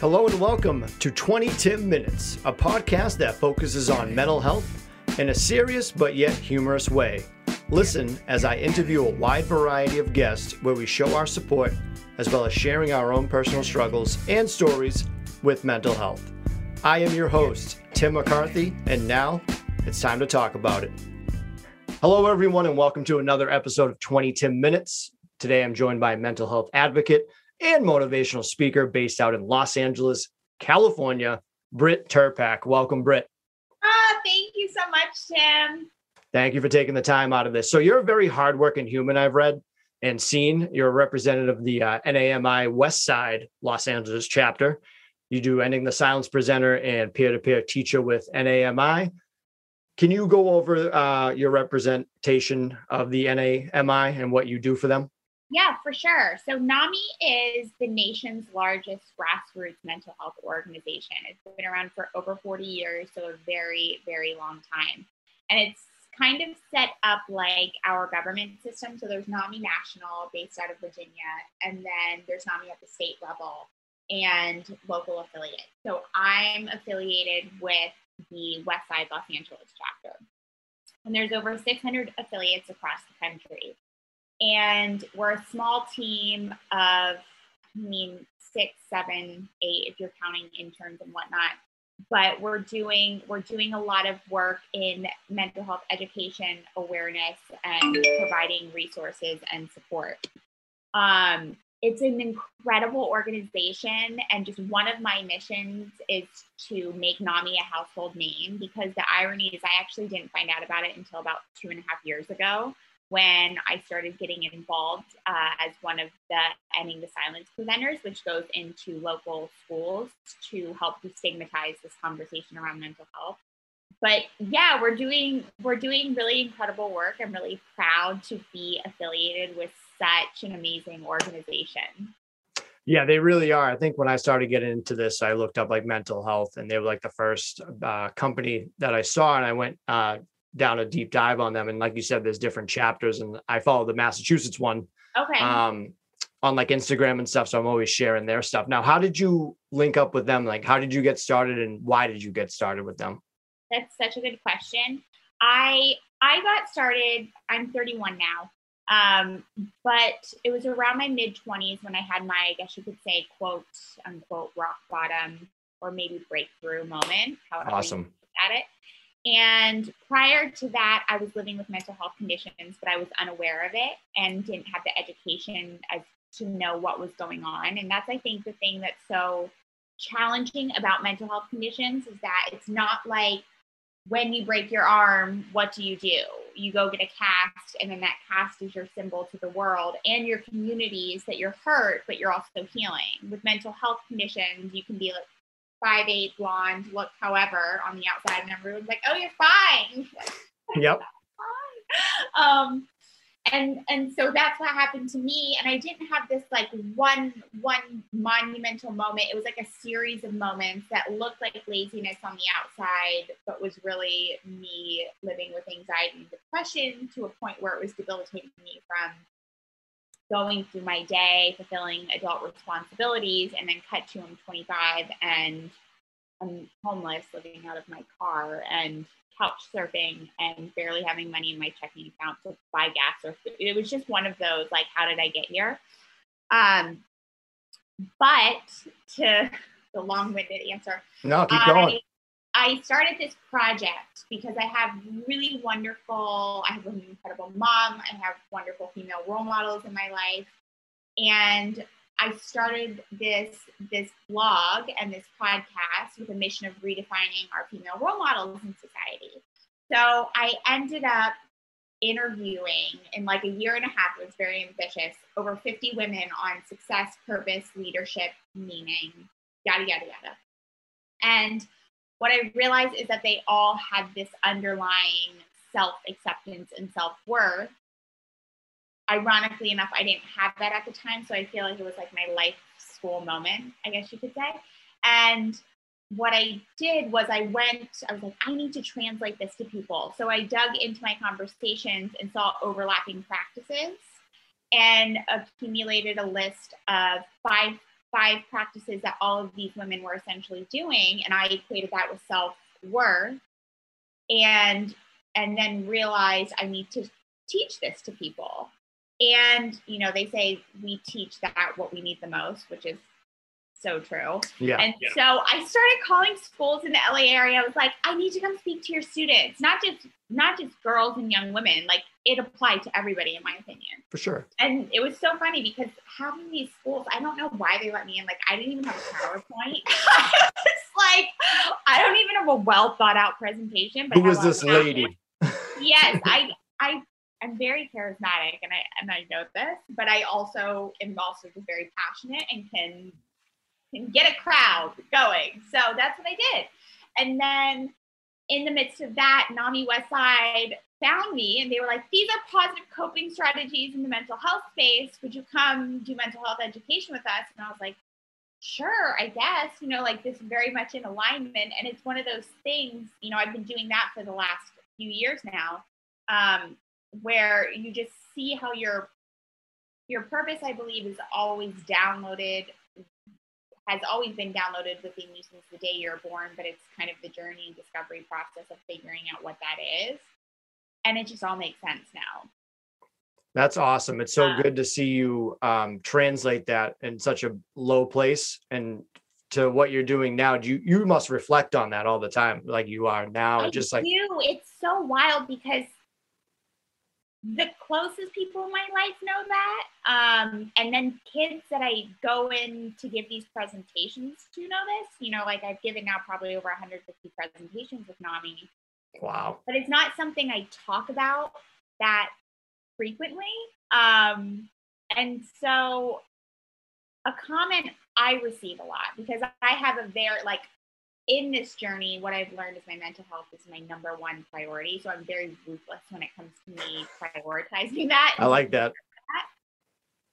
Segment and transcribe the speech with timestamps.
[0.00, 4.88] Hello and welcome to 20 Tim Minutes, a podcast that focuses on mental health
[5.18, 7.24] in a serious but yet humorous way.
[7.68, 11.72] Listen as I interview a wide variety of guests where we show our support
[12.18, 15.04] as well as sharing our own personal struggles and stories
[15.42, 16.30] with mental health.
[16.84, 19.40] I am your host, Tim McCarthy, and now
[19.84, 20.92] it's time to talk about it.
[22.00, 25.10] Hello, everyone, and welcome to another episode of 20 Tim Minutes.
[25.40, 27.26] Today I'm joined by mental health advocate
[27.60, 30.28] and motivational speaker based out in Los Angeles,
[30.60, 31.40] California,
[31.72, 32.66] Britt Turpak.
[32.66, 33.28] Welcome, Britt.
[33.82, 35.90] Ah, thank you so much, Tim.
[36.32, 37.70] Thank you for taking the time out of this.
[37.70, 39.60] So you're a very hardworking human, I've read
[40.02, 40.68] and seen.
[40.72, 44.80] You're a representative of the uh, NAMI West Side Los Angeles chapter.
[45.30, 49.10] You do Ending the Silence presenter and peer-to-peer teacher with NAMI.
[49.96, 54.86] Can you go over uh, your representation of the NAMI and what you do for
[54.86, 55.10] them?
[55.50, 56.38] Yeah, for sure.
[56.46, 61.16] So NAMI is the nation's largest grassroots mental health organization.
[61.28, 65.06] It's been around for over 40 years, so a very, very long time.
[65.48, 65.80] And it's
[66.18, 68.98] kind of set up like our government system.
[68.98, 73.16] So there's NAMI National based out of Virginia, and then there's NAMI at the state
[73.22, 73.68] level
[74.10, 75.72] and local affiliates.
[75.86, 77.92] So I'm affiliated with
[78.30, 80.18] the West Side Los Angeles chapter.
[81.06, 83.76] And there's over 600 affiliates across the country.
[84.40, 87.18] And we're a small team of, I
[87.74, 91.52] mean, six, seven, eight, if you're counting interns and whatnot.
[92.10, 98.06] But we're doing we're doing a lot of work in mental health education, awareness, and
[98.20, 100.24] providing resources and support.
[100.94, 106.26] Um, it's an incredible organization and just one of my missions is
[106.68, 110.64] to make nami a household name because the irony is i actually didn't find out
[110.64, 112.74] about it until about two and a half years ago
[113.10, 116.40] when I started getting involved uh, as one of the
[116.78, 120.10] Ending the Silence presenters, which goes into local schools
[120.50, 123.38] to help destigmatize this conversation around mental health.
[124.00, 127.16] But yeah, we're doing we're doing really incredible work.
[127.20, 132.14] I'm really proud to be affiliated with such an amazing organization.
[132.86, 133.70] Yeah, they really are.
[133.70, 136.70] I think when I started getting into this, I looked up like mental health, and
[136.70, 140.18] they were like the first uh, company that I saw, and I went uh,
[140.56, 141.68] down a deep dive on them.
[141.68, 144.86] And like you said, there's different chapters, and I follow the Massachusetts one.
[145.16, 145.40] Okay.
[145.40, 145.94] Um,
[146.42, 147.48] on like Instagram and stuff.
[147.48, 148.68] So I'm always sharing their stuff.
[148.68, 150.44] Now, how did you link up with them?
[150.44, 153.20] Like, how did you get started, and why did you get started with them?
[153.70, 155.02] That's such a good question.
[155.40, 157.28] I I got started.
[157.48, 158.50] I'm 31 now.
[158.90, 159.44] Um,
[159.84, 162.96] but it was around my mid 20s when I had my, I guess you could
[163.06, 163.66] say, quote
[164.06, 165.48] unquote, rock bottom
[165.80, 167.38] or maybe breakthrough moment.
[167.50, 168.12] However awesome.
[168.44, 168.64] at it.
[169.28, 173.66] And prior to that, I was living with mental health conditions, but I was unaware
[173.66, 176.00] of it and didn't have the education as
[176.38, 177.78] to know what was going on.
[177.78, 179.50] And that's, I think, the thing that's so
[179.98, 183.42] challenging about mental health conditions is that it's not like
[184.08, 186.20] when you break your arm, what do you do?
[186.54, 189.96] You go get a cast, and then that cast is your symbol to the world
[190.06, 193.30] and your communities that you're hurt, but you're also healing.
[193.30, 195.26] With mental health conditions, you can be like
[195.82, 200.08] five eight blonde, look however on the outside, and everyone's like, "Oh, you're fine."
[200.76, 201.00] Yep.
[202.36, 202.86] um,
[203.52, 205.56] and and so that's what happened to me.
[205.58, 209.28] And I didn't have this like one one monumental moment.
[209.30, 213.62] It was like a series of moments that looked like laziness on the outside, but
[213.62, 218.50] was really me living with anxiety and depression to a point where it was debilitating
[218.62, 219.12] me from
[220.30, 225.70] going through my day, fulfilling adult responsibilities, and then cut to I'm 25 and
[226.40, 229.04] I'm homeless, living out of my car and
[229.38, 233.54] couch surfing and barely having money in my checking account to buy gas or food.
[233.58, 235.78] It was just one of those like, how did I get here?
[236.50, 236.98] Um,
[238.18, 238.62] but
[239.16, 239.50] to
[239.94, 241.94] the long-winded answer, no, keep going.
[241.96, 242.00] I
[242.82, 244.90] started this project because I have
[245.26, 250.08] really wonderful, I have an incredible mom, I have wonderful female role models in my
[250.10, 250.46] life.
[251.18, 251.84] And
[252.20, 253.56] I started this
[253.92, 258.74] this blog and this podcast with a mission of redefining our female role models in
[258.74, 259.42] society.
[259.92, 261.34] So I ended up
[262.00, 266.24] interviewing in like a year and a half, it was very ambitious, over 50 women
[266.44, 269.12] on success, purpose, leadership, meaning,
[269.64, 270.36] yada, yada, yada.
[271.22, 271.66] And
[272.18, 275.32] what I realized is that they all had this underlying
[275.72, 277.70] self acceptance and self worth.
[279.10, 281.24] Ironically enough, I didn't have that at the time.
[281.26, 284.34] So I feel like it was like my life school moment, I guess you could
[284.34, 284.60] say.
[285.04, 285.58] And
[286.14, 289.64] what I did was I went, I was like, I need to translate this to
[289.64, 290.14] people.
[290.16, 293.98] So I dug into my conversations and saw overlapping practices
[294.72, 297.78] and accumulated a list of five
[298.10, 302.20] five practices that all of these women were essentially doing, and I equated that with
[302.26, 303.38] self worth,
[304.30, 304.94] and
[305.34, 307.08] and then realized I need to
[307.48, 308.68] teach this to people.
[309.20, 312.98] And you know, they say we teach that what we need the most, which is
[313.80, 314.40] so true.
[314.58, 314.80] Yeah.
[314.80, 315.08] And yeah.
[315.14, 317.58] so I started calling schools in the LA area.
[317.58, 320.80] I was like, I need to come speak to your students, not just not just
[320.82, 321.86] girls and young women.
[321.86, 324.02] Like it applied to everybody, in my opinion.
[324.10, 324.46] For sure.
[324.58, 328.06] And it was so funny because having these schools, I don't know why they let
[328.06, 328.26] me in.
[328.26, 329.82] Like I didn't even have a PowerPoint.
[329.86, 331.26] it's like
[331.86, 334.08] I don't even have a well thought out presentation.
[334.08, 335.18] But Who was this lady?
[335.80, 337.02] yes, I I
[337.42, 341.66] I'm very charismatic and I and I know this, but I also am also just
[341.66, 343.12] very passionate and can
[343.94, 345.62] can get a crowd going.
[345.70, 346.66] So that's what I did.
[347.18, 347.94] And then
[348.48, 352.40] in the midst of that, NAMI Westside found me and they were like, these are
[352.50, 355.12] positive coping strategies in the mental health space.
[355.22, 357.46] Would you come do mental health education with us?
[357.56, 357.96] And I was like,
[358.60, 361.72] sure, I guess, you know, like this is very much in alignment.
[361.78, 364.72] And it's one of those things, you know, I've been doing that for the last
[364.96, 365.84] few years now,
[366.28, 366.76] um,
[367.22, 369.10] where you just see how your
[370.08, 372.66] your purpose, I believe, is always downloaded
[373.88, 377.16] has always been downloaded within you since the day you're born, but it's kind of
[377.22, 380.20] the journey and discovery process of figuring out what that is.
[381.06, 382.50] And it just all makes sense now.
[383.54, 384.20] That's awesome.
[384.20, 389.02] It's so good to see you um, translate that in such a low place and
[389.50, 390.58] to what you're doing now.
[390.58, 393.60] Do you you must reflect on that all the time, like you are now?
[393.60, 394.28] I just like do.
[394.42, 395.84] It's so wild because
[397.44, 399.84] the closest people in my life know that.
[400.06, 405.08] Um, and then kids that I go in to give these presentations to know this.
[405.20, 408.68] You know, like I've given now probably over 150 presentations with NAMI.
[409.22, 409.58] Wow.
[409.66, 411.52] But it's not something I talk about
[412.00, 412.30] that
[412.96, 413.44] frequently.
[413.92, 414.68] Um,
[415.16, 416.20] and so
[417.26, 420.62] a comment I receive a lot because I have a very like
[421.28, 425.00] in this journey, what I've learned is my mental health is my number one priority.
[425.02, 428.36] So I'm very ruthless when it comes to me prioritizing that.
[428.38, 428.92] I like that.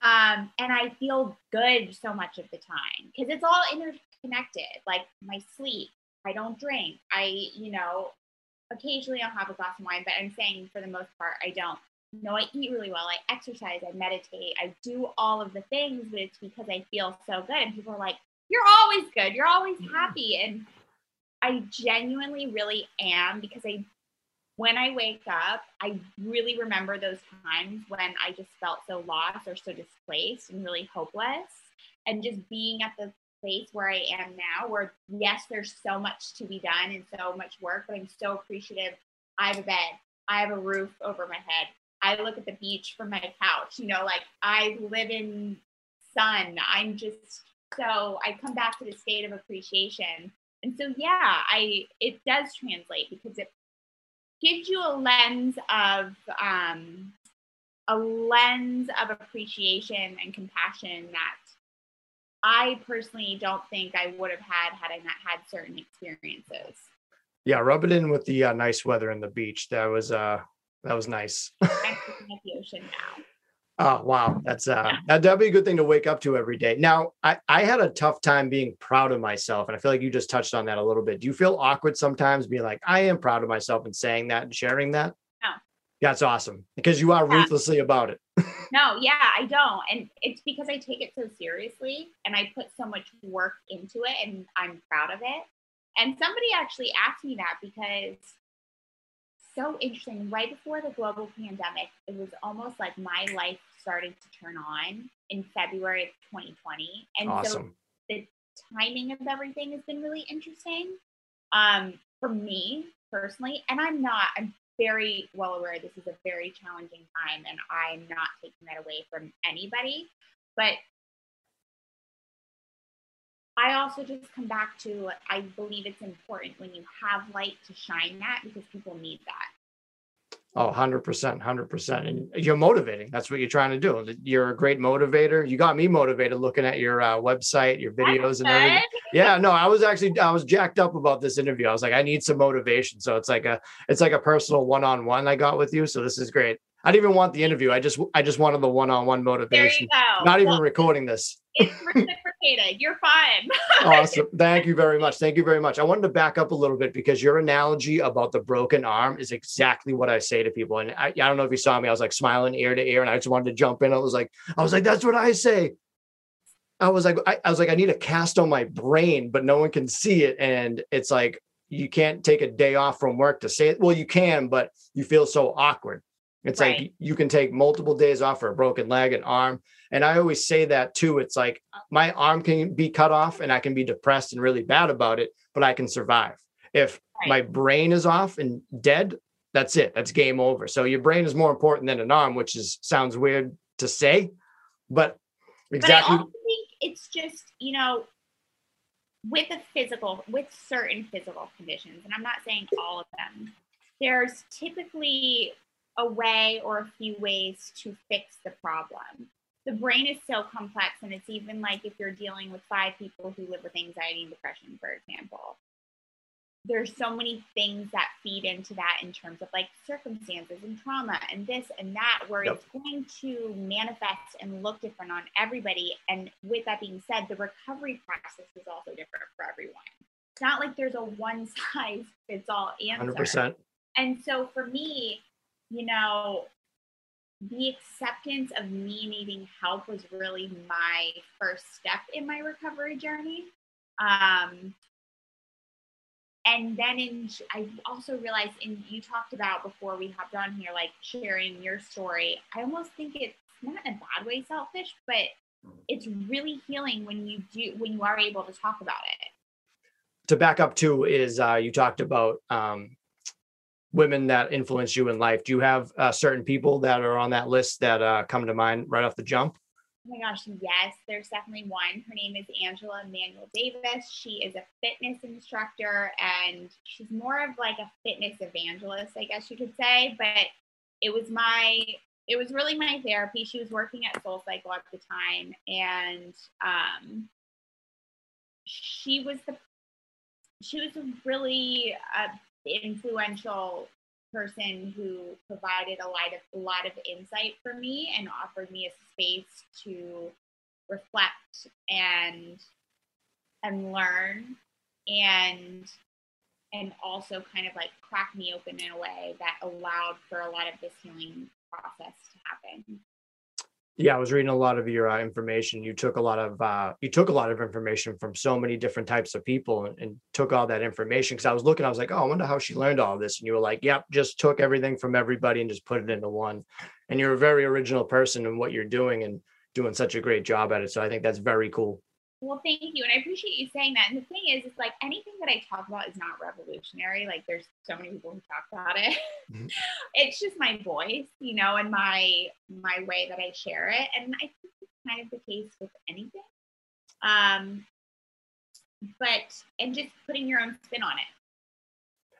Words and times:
Um, 0.02 0.50
and 0.58 0.72
I 0.72 0.90
feel 1.00 1.36
good 1.52 1.94
so 1.94 2.14
much 2.14 2.38
of 2.38 2.44
the 2.50 2.58
time 2.58 3.10
because 3.14 3.32
it's 3.32 3.42
all 3.42 3.62
interconnected. 3.72 4.62
Like 4.86 5.02
my 5.26 5.40
sleep, 5.56 5.88
I 6.24 6.32
don't 6.32 6.58
drink. 6.58 6.98
I, 7.10 7.48
you 7.54 7.72
know, 7.72 8.10
occasionally 8.72 9.20
I'll 9.22 9.36
have 9.36 9.50
a 9.50 9.54
glass 9.54 9.78
of 9.78 9.84
wine, 9.84 10.02
but 10.04 10.14
I'm 10.20 10.30
saying 10.30 10.70
for 10.72 10.80
the 10.80 10.86
most 10.86 11.08
part, 11.18 11.34
I 11.44 11.50
don't. 11.50 11.78
No, 12.22 12.36
I 12.36 12.44
eat 12.52 12.70
really 12.70 12.90
well. 12.90 13.08
I 13.08 13.16
exercise. 13.32 13.80
I 13.86 13.92
meditate. 13.96 14.54
I 14.62 14.72
do 14.82 15.08
all 15.18 15.42
of 15.42 15.52
the 15.52 15.62
things, 15.62 16.04
but 16.10 16.20
it's 16.20 16.38
because 16.38 16.66
I 16.70 16.84
feel 16.90 17.18
so 17.26 17.42
good. 17.46 17.56
And 17.56 17.74
people 17.74 17.92
are 17.92 17.98
like, 17.98 18.16
"You're 18.48 18.62
always 18.64 19.10
good. 19.12 19.34
You're 19.34 19.46
always 19.46 19.76
happy." 19.92 20.40
And 20.42 20.66
I 21.42 21.62
genuinely 21.70 22.48
really 22.48 22.88
am 23.00 23.40
because 23.40 23.62
I 23.64 23.84
when 24.56 24.78
I 24.78 24.94
wake 24.94 25.22
up, 25.26 25.62
I 25.82 26.00
really 26.22 26.58
remember 26.58 26.98
those 26.98 27.18
times 27.44 27.82
when 27.88 28.14
I 28.26 28.32
just 28.32 28.48
felt 28.58 28.78
so 28.88 29.04
lost 29.06 29.46
or 29.46 29.54
so 29.54 29.72
displaced 29.72 30.50
and 30.50 30.64
really 30.64 30.88
hopeless. 30.92 31.50
And 32.06 32.22
just 32.22 32.48
being 32.48 32.82
at 32.82 32.92
the 32.98 33.12
place 33.42 33.68
where 33.72 33.90
I 33.90 34.02
am 34.18 34.30
now, 34.36 34.68
where 34.68 34.94
yes, 35.08 35.42
there's 35.50 35.74
so 35.82 35.98
much 35.98 36.34
to 36.34 36.44
be 36.44 36.58
done 36.60 36.94
and 36.94 37.04
so 37.18 37.36
much 37.36 37.58
work, 37.60 37.84
but 37.86 37.96
I'm 37.96 38.08
so 38.08 38.34
appreciative. 38.34 38.94
I 39.38 39.48
have 39.48 39.58
a 39.58 39.62
bed, 39.62 39.98
I 40.28 40.40
have 40.40 40.50
a 40.50 40.58
roof 40.58 40.90
over 41.02 41.26
my 41.26 41.34
head. 41.34 41.68
I 42.00 42.20
look 42.22 42.38
at 42.38 42.46
the 42.46 42.52
beach 42.52 42.94
from 42.96 43.10
my 43.10 43.20
couch, 43.42 43.78
you 43.78 43.86
know, 43.86 44.04
like 44.04 44.22
I 44.42 44.78
live 44.80 45.10
in 45.10 45.58
sun. 46.14 46.56
I'm 46.66 46.96
just 46.96 47.42
so 47.76 48.18
I 48.24 48.38
come 48.40 48.54
back 48.54 48.78
to 48.78 48.84
the 48.84 48.92
state 48.92 49.24
of 49.24 49.32
appreciation 49.32 50.32
and 50.66 50.76
so 50.76 50.92
yeah, 50.96 51.42
I 51.48 51.84
it 52.00 52.20
does 52.26 52.52
translate 52.54 53.08
because 53.08 53.38
it 53.38 53.52
gives 54.42 54.68
you 54.68 54.80
a 54.80 54.96
lens 54.96 55.54
of 55.70 56.16
um, 56.42 57.12
a 57.86 57.96
lens 57.96 58.88
of 59.00 59.10
appreciation 59.10 60.16
and 60.22 60.34
compassion 60.34 61.06
that 61.12 61.36
I 62.42 62.80
personally 62.84 63.38
don't 63.40 63.62
think 63.70 63.94
I 63.94 64.14
would 64.18 64.32
have 64.32 64.40
had 64.40 64.72
had 64.72 64.90
I 64.90 64.96
not 64.96 65.14
had 65.24 65.38
certain 65.48 65.78
experiences. 65.78 66.76
Yeah, 67.44 67.60
rub 67.60 67.84
it 67.84 67.92
in 67.92 68.10
with 68.10 68.24
the 68.24 68.44
uh, 68.44 68.52
nice 68.52 68.84
weather 68.84 69.10
and 69.10 69.22
the 69.22 69.28
beach. 69.28 69.68
That 69.68 69.84
was 69.84 70.10
uh 70.10 70.40
that 70.82 70.94
was 70.94 71.06
nice. 71.06 71.52
I'm 71.60 71.68
looking 72.08 72.36
at 72.36 72.42
the 72.44 72.54
ocean 72.58 72.82
now. 72.82 73.22
Oh 73.78 74.00
wow, 74.02 74.40
that's 74.42 74.68
uh 74.68 74.90
that'd 75.06 75.38
be 75.38 75.48
a 75.48 75.50
good 75.50 75.66
thing 75.66 75.76
to 75.76 75.84
wake 75.84 76.06
up 76.06 76.20
to 76.22 76.36
every 76.38 76.56
day. 76.56 76.76
Now, 76.78 77.12
I 77.22 77.38
I 77.46 77.64
had 77.64 77.80
a 77.80 77.90
tough 77.90 78.22
time 78.22 78.48
being 78.48 78.74
proud 78.80 79.12
of 79.12 79.20
myself, 79.20 79.68
and 79.68 79.76
I 79.76 79.78
feel 79.80 79.90
like 79.90 80.00
you 80.00 80.08
just 80.08 80.30
touched 80.30 80.54
on 80.54 80.64
that 80.66 80.78
a 80.78 80.82
little 80.82 81.02
bit. 81.02 81.20
Do 81.20 81.26
you 81.26 81.34
feel 81.34 81.56
awkward 81.56 81.96
sometimes 81.96 82.46
being 82.46 82.62
like, 82.62 82.80
I 82.86 83.00
am 83.00 83.18
proud 83.18 83.42
of 83.42 83.50
myself 83.50 83.84
and 83.84 83.94
saying 83.94 84.28
that 84.28 84.44
and 84.44 84.54
sharing 84.54 84.92
that? 84.92 85.14
No. 85.42 85.50
That's 86.00 86.22
awesome 86.22 86.64
because 86.74 87.02
you 87.02 87.12
are 87.12 87.28
yeah. 87.28 87.34
ruthlessly 87.34 87.80
about 87.80 88.08
it. 88.08 88.20
no, 88.72 88.96
yeah, 88.98 89.12
I 89.38 89.44
don't, 89.44 89.82
and 89.92 90.08
it's 90.22 90.40
because 90.46 90.68
I 90.70 90.78
take 90.78 91.02
it 91.02 91.12
so 91.14 91.28
seriously 91.38 92.08
and 92.24 92.34
I 92.34 92.50
put 92.54 92.66
so 92.78 92.86
much 92.86 93.08
work 93.22 93.54
into 93.68 94.04
it, 94.04 94.26
and 94.26 94.46
I'm 94.56 94.80
proud 94.90 95.10
of 95.12 95.20
it. 95.20 95.42
And 95.98 96.16
somebody 96.18 96.46
actually 96.54 96.92
asked 97.06 97.24
me 97.24 97.36
that 97.36 97.56
because 97.62 98.16
so 99.56 99.76
interesting. 99.80 100.30
Right 100.30 100.50
before 100.50 100.80
the 100.80 100.90
global 100.90 101.28
pandemic, 101.36 101.88
it 102.06 102.14
was 102.14 102.28
almost 102.42 102.78
like 102.78 102.96
my 102.96 103.26
life 103.34 103.58
started 103.86 104.14
to 104.20 104.38
turn 104.44 104.56
on 104.56 105.08
in 105.30 105.44
February 105.54 106.02
of 106.02 106.08
2020. 106.32 107.08
And 107.20 107.30
awesome. 107.30 107.52
so 107.52 107.68
the 108.08 108.26
timing 108.76 109.12
of 109.12 109.18
everything 109.30 109.70
has 109.72 109.80
been 109.86 110.02
really 110.02 110.26
interesting 110.28 110.94
um, 111.52 111.94
for 112.18 112.28
me 112.28 112.86
personally. 113.12 113.62
And 113.68 113.80
I'm 113.80 114.02
not, 114.02 114.26
I'm 114.36 114.52
very 114.78 115.28
well 115.34 115.54
aware 115.54 115.78
this 115.78 115.96
is 115.96 116.08
a 116.08 116.14
very 116.24 116.52
challenging 116.60 117.06
time 117.14 117.44
and 117.48 117.58
I'm 117.70 118.08
not 118.08 118.28
taking 118.42 118.66
that 118.66 118.82
away 118.82 119.06
from 119.10 119.32
anybody. 119.48 120.08
But 120.56 120.74
I 123.56 123.74
also 123.74 124.02
just 124.02 124.30
come 124.34 124.46
back 124.46 124.78
to 124.80 125.10
I 125.30 125.40
believe 125.40 125.86
it's 125.86 126.02
important 126.02 126.58
when 126.58 126.74
you 126.74 126.84
have 127.02 127.22
light 127.34 127.54
to 127.68 127.74
shine 127.74 128.18
that 128.18 128.40
because 128.44 128.64
people 128.70 128.96
need 128.96 129.20
that. 129.26 129.55
Oh, 130.56 130.72
100%, 130.72 131.02
100%. 131.42 132.08
And 132.08 132.28
you're 132.34 132.56
motivating. 132.56 133.10
That's 133.10 133.30
what 133.30 133.40
you're 133.40 133.48
trying 133.48 133.72
to 133.72 133.78
do. 133.78 134.14
You're 134.22 134.50
a 134.50 134.56
great 134.56 134.78
motivator. 134.78 135.46
You 135.46 135.58
got 135.58 135.76
me 135.76 135.86
motivated 135.86 136.40
looking 136.40 136.64
at 136.64 136.78
your 136.78 137.02
uh, 137.02 137.16
website, 137.16 137.78
your 137.78 137.92
videos 137.92 138.40
and 138.40 138.48
everything. 138.48 138.82
Yeah, 139.12 139.36
no, 139.36 139.50
I 139.50 139.66
was 139.66 139.82
actually 139.82 140.18
I 140.18 140.30
was 140.30 140.44
jacked 140.44 140.78
up 140.78 140.94
about 140.94 141.20
this 141.20 141.36
interview. 141.36 141.66
I 141.66 141.72
was 141.72 141.82
like 141.82 141.92
I 141.92 142.02
need 142.02 142.22
some 142.22 142.38
motivation. 142.38 143.00
So 143.00 143.16
it's 143.16 143.28
like 143.28 143.44
a 143.44 143.60
it's 143.88 144.00
like 144.00 144.12
a 144.12 144.18
personal 144.18 144.64
one-on-one 144.64 145.28
I 145.28 145.36
got 145.36 145.58
with 145.58 145.74
you. 145.74 145.86
So 145.86 146.02
this 146.02 146.18
is 146.18 146.30
great. 146.30 146.58
I 146.86 146.92
didn't 146.92 147.06
even 147.06 147.16
want 147.16 147.32
the 147.32 147.42
interview. 147.42 147.72
I 147.72 147.80
just 147.80 147.98
I 148.14 148.22
just 148.22 148.38
wanted 148.38 148.60
the 148.60 148.68
one-on-one 148.68 149.24
motivation. 149.24 149.88
Not 150.24 150.38
even 150.38 150.52
well, 150.52 150.60
recording 150.60 151.04
this. 151.04 151.36
It's 151.56 151.72
reciprocated. 151.84 152.80
You're 152.80 152.96
fine. 152.98 153.48
awesome. 153.84 154.28
Thank 154.38 154.66
you 154.66 154.76
very 154.76 155.00
much. 155.00 155.16
Thank 155.16 155.36
you 155.36 155.42
very 155.42 155.60
much. 155.60 155.80
I 155.80 155.82
wanted 155.82 156.02
to 156.02 156.10
back 156.10 156.38
up 156.38 156.52
a 156.52 156.54
little 156.54 156.76
bit 156.76 156.92
because 156.92 157.20
your 157.20 157.40
analogy 157.40 157.98
about 157.98 158.30
the 158.30 158.38
broken 158.38 158.84
arm 158.84 159.18
is 159.18 159.32
exactly 159.32 159.94
what 159.94 160.08
I 160.08 160.20
say 160.20 160.44
to 160.44 160.50
people. 160.52 160.78
And 160.78 160.92
I, 160.92 161.08
I 161.08 161.10
don't 161.10 161.36
know 161.36 161.42
if 161.42 161.50
you 161.50 161.56
saw 161.56 161.80
me. 161.80 161.88
I 161.88 161.90
was 161.90 161.98
like 161.98 162.12
smiling 162.12 162.54
ear 162.54 162.72
to 162.72 162.88
ear, 162.88 163.00
and 163.00 163.10
I 163.10 163.16
just 163.16 163.26
wanted 163.26 163.46
to 163.46 163.56
jump 163.56 163.82
in. 163.82 163.92
I 163.92 163.98
was 163.98 164.14
like, 164.14 164.30
I 164.56 164.62
was 164.62 164.72
like, 164.72 164.84
that's 164.84 165.04
what 165.04 165.16
I 165.16 165.32
say. 165.32 165.72
I 166.78 166.90
was 166.90 167.04
like, 167.04 167.18
I, 167.26 167.38
I 167.44 167.50
was 167.50 167.58
like, 167.58 167.68
I 167.68 167.74
need 167.74 167.90
a 167.90 167.94
cast 167.94 168.38
on 168.38 168.48
my 168.48 168.62
brain, 168.62 169.30
but 169.30 169.44
no 169.44 169.58
one 169.58 169.72
can 169.72 169.88
see 169.88 170.22
it. 170.22 170.36
And 170.38 170.84
it's 170.92 171.10
like, 171.10 171.42
you 171.68 171.88
can't 171.88 172.22
take 172.22 172.42
a 172.42 172.50
day 172.50 172.76
off 172.76 173.00
from 173.00 173.18
work 173.18 173.40
to 173.40 173.48
say 173.48 173.70
it. 173.70 173.80
Well, 173.80 173.96
you 173.96 174.06
can, 174.06 174.46
but 174.46 174.70
you 174.94 175.02
feel 175.02 175.26
so 175.26 175.52
awkward. 175.56 176.04
It's 176.46 176.60
right. 176.60 176.78
like 176.78 176.92
you 176.98 177.16
can 177.16 177.28
take 177.28 177.52
multiple 177.52 177.96
days 177.96 178.22
off 178.22 178.40
for 178.40 178.48
a 178.48 178.54
broken 178.54 178.88
leg 178.88 179.12
and 179.12 179.24
arm. 179.24 179.60
And 179.90 180.04
I 180.04 180.18
always 180.18 180.46
say 180.46 180.66
that 180.66 180.94
too. 180.94 181.18
It's 181.18 181.36
like 181.36 181.60
uh. 181.74 181.80
my 181.90 182.12
arm 182.12 182.40
can 182.42 182.74
be 182.74 182.88
cut 182.88 183.10
off 183.10 183.40
and 183.40 183.52
I 183.52 183.58
can 183.58 183.74
be 183.74 183.84
depressed 183.84 184.32
and 184.32 184.40
really 184.40 184.62
bad 184.62 184.88
about 184.88 185.18
it, 185.18 185.30
but 185.54 185.64
I 185.64 185.74
can 185.74 185.88
survive. 185.88 186.36
If 186.72 187.00
right. 187.20 187.28
my 187.28 187.40
brain 187.42 187.92
is 187.92 188.06
off 188.06 188.38
and 188.38 188.62
dead, 188.80 189.16
that's 189.52 189.76
it. 189.76 189.92
That's 189.94 190.12
game 190.12 190.38
over. 190.38 190.68
So 190.68 190.84
your 190.84 191.00
brain 191.00 191.24
is 191.24 191.34
more 191.34 191.50
important 191.50 191.88
than 191.88 191.98
an 191.98 192.10
arm, 192.12 192.34
which 192.34 192.54
is 192.54 192.78
sounds 192.80 193.16
weird 193.16 193.56
to 193.78 193.88
say, 193.88 194.30
but 194.88 195.18
exactly. 195.72 196.16
But 196.16 196.22
I 196.22 196.22
also 196.22 196.32
think 196.46 196.68
it's 196.80 197.08
just, 197.08 197.44
you 197.58 197.72
know, 197.72 198.04
with 199.28 199.50
a 199.50 199.60
physical, 199.74 200.24
with 200.28 200.46
certain 200.68 201.08
physical 201.10 201.50
conditions, 201.56 202.04
and 202.04 202.12
I'm 202.14 202.22
not 202.22 202.36
saying 202.46 202.68
all 202.78 203.00
of 203.00 203.06
them, 203.16 203.52
there's 204.00 204.44
typically 204.50 205.52
a 205.98 206.06
way 206.06 206.60
or 206.64 206.78
a 206.78 206.92
few 206.98 207.16
ways 207.18 207.72
to 207.82 207.96
fix 208.08 208.36
the 208.44 208.50
problem. 208.62 209.28
The 209.64 209.72
brain 209.72 210.06
is 210.06 210.18
so 210.30 210.44
complex, 210.44 210.90
and 211.02 211.12
it's 211.12 211.28
even 211.28 211.60
like 211.60 211.84
if 211.84 211.94
you're 211.98 212.12
dealing 212.12 212.52
with 212.52 212.60
five 212.68 212.92
people 212.98 213.34
who 213.36 213.46
live 213.50 213.64
with 213.64 213.76
anxiety 213.76 214.22
and 214.22 214.30
depression, 214.30 214.78
for 214.80 214.90
example, 214.90 215.56
there's 216.68 216.94
so 216.96 217.14
many 217.14 217.44
things 217.54 217.90
that 217.92 218.08
feed 218.22 218.44
into 218.44 218.74
that 218.74 218.98
in 219.02 219.12
terms 219.12 219.40
of 219.42 219.48
like 219.52 219.68
circumstances 219.86 220.58
and 220.62 220.78
trauma 220.82 221.18
and 221.32 221.46
this 221.46 221.66
and 221.78 221.94
that 221.94 222.24
where 222.28 222.44
yep. 222.44 222.54
it's 222.54 222.66
going 222.72 223.06
to 223.20 223.54
manifest 223.56 224.36
and 224.40 224.62
look 224.62 224.80
different 224.80 225.12
on 225.12 225.22
everybody 225.38 225.94
and 226.08 226.30
with 226.42 226.64
that 226.64 226.80
being 226.80 227.02
said 227.06 227.26
the 227.28 227.36
recovery 227.36 228.00
process 228.06 228.46
is 228.56 228.66
also 228.66 228.90
different 228.90 229.24
for 229.36 229.44
everyone 229.50 229.74
it's 230.32 230.42
not 230.42 230.60
like 230.60 230.76
there's 230.76 230.94
a 230.94 231.04
one 231.04 231.48
size 231.72 232.04
fits 232.28 232.48
all 232.48 232.72
answer 232.88 233.12
100%. 233.12 233.54
and 233.96 234.18
so 234.24 234.48
for 234.52 234.66
me 234.66 235.20
you 235.70 235.84
know 235.86 236.44
the 237.50 237.68
acceptance 237.68 238.50
of 238.58 238.70
me 238.70 239.06
needing 239.08 239.46
help 239.60 239.88
was 239.88 240.00
really 240.10 240.50
my 240.68 241.10
first 241.38 241.64
step 241.74 242.00
in 242.14 242.26
my 242.26 242.38
recovery 242.38 242.96
journey. 242.96 243.44
Um, 244.00 244.74
and 246.46 246.76
then 246.76 246.98
in 247.00 247.28
i 247.54 247.66
also 247.84 248.16
realized 248.18 248.52
and 248.64 248.80
you 248.88 249.00
talked 249.00 249.32
about 249.32 249.64
before 249.64 249.96
we 249.96 250.14
hopped 250.16 250.36
on 250.36 250.52
here 250.52 250.70
like 250.72 250.90
sharing 251.00 251.60
your 251.60 251.80
story 251.80 252.40
i 252.54 252.60
almost 252.60 252.92
think 252.92 253.16
it's 253.16 253.34
not 253.62 253.84
in 253.84 253.94
a 253.94 253.96
bad 253.96 254.24
way 254.24 254.44
selfish 254.46 254.94
but 255.08 255.26
it's 255.88 256.06
really 256.28 256.60
healing 256.66 257.04
when 257.04 257.26
you 257.26 257.42
do 257.52 257.74
when 257.78 257.92
you 257.92 258.02
are 258.02 258.18
able 258.18 258.42
to 258.42 258.52
talk 258.52 258.78
about 258.80 259.02
it. 259.20 259.28
To 260.28 260.36
back 260.36 260.60
up 260.60 260.74
too 260.74 261.04
is 261.04 261.38
uh, 261.38 261.54
you 261.54 261.70
talked 261.70 262.00
about 262.00 262.42
um, 262.50 262.95
women 263.92 264.26
that 264.26 264.52
influence 264.52 264.96
you 264.96 265.08
in 265.08 265.18
life 265.18 265.44
do 265.44 265.52
you 265.52 265.60
have 265.60 265.92
uh, 265.98 266.12
certain 266.12 266.44
people 266.44 266.80
that 266.80 267.00
are 267.02 267.18
on 267.18 267.30
that 267.30 267.48
list 267.48 267.80
that 267.80 268.02
uh, 268.02 268.24
come 268.24 268.46
to 268.46 268.54
mind 268.54 268.86
right 268.88 269.04
off 269.04 269.16
the 269.16 269.22
jump 269.22 269.56
Oh 270.06 270.14
my 270.14 270.20
gosh, 270.20 270.46
yes, 270.60 270.94
there's 271.08 271.28
definitely 271.28 271.68
one. 271.68 272.04
Her 272.08 272.14
name 272.14 272.36
is 272.36 272.46
Angela 272.64 273.02
Manuel 273.04 273.48
Davis. 273.52 274.08
She 274.10 274.42
is 274.44 274.54
a 274.54 274.62
fitness 274.80 275.24
instructor 275.24 276.12
and 276.20 276.70
she's 276.84 277.10
more 277.10 277.42
of 277.42 277.50
like 277.58 277.78
a 277.78 277.90
fitness 278.04 278.36
evangelist, 278.40 279.16
I 279.16 279.24
guess 279.24 279.50
you 279.50 279.56
could 279.56 279.74
say. 279.74 280.14
But 280.16 280.46
it 281.00 281.12
was 281.12 281.28
my, 281.28 281.84
it 282.28 282.36
was 282.36 282.52
really 282.52 282.78
my 282.78 283.00
therapy. 283.04 283.44
She 283.44 283.58
was 283.58 283.70
working 283.70 284.02
at 284.06 284.22
Soul 284.22 284.42
Cycle 284.44 284.72
at 284.72 284.82
the 284.92 284.98
time. 284.98 285.52
And 285.66 286.34
um, 286.64 287.28
she 288.64 289.24
was 289.24 289.38
the, 289.46 289.56
she 290.62 290.80
was 290.80 290.96
a 290.96 291.04
really 291.24 291.96
uh, 292.16 292.28
influential 292.70 293.88
person 294.32 294.92
who 294.96 295.36
provided 295.46 295.98
a 296.00 296.08
lot 296.08 296.32
of 296.34 296.40
a 296.54 296.62
lot 296.62 296.86
of 296.86 296.92
insight 297.08 297.54
for 297.62 297.74
me 297.74 298.14
and 298.18 298.28
offered 298.42 298.70
me 298.70 298.86
a 298.86 298.92
space 299.12 299.64
to 299.84 300.30
reflect 300.88 301.68
and 301.88 302.58
and 303.62 303.92
learn 303.92 304.56
and 305.08 305.90
and 306.72 306.92
also 307.02 307.42
kind 307.54 307.66
of 307.66 307.74
like 307.76 307.90
crack 308.06 308.30
me 308.34 308.52
open 308.54 308.78
in 308.78 308.90
a 308.90 308.98
way 308.98 309.34
that 309.38 309.56
allowed 309.62 310.16
for 310.28 310.40
a 310.40 310.50
lot 310.50 310.66
of 310.72 310.78
this 310.80 310.92
healing 311.02 311.48
process 311.70 312.14
to 312.32 312.38
happen 312.44 313.00
yeah 313.96 314.14
i 314.14 314.18
was 314.18 314.32
reading 314.32 314.48
a 314.48 314.56
lot 314.56 314.78
of 314.78 314.88
your 314.88 315.08
uh, 315.08 315.20
information. 315.20 315.82
You 315.82 315.94
took 315.94 316.16
a 316.16 316.20
lot 316.20 316.38
of 316.38 316.60
uh, 316.60 316.92
you 317.00 317.10
took 317.10 317.28
a 317.28 317.32
lot 317.32 317.50
of 317.50 317.60
information 317.60 318.16
from 318.18 318.34
so 318.34 318.58
many 318.58 318.76
different 318.76 319.08
types 319.08 319.34
of 319.34 319.44
people 319.44 319.86
and, 319.86 319.98
and 319.98 320.16
took 320.32 320.52
all 320.52 320.66
that 320.66 320.82
information. 320.82 321.36
Because 321.36 321.46
i 321.46 321.52
was 321.52 321.64
looking 321.64 321.86
i 321.86 321.88
was 321.88 321.98
like 321.98 322.10
oh 322.10 322.24
i 322.24 322.26
wonder 322.26 322.46
how 322.46 322.58
she 322.58 322.74
learned 322.74 323.00
all 323.00 323.18
this. 323.18 323.40
And 323.40 323.46
you 323.46 323.54
were 323.54 323.60
like 323.60 323.80
yep 323.82 324.04
just 324.10 324.38
took 324.38 324.60
everything 324.60 324.96
from 324.96 325.14
everybody 325.14 325.60
and 325.60 325.70
just 325.70 325.86
put 325.86 326.02
it 326.02 326.10
into 326.10 326.28
one. 326.28 326.64
And 327.08 327.20
you're 327.20 327.34
a 327.34 327.38
very 327.38 327.64
original 327.64 328.04
person 328.04 328.46
in 328.46 328.58
what 328.58 328.72
you're 328.72 328.84
doing 328.84 329.22
and 329.22 329.40
doing 329.74 329.94
such 329.94 330.14
a 330.14 330.20
great 330.20 330.44
job 330.44 330.72
at 330.72 330.82
it. 330.82 330.90
So 330.90 331.02
i 331.02 331.08
think 331.08 331.22
that's 331.22 331.38
very 331.38 331.70
cool 331.70 332.00
well, 332.40 332.60
thank 332.64 332.80
you. 332.82 333.02
And 333.02 333.12
I 333.12 333.20
appreciate 333.20 333.56
you 333.56 333.68
saying 333.68 333.94
that. 333.94 334.08
And 334.10 334.18
the 334.18 334.24
thing 334.26 334.42
is, 334.50 334.64
it's 334.66 334.78
like 334.78 334.92
anything 335.02 335.32
that 335.40 335.48
I 335.48 335.62
talk 335.70 335.88
about 335.88 336.08
is 336.08 336.16
not 336.16 336.38
revolutionary. 336.40 337.26
Like 337.26 337.44
there's 337.48 337.64
so 337.84 337.96
many 337.96 338.10
people 338.10 338.32
who 338.32 338.40
talk 338.40 338.66
about 338.72 338.98
it. 338.98 339.16
Mm-hmm. 339.52 339.66
it's 340.14 340.38
just 340.38 340.56
my 340.58 340.78
voice, 340.84 341.28
you 341.40 341.54
know, 341.54 341.76
and 341.76 341.90
my 341.90 342.46
my 342.68 343.04
way 343.06 343.26
that 343.30 343.38
I 343.38 343.52
share 343.54 343.88
it. 343.88 344.08
And 344.18 344.34
I 344.34 344.46
think 344.46 344.74
it's 344.82 344.92
kind 345.08 345.22
of 345.22 345.30
the 345.30 345.40
case 345.50 345.72
with 345.80 345.90
anything. 346.08 346.42
Um, 347.22 347.86
but 349.18 349.62
and 349.80 349.94
just 349.94 350.08
putting 350.26 350.46
your 350.46 350.60
own 350.60 350.76
spin 350.84 351.02
on 351.02 351.12
it. 351.12 351.24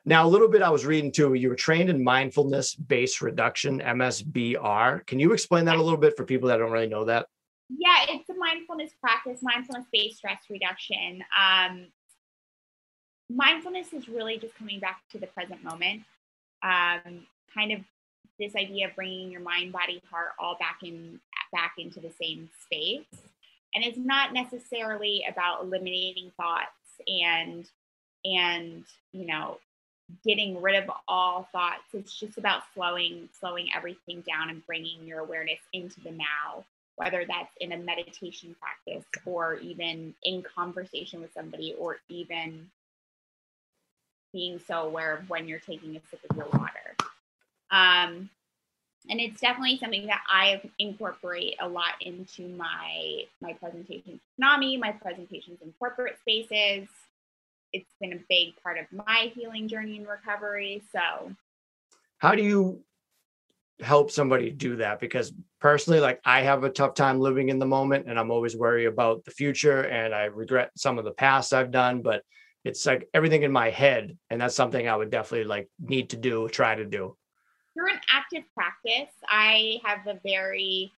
Now, 0.05 0.25
a 0.25 0.29
little 0.29 0.47
bit 0.47 0.61
I 0.61 0.69
was 0.69 0.85
reading 0.85 1.11
too, 1.11 1.33
you 1.33 1.49
were 1.49 1.55
trained 1.55 1.89
in 1.89 2.01
mindfulness 2.01 2.75
based 2.75 3.21
reduction, 3.21 3.81
MSBR. 3.81 5.05
Can 5.05 5.19
you 5.19 5.33
explain 5.33 5.65
that 5.65 5.75
a 5.75 5.83
little 5.83 5.99
bit 5.99 6.15
for 6.15 6.23
people 6.23 6.47
that 6.47 6.57
don't 6.57 6.71
really 6.71 6.87
know 6.87 7.03
that? 7.05 7.27
Yeah, 7.69 8.05
it's 8.09 8.29
a 8.29 8.33
mindfulness 8.33 8.91
practice, 9.01 9.39
mindfulness 9.41 9.85
based 9.91 10.17
stress 10.17 10.41
reduction. 10.49 11.23
Um, 11.37 11.87
mindfulness 13.29 13.91
is 13.93 14.07
really 14.07 14.37
just 14.37 14.55
coming 14.55 14.79
back 14.79 15.01
to 15.11 15.19
the 15.19 15.27
present 15.27 15.63
moment. 15.63 16.03
Um, 16.63 17.27
kind 17.53 17.73
of 17.73 17.81
this 18.39 18.55
idea 18.55 18.87
of 18.87 18.95
bringing 18.95 19.31
your 19.31 19.41
mind, 19.41 19.73
body, 19.73 20.01
heart 20.09 20.29
all 20.39 20.55
back 20.59 20.79
in 20.83 21.19
back 21.51 21.73
into 21.77 21.99
the 21.99 22.11
same 22.21 22.49
space. 22.63 23.05
And 23.75 23.83
it's 23.83 23.97
not 23.97 24.33
necessarily 24.33 25.25
about 25.29 25.63
eliminating 25.63 26.31
thoughts 26.37 26.71
and 27.07 27.69
and 28.23 28.83
you 29.11 29.25
know 29.25 29.59
getting 30.25 30.61
rid 30.61 30.81
of 30.81 30.89
all 31.07 31.49
thoughts. 31.51 31.83
It's 31.93 32.17
just 32.17 32.37
about 32.37 32.63
slowing 32.73 33.27
slowing 33.37 33.67
everything 33.75 34.21
down 34.21 34.49
and 34.49 34.65
bringing 34.65 35.05
your 35.05 35.19
awareness 35.19 35.59
into 35.73 35.99
the 35.99 36.11
now 36.11 36.63
whether 36.97 37.23
that's 37.27 37.51
in 37.61 37.71
a 37.71 37.77
meditation 37.77 38.55
practice 38.59 39.05
or 39.25 39.55
even 39.55 40.13
in 40.23 40.43
conversation 40.43 41.21
with 41.21 41.31
somebody 41.33 41.73
or 41.79 41.97
even 42.09 42.69
being 44.33 44.59
so 44.67 44.81
aware 44.81 45.15
of 45.15 45.29
when 45.29 45.47
you're 45.47 45.59
taking 45.59 45.95
a 45.95 46.01
sip 46.09 46.19
of 46.29 46.35
your 46.35 46.47
water. 46.47 46.95
Um, 47.71 48.29
and 49.09 49.19
it's 49.19 49.39
definitely 49.39 49.77
something 49.77 50.07
that 50.07 50.21
I 50.29 50.61
incorporate 50.79 51.55
a 51.61 51.67
lot 51.67 51.93
into 52.01 52.47
my 52.49 53.23
my 53.41 53.53
presentations 53.53 54.19
NAMI, 54.37 54.77
my 54.77 54.91
presentations 54.91 55.59
in 55.61 55.73
corporate 55.79 56.17
spaces. 56.19 56.89
It's 57.73 57.93
been 58.01 58.13
a 58.13 58.19
big 58.27 58.61
part 58.63 58.77
of 58.77 58.85
my 58.91 59.31
healing 59.35 59.67
journey 59.67 59.97
and 59.97 60.07
recovery. 60.07 60.81
So, 60.91 61.31
how 62.17 62.33
do 62.35 62.41
you 62.41 62.81
help 63.79 64.09
somebody 64.09 64.49
do 64.49 64.77
that 64.77 64.99
because 64.99 65.31
personally 65.59 65.99
like 65.99 66.19
i 66.25 66.41
have 66.41 66.63
a 66.63 66.69
tough 66.69 66.95
time 66.95 67.19
living 67.19 67.49
in 67.49 67.59
the 67.59 67.65
moment 67.65 68.07
and 68.07 68.17
i'm 68.17 68.31
always 68.31 68.55
worried 68.55 68.85
about 68.85 69.23
the 69.23 69.31
future 69.31 69.81
and 69.81 70.15
i 70.15 70.23
regret 70.23 70.71
some 70.75 70.97
of 70.97 71.05
the 71.05 71.11
past 71.11 71.53
i've 71.53 71.69
done 71.69 72.01
but 72.01 72.23
it's 72.65 72.85
like 72.85 73.07
everything 73.13 73.43
in 73.43 73.51
my 73.51 73.69
head 73.69 74.17
and 74.31 74.41
that's 74.41 74.55
something 74.55 74.87
i 74.87 74.95
would 74.95 75.11
definitely 75.11 75.45
like 75.45 75.69
need 75.79 76.09
to 76.09 76.17
do 76.17 76.49
try 76.49 76.73
to 76.73 76.85
do. 76.85 77.15
Through 77.75 77.91
an 77.91 77.99
active 78.11 78.43
practice 78.55 79.13
i 79.29 79.79
have 79.83 80.07
a 80.07 80.19
very 80.23 80.91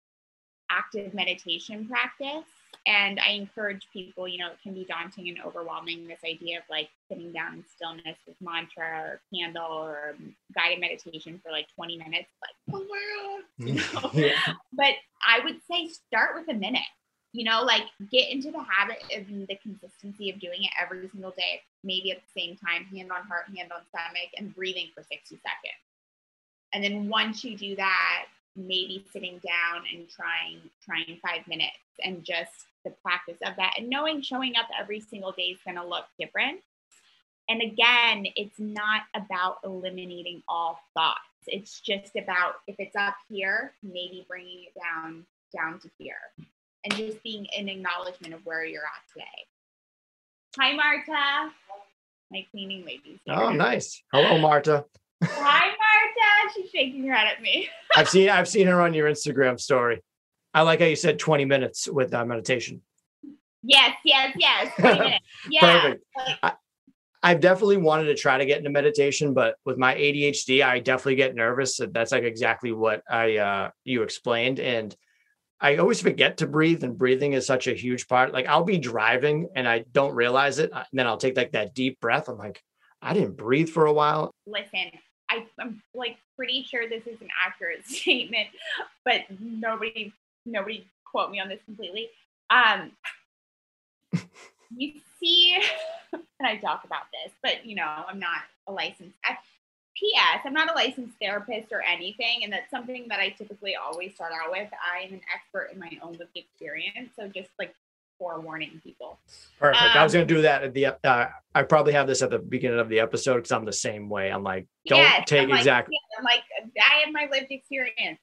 active 0.70 1.14
meditation 1.14 1.88
practice 1.88 2.46
and 2.88 3.20
I 3.20 3.32
encourage 3.32 3.88
people, 3.92 4.28
you 4.28 4.38
know, 4.38 4.48
it 4.48 4.62
can 4.64 4.74
be 4.74 4.86
daunting 4.86 5.28
and 5.28 5.40
overwhelming 5.46 6.08
this 6.08 6.22
idea 6.26 6.60
of 6.60 6.64
like 6.70 6.90
sitting 7.10 7.32
down 7.32 7.56
in 7.56 7.64
stillness 7.76 8.18
with 8.28 8.36
mantra 8.42 9.02
or 9.02 9.22
candle 9.34 9.72
or 9.72 10.16
guided 10.54 10.80
meditation 10.80 11.40
for 11.44 11.52
like 11.52 11.68
20 11.76 11.98
minutes, 11.98 12.30
like, 12.42 12.76
oh 12.76 12.86
my 12.90 13.44
God, 13.60 13.68
you 13.68 13.74
know? 13.76 14.12
yeah. 14.14 14.54
But 14.74 14.94
I 15.26 15.44
would 15.44 15.60
say 15.70 15.90
start 15.90 16.36
with 16.36 16.48
a 16.50 16.58
minute, 16.58 16.82
you 17.34 17.44
know, 17.44 17.64
like 17.64 17.84
get 18.12 18.30
into 18.30 18.52
the 18.52 18.64
habit 18.64 19.04
of 19.16 19.28
the 19.28 19.56
consistency 19.62 20.30
of 20.30 20.40
doing 20.40 20.64
it 20.64 20.72
every 20.82 21.08
single 21.10 21.32
day, 21.32 21.62
maybe 21.84 22.12
at 22.12 22.18
the 22.18 22.42
same 22.42 22.58
time, 22.58 22.86
hand 22.86 23.12
on 23.12 23.28
heart, 23.28 23.46
hand 23.56 23.72
on 23.72 23.82
stomach, 23.90 24.32
and 24.38 24.56
breathing 24.56 24.88
for 24.94 25.04
60 25.04 25.36
seconds. 25.36 25.84
And 26.74 26.84
then 26.84 27.10
once 27.10 27.44
you 27.44 27.58
do 27.58 27.76
that, 27.78 28.26
maybe 28.58 29.06
sitting 29.14 29.40
down 29.46 29.84
and 29.94 30.10
trying 30.10 30.60
trying 30.84 31.20
five 31.22 31.48
minutes 31.48 31.78
and 32.04 32.24
just 32.24 32.66
the 32.84 32.92
practice 33.04 33.38
of 33.46 33.56
that 33.56 33.74
and 33.78 33.90
knowing 33.90 34.22
showing 34.22 34.54
up 34.56 34.68
every 34.78 35.00
single 35.00 35.32
day 35.32 35.50
is 35.50 35.60
going 35.64 35.78
to 35.78 35.86
look 35.86 36.06
different 36.20 36.60
and 37.50 37.62
again 37.62 38.25
it's 38.36 38.60
not 38.60 39.01
about 39.16 39.58
eliminating 39.63 40.44
all 40.48 40.80
thoughts. 40.94 41.20
It's 41.48 41.80
just 41.80 42.16
about 42.16 42.56
if 42.68 42.75
it's 42.80 42.96
up 42.96 43.16
here 43.30 43.74
maybe 43.84 44.25
bringing 44.27 44.66
it 44.66 44.80
down 44.80 45.25
down 45.56 45.80
to 45.80 45.89
here. 45.98 46.16
And 46.84 46.96
just 46.96 47.22
being 47.24 47.48
an 47.58 47.68
acknowledgement 47.70 48.34
of 48.34 48.46
where 48.46 48.66
you're 48.66 48.84
at 48.84 49.12
today. 49.13 49.25
Hi 50.60 50.74
marta. 50.74 51.51
My 52.32 52.46
cleaning 52.51 52.86
ladies 52.86 53.20
oh 53.30 53.51
nice. 53.51 54.01
Hello 54.12 54.38
marta. 54.38 54.86
Hi 55.24 55.68
marta. 55.68 56.54
She's 56.54 56.70
shaking 56.70 57.08
her 57.08 57.16
head 57.16 57.27
at 57.36 57.42
me. 57.42 57.70
I've 57.96 58.10
seen 58.10 58.30
i've 58.30 58.48
seen 58.48 58.68
her 58.68 58.82
on 58.82 58.94
your 58.94 59.10
instagram 59.10 59.60
story. 59.60 60.01
I 60.54 60.62
like 60.62 60.80
how 60.80 60.86
you 60.86 60.96
said 60.96 61.20
20 61.20 61.46
minutes 61.46 61.88
with 61.88 62.13
uh, 62.13 62.25
meditation. 62.25 62.82
Yes 63.63 63.96
yes 64.04 64.36
yes. 64.38 64.74
20 64.80 65.00
minutes. 65.00 65.25
Yeah 65.50 65.82
Perfect. 65.82 66.04
I, 66.44 66.54
I've 67.24 67.40
definitely 67.40 67.78
wanted 67.78 68.06
to 68.06 68.16
try 68.16 68.38
to 68.38 68.46
get 68.46 68.60
into 68.60 68.70
meditation, 68.70 69.34
but 69.34 69.56
with 69.66 69.78
my 69.78 69.96
ADHD, 69.96 70.64
I 70.64 70.80
definitely 70.80 71.16
get 71.16 71.36
nervous. 71.36 71.80
That's 71.92 72.12
like 72.12 72.24
exactly 72.24 72.72
what 72.72 73.02
I 73.10 73.38
uh, 73.38 73.70
you 73.84 74.04
explained, 74.04 74.60
and 74.60 74.96
I 75.60 75.78
always 75.78 76.02
forget 76.02 76.38
to 76.38 76.48
breathe, 76.48 76.84
and 76.84 76.98
breathing 76.98 77.34
is 77.34 77.46
such 77.46 77.68
a 77.68 77.74
huge 77.74 78.08
part. 78.08 78.34
Like 78.34 78.46
I'll 78.46 78.64
be 78.64 78.78
driving 78.78 79.50
and 79.56 79.68
I 79.68 79.86
don't 79.92 80.14
realize 80.14 80.60
it, 80.60 80.72
and 80.72 80.86
then 80.94 81.08
I'll 81.08 81.18
take 81.18 81.36
like 81.36 81.54
that 81.54 81.74
deep 81.74 82.00
breath. 82.00 82.30
I'm 82.30 82.38
like, 82.38 82.62
I 83.02 83.14
didn't 83.14 83.38
breathe 83.38 83.70
for 83.70 83.86
a 83.86 83.94
while. 83.94 84.32
Listen, 84.46 84.92
I, 85.30 85.46
I'm 85.60 85.82
like 85.96 86.18
pretty 86.36 86.64
sure 86.64 86.88
this 86.88 87.08
is 87.08 87.20
an 87.22 87.30
accurate 87.46 87.86
statement, 87.88 88.48
but 89.04 89.22
nobody 89.40 90.14
nobody 90.46 90.88
quote 91.06 91.32
me 91.32 91.40
on 91.40 91.50
this 91.50 91.60
completely. 91.66 92.10
Um, 92.50 92.92
you 94.76 94.94
see, 95.20 95.58
and 96.14 96.48
I 96.48 96.58
talk 96.58 96.84
about 96.84 97.04
this, 97.12 97.34
but 97.42 97.66
you 97.66 97.76
know, 97.76 97.86
I'm 97.86 98.20
not 98.20 98.42
a 98.68 98.72
licensed. 98.72 99.16
I, 99.24 99.38
P.S. 99.96 100.42
I'm 100.46 100.54
not 100.54 100.70
a 100.70 100.74
licensed 100.74 101.16
therapist 101.20 101.72
or 101.72 101.82
anything, 101.82 102.44
and 102.44 102.54
that's 102.54 102.70
something 102.70 103.08
that 103.10 103.20
I 103.20 103.30
typically 103.30 103.76
always 103.76 104.14
start 104.14 104.32
out 104.32 104.52
with. 104.52 104.70
I 104.74 105.06
am 105.06 105.14
an 105.14 105.22
expert 105.34 105.72
in 105.74 105.80
my 105.80 105.92
own 106.04 106.14
lived 106.14 106.36
experience, 106.36 107.10
so 107.16 107.28
just 107.28 107.50
like 107.58 107.74
forewarning 108.20 108.82
people. 108.84 109.20
Perfect. 109.60 109.82
Um, 109.82 109.98
I 109.98 110.04
was 110.04 110.14
going 110.14 110.28
to 110.28 110.34
do 110.34 110.42
that 110.44 110.64
at 110.64 110.74
the. 110.74 110.88
Uh, 111.04 111.30
I 111.56 111.64
probably 111.64 111.94
have 111.94 112.08
this 112.08 112.22
at 112.22 112.30
the 112.30 112.40
beginning 112.40 112.80
of 112.80 112.90
the 112.90 113.00
episode 113.00 113.36
because 113.36 113.52
I'm 113.52 113.66
the 113.66 113.74
same 113.74 114.10
way. 114.10 114.32
I'm 114.32 114.44
like, 114.44 114.68
don't 114.88 115.00
yes, 115.00 115.24
take 115.28 115.44
I'm 115.44 115.50
like, 115.50 115.60
exactly. 115.60 115.96
Yeah, 115.96 116.20
I'm 116.20 116.24
like, 116.24 116.44
I 116.80 117.06
have 117.06 117.14
my 117.14 117.28
lived 117.32 117.52
experience. 117.52 118.20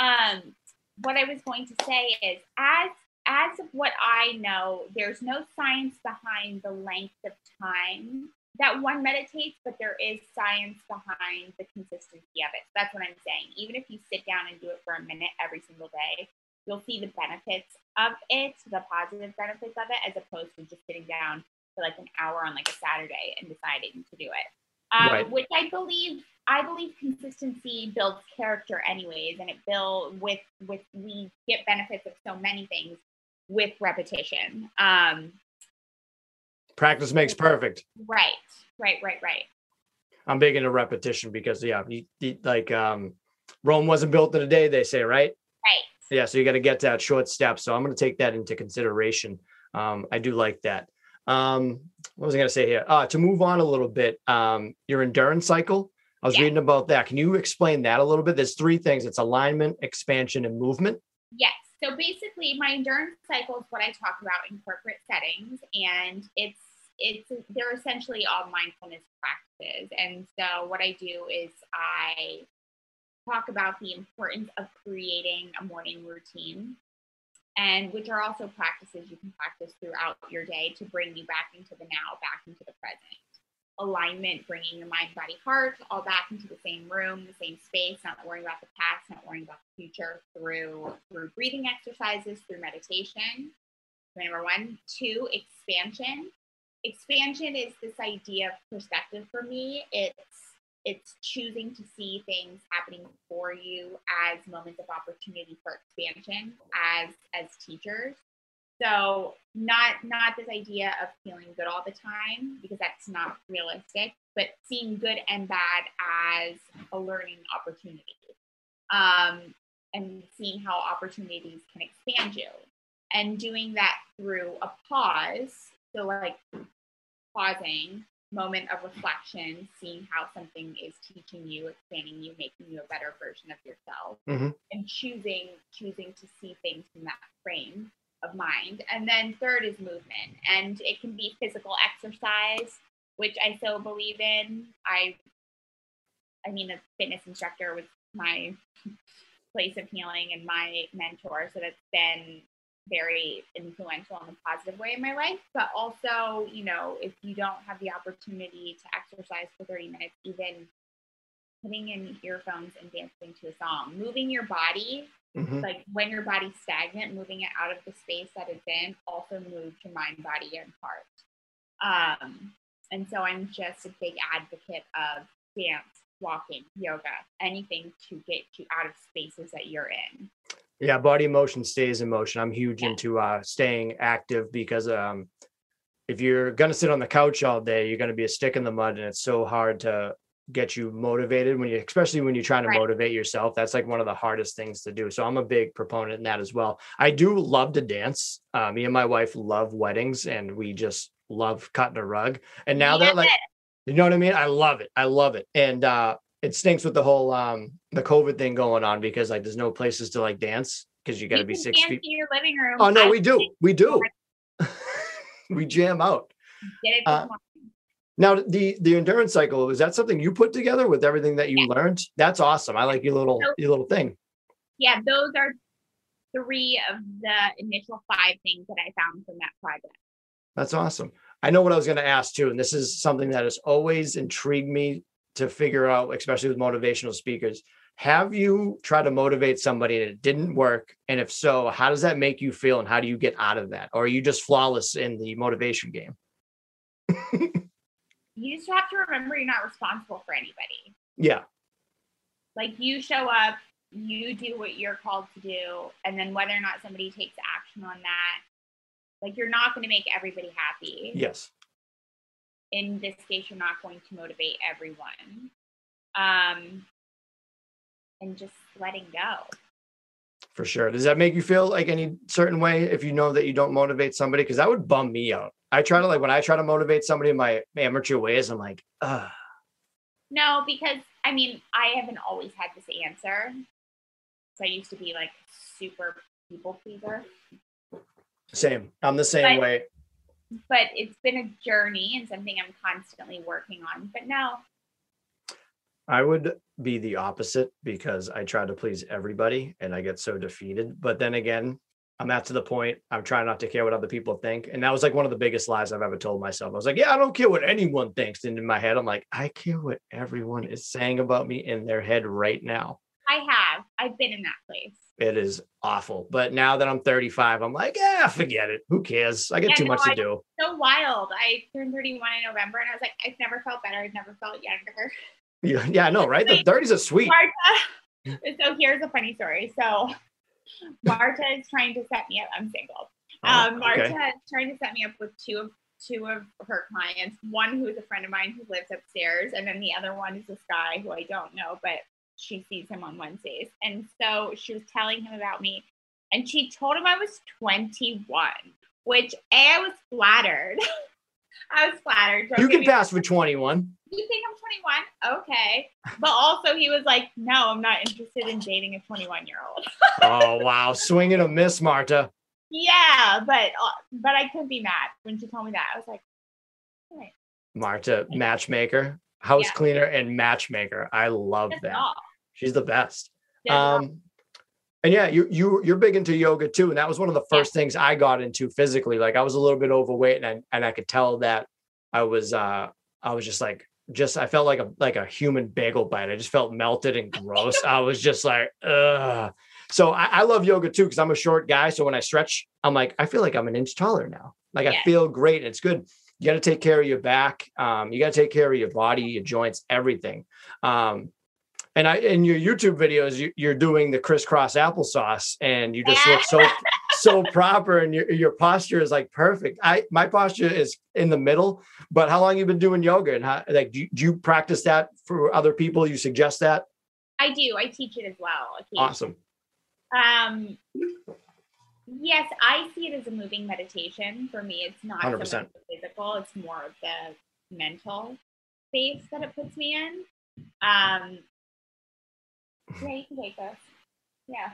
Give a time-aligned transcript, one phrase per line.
[0.00, 0.54] Um,
[1.02, 2.90] what I was going to say is, as
[3.26, 9.02] as of what I know, there's no science behind the length of time that one
[9.02, 12.62] meditates, but there is science behind the consistency of it.
[12.68, 13.54] So that's what I'm saying.
[13.56, 16.28] Even if you sit down and do it for a minute every single day,
[16.66, 20.84] you'll see the benefits of it, the positive benefits of it, as opposed to just
[20.86, 21.42] sitting down
[21.74, 24.48] for like an hour on like a Saturday and deciding to do it.
[24.92, 25.30] Um, right.
[25.30, 31.30] Which I believe, I believe consistency builds character, anyways, and it build with with we
[31.48, 32.98] get benefits of so many things
[33.48, 34.70] with repetition.
[34.78, 35.32] Um,
[36.76, 37.84] Practice makes perfect.
[38.08, 38.32] Right,
[38.78, 39.44] right, right, right.
[40.26, 43.14] I'm big into repetition because yeah, you, you, like um,
[43.64, 45.32] Rome wasn't built in a day, they say, right?
[45.64, 45.82] Right.
[46.10, 47.58] Yeah, so you got to get that short step.
[47.58, 49.38] So I'm going to take that into consideration.
[49.74, 50.88] Um, I do like that.
[51.26, 51.80] Um,
[52.16, 52.84] what was I going to say here?
[52.86, 55.90] Uh, to move on a little bit, um, your endurance cycle.
[56.22, 56.42] I was yeah.
[56.42, 57.06] reading about that.
[57.06, 58.36] Can you explain that a little bit?
[58.36, 61.00] There's three things: it's alignment, expansion, and movement.
[61.36, 61.52] Yes.
[61.82, 66.58] So basically, my endurance cycle is what I talk about in corporate settings, and it's
[66.98, 69.90] it's they're essentially all mindfulness practices.
[69.96, 72.42] And so what I do is I
[73.28, 76.76] talk about the importance of creating a morning routine
[77.56, 81.52] and which are also practices you can practice throughout your day to bring you back
[81.56, 83.31] into the now, back into the present.
[83.78, 87.98] Alignment, bringing your mind, body, heart all back into the same room, the same space,
[88.04, 92.60] not worrying about the past, not worrying about the future through through breathing exercises, through
[92.60, 93.50] meditation.
[94.14, 96.30] Number one, two, expansion
[96.84, 99.84] expansion is this idea of perspective for me.
[99.92, 100.14] It's
[100.84, 107.10] it's choosing to see things happening for you as moments of opportunity for expansion as
[107.34, 108.16] as teachers.
[108.82, 114.12] So not not this idea of feeling good all the time because that's not realistic,
[114.34, 115.84] but seeing good and bad
[116.48, 116.56] as
[116.92, 118.02] a learning opportunity.
[118.90, 119.54] Um,
[119.94, 122.48] and seeing how opportunities can expand you
[123.12, 125.52] and doing that through a pause
[125.94, 126.36] so like
[127.36, 132.86] pausing, moment of reflection, seeing how something is teaching you, expanding you, making you a
[132.86, 134.56] better version of yourself, mm-hmm.
[134.72, 137.90] and choosing choosing to see things from that frame
[138.22, 138.84] of mind.
[138.92, 142.78] And then third is movement, and it can be physical exercise,
[143.16, 144.66] which I so believe in.
[144.86, 145.16] I
[146.46, 148.54] I mean, a fitness instructor was my
[149.52, 152.42] place of healing and my mentor, so that's been
[152.88, 155.38] very influential in a positive way in my life.
[155.54, 160.14] But also, you know, if you don't have the opportunity to exercise for 30 minutes,
[160.24, 160.66] even
[161.62, 165.60] putting in earphones and dancing to a song, moving your body, mm-hmm.
[165.60, 169.40] like when your body's stagnant, moving it out of the space that it's in, also
[169.40, 172.20] moves your mind, body, and heart.
[172.22, 172.52] Um,
[172.90, 177.02] and so I'm just a big advocate of dance, walking, yoga,
[177.40, 180.28] anything to get you out of spaces that you're in.
[180.80, 182.40] Yeah, body motion stays in motion.
[182.40, 182.90] I'm huge yeah.
[182.90, 185.28] into uh, staying active because um,
[186.08, 188.64] if you're gonna sit on the couch all day, you're gonna be a stick in
[188.64, 190.14] the mud, and it's so hard to
[190.50, 192.78] get you motivated when you, especially when you're trying to right.
[192.78, 193.54] motivate yourself.
[193.54, 195.10] That's like one of the hardest things to do.
[195.10, 196.80] So I'm a big proponent in that as well.
[196.98, 198.40] I do love to dance.
[198.52, 202.40] Uh, me and my wife love weddings, and we just love cutting a rug.
[202.66, 203.06] And now yeah.
[203.06, 203.30] that like,
[203.86, 204.34] you know what I mean?
[204.34, 204.90] I love it.
[204.96, 205.46] I love it.
[205.54, 209.42] And uh, it stinks with the whole um the COVID thing going on because like
[209.44, 212.00] there's no places to like dance because you got to be six feet.
[212.02, 212.76] in your living room.
[212.80, 214.00] Oh no, I we do, we do.
[215.52, 216.32] We jam out.
[217.06, 217.26] Uh.
[218.18, 221.60] Now the the endurance cycle was that something you put together with everything that you
[221.60, 221.74] Yeah.
[221.74, 222.00] learned?
[222.16, 222.76] That's awesome.
[222.76, 224.16] I like your little So- your little thing.
[224.78, 225.52] Yeah, those are
[226.34, 229.96] three of the initial five things that I found from that project.
[230.56, 231.12] That's awesome.
[231.42, 233.58] I know what I was going to ask too, and this is something that has
[233.58, 235.02] always intrigued me
[235.36, 237.62] to figure out, especially with motivational speakers.
[237.96, 240.94] Have you tried to motivate somebody and it didn't work?
[241.08, 243.58] And if so, how does that make you feel and how do you get out
[243.58, 243.90] of that?
[243.92, 246.16] Or are you just flawless in the motivation game?
[248.42, 250.94] You just have to remember you're not responsible for anybody.
[251.16, 251.42] Yeah,
[252.56, 253.56] Like you show up,
[253.90, 257.84] you do what you're called to do, and then whether or not somebody takes action
[257.84, 258.40] on that,
[259.20, 261.12] like you're not going to make everybody happy.
[261.14, 261.50] yes.
[262.72, 265.50] in this case, you're not going to motivate everyone.
[266.14, 266.86] Um,
[268.20, 269.46] and just letting go.
[270.54, 270.90] For sure.
[270.90, 273.72] Does that make you feel like any certain way if you know that you don't
[273.72, 274.42] motivate somebody?
[274.42, 275.52] Because that would bum me out.
[275.72, 278.58] I try to like when I try to motivate somebody in my amateur ways, I'm
[278.58, 279.28] like, uh
[280.30, 283.52] No, because I mean, I haven't always had this answer.
[284.56, 285.30] So I used to be like
[285.78, 286.16] super
[286.50, 287.24] people pleaser,
[288.52, 288.92] same.
[289.02, 289.82] I'm the same But- way.
[290.68, 294.10] but it's been a journey and something I'm constantly working on.
[294.12, 294.58] But now
[296.06, 300.36] I would be the opposite because I try to please everybody and I get so
[300.36, 301.00] defeated.
[301.00, 301.78] But then again,
[302.18, 304.68] I'm at to the point I'm trying not to care what other people think.
[304.72, 306.72] And that was like one of the biggest lies I've ever told myself.
[306.72, 308.44] I was like, yeah, I don't care what anyone thinks.
[308.44, 311.84] And in my head, I'm like, I care what everyone is saying about me in
[311.86, 312.98] their head right now.
[313.28, 313.84] I have.
[313.98, 314.94] I've been in that place.
[315.18, 316.26] It is awful.
[316.30, 318.82] But now that I'm 35, I'm like, yeah, forget it.
[318.88, 319.50] Who cares?
[319.50, 320.42] I get Yeah, too no, much to I- do.
[320.60, 321.30] So wild.
[321.36, 323.98] I turned 31 in November and I was like, I've never felt better.
[323.98, 325.12] I've never felt younger.
[325.62, 326.46] Yeah, yeah, I know, right?
[326.46, 327.30] The 30s are sweet.
[328.24, 329.72] So here's a funny story.
[329.76, 330.08] So
[331.04, 332.48] Marta is trying to set me up.
[332.56, 333.10] I'm single.
[333.44, 334.14] Oh, Um, Marta okay.
[334.14, 335.70] is trying to set me up with two of
[336.06, 337.38] two of her clients.
[337.50, 340.36] One who is a friend of mine who lives upstairs, and then the other one
[340.36, 342.00] is this guy who I don't know, but
[342.36, 343.68] she sees him on Wednesdays.
[343.82, 345.84] And so she was telling him about me,
[346.32, 348.26] and she told him I was 21,
[349.04, 350.78] which a I was flattered.
[351.74, 352.48] I was flattered.
[352.50, 353.88] Don't You can pass for 21.
[354.10, 355.40] you think I'm 21?
[355.42, 355.88] Okay.
[356.20, 359.86] But also, he was like, no, I'm not interested in dating a 21 year old.
[360.22, 360.92] Oh, wow.
[360.92, 362.30] Swing and a miss, Marta.
[362.70, 365.86] yeah, but uh, but I couldn't be mad when she told me that.
[365.94, 366.20] I was like,
[367.10, 367.32] right,
[367.74, 369.72] Marta, matchmaker, house Yeah.
[369.72, 371.08] cleaner, and matchmaker.
[371.12, 371.94] I love that's that.
[371.96, 372.14] all.
[372.52, 373.30] She's the best.
[373.64, 374.16] That's all.
[375.04, 377.44] And yeah, you you you're big into yoga too, and that was one of the
[377.50, 377.58] Yeah.
[377.58, 379.18] first things I got into physically.
[379.18, 381.66] Like I was a little bit overweight, and I, and I could tell that
[382.12, 382.88] I was uh
[383.22, 386.30] I was just like just I felt like a like a human bagel bite.
[386.30, 387.82] I just felt melted and gross.
[387.84, 389.52] I was just like, ugh.
[389.90, 391.90] So I, I love yoga too because I'm a short guy.
[391.90, 394.54] So when I stretch, I'm like, I feel like I'm an inch taller now.
[394.72, 395.58] Like I feel great.
[395.58, 396.06] And it's good.
[396.38, 397.70] You got to take care of your back.
[397.78, 400.44] Um, you got to take care of your body, your joints, everything.
[400.82, 401.30] Um,
[401.94, 406.26] and I in your YouTube videos, you, you're doing the crisscross applesauce, and you just
[406.26, 406.32] Yeah.
[406.34, 406.66] look so
[407.20, 409.78] so proper, and your your posture is like perfect.
[409.82, 411.82] I my posture is in the middle.
[412.10, 414.82] But how long you been doing yoga, and how like do you, do you practice
[414.84, 416.06] that for other people?
[416.06, 416.84] You suggest that?
[417.38, 417.76] I do.
[417.76, 418.78] I teach it as well.
[418.96, 419.36] Awesome.
[420.14, 420.78] Um,
[422.06, 424.48] yes, I see it as a moving meditation.
[424.50, 425.38] For me, it's not so 100%.
[425.38, 427.34] much the physical; it's more of the
[427.76, 428.36] mental
[428.88, 430.24] space that it puts me in.
[430.82, 431.38] Um,
[433.00, 433.76] yeah, you can take this.
[434.48, 434.72] Yeah.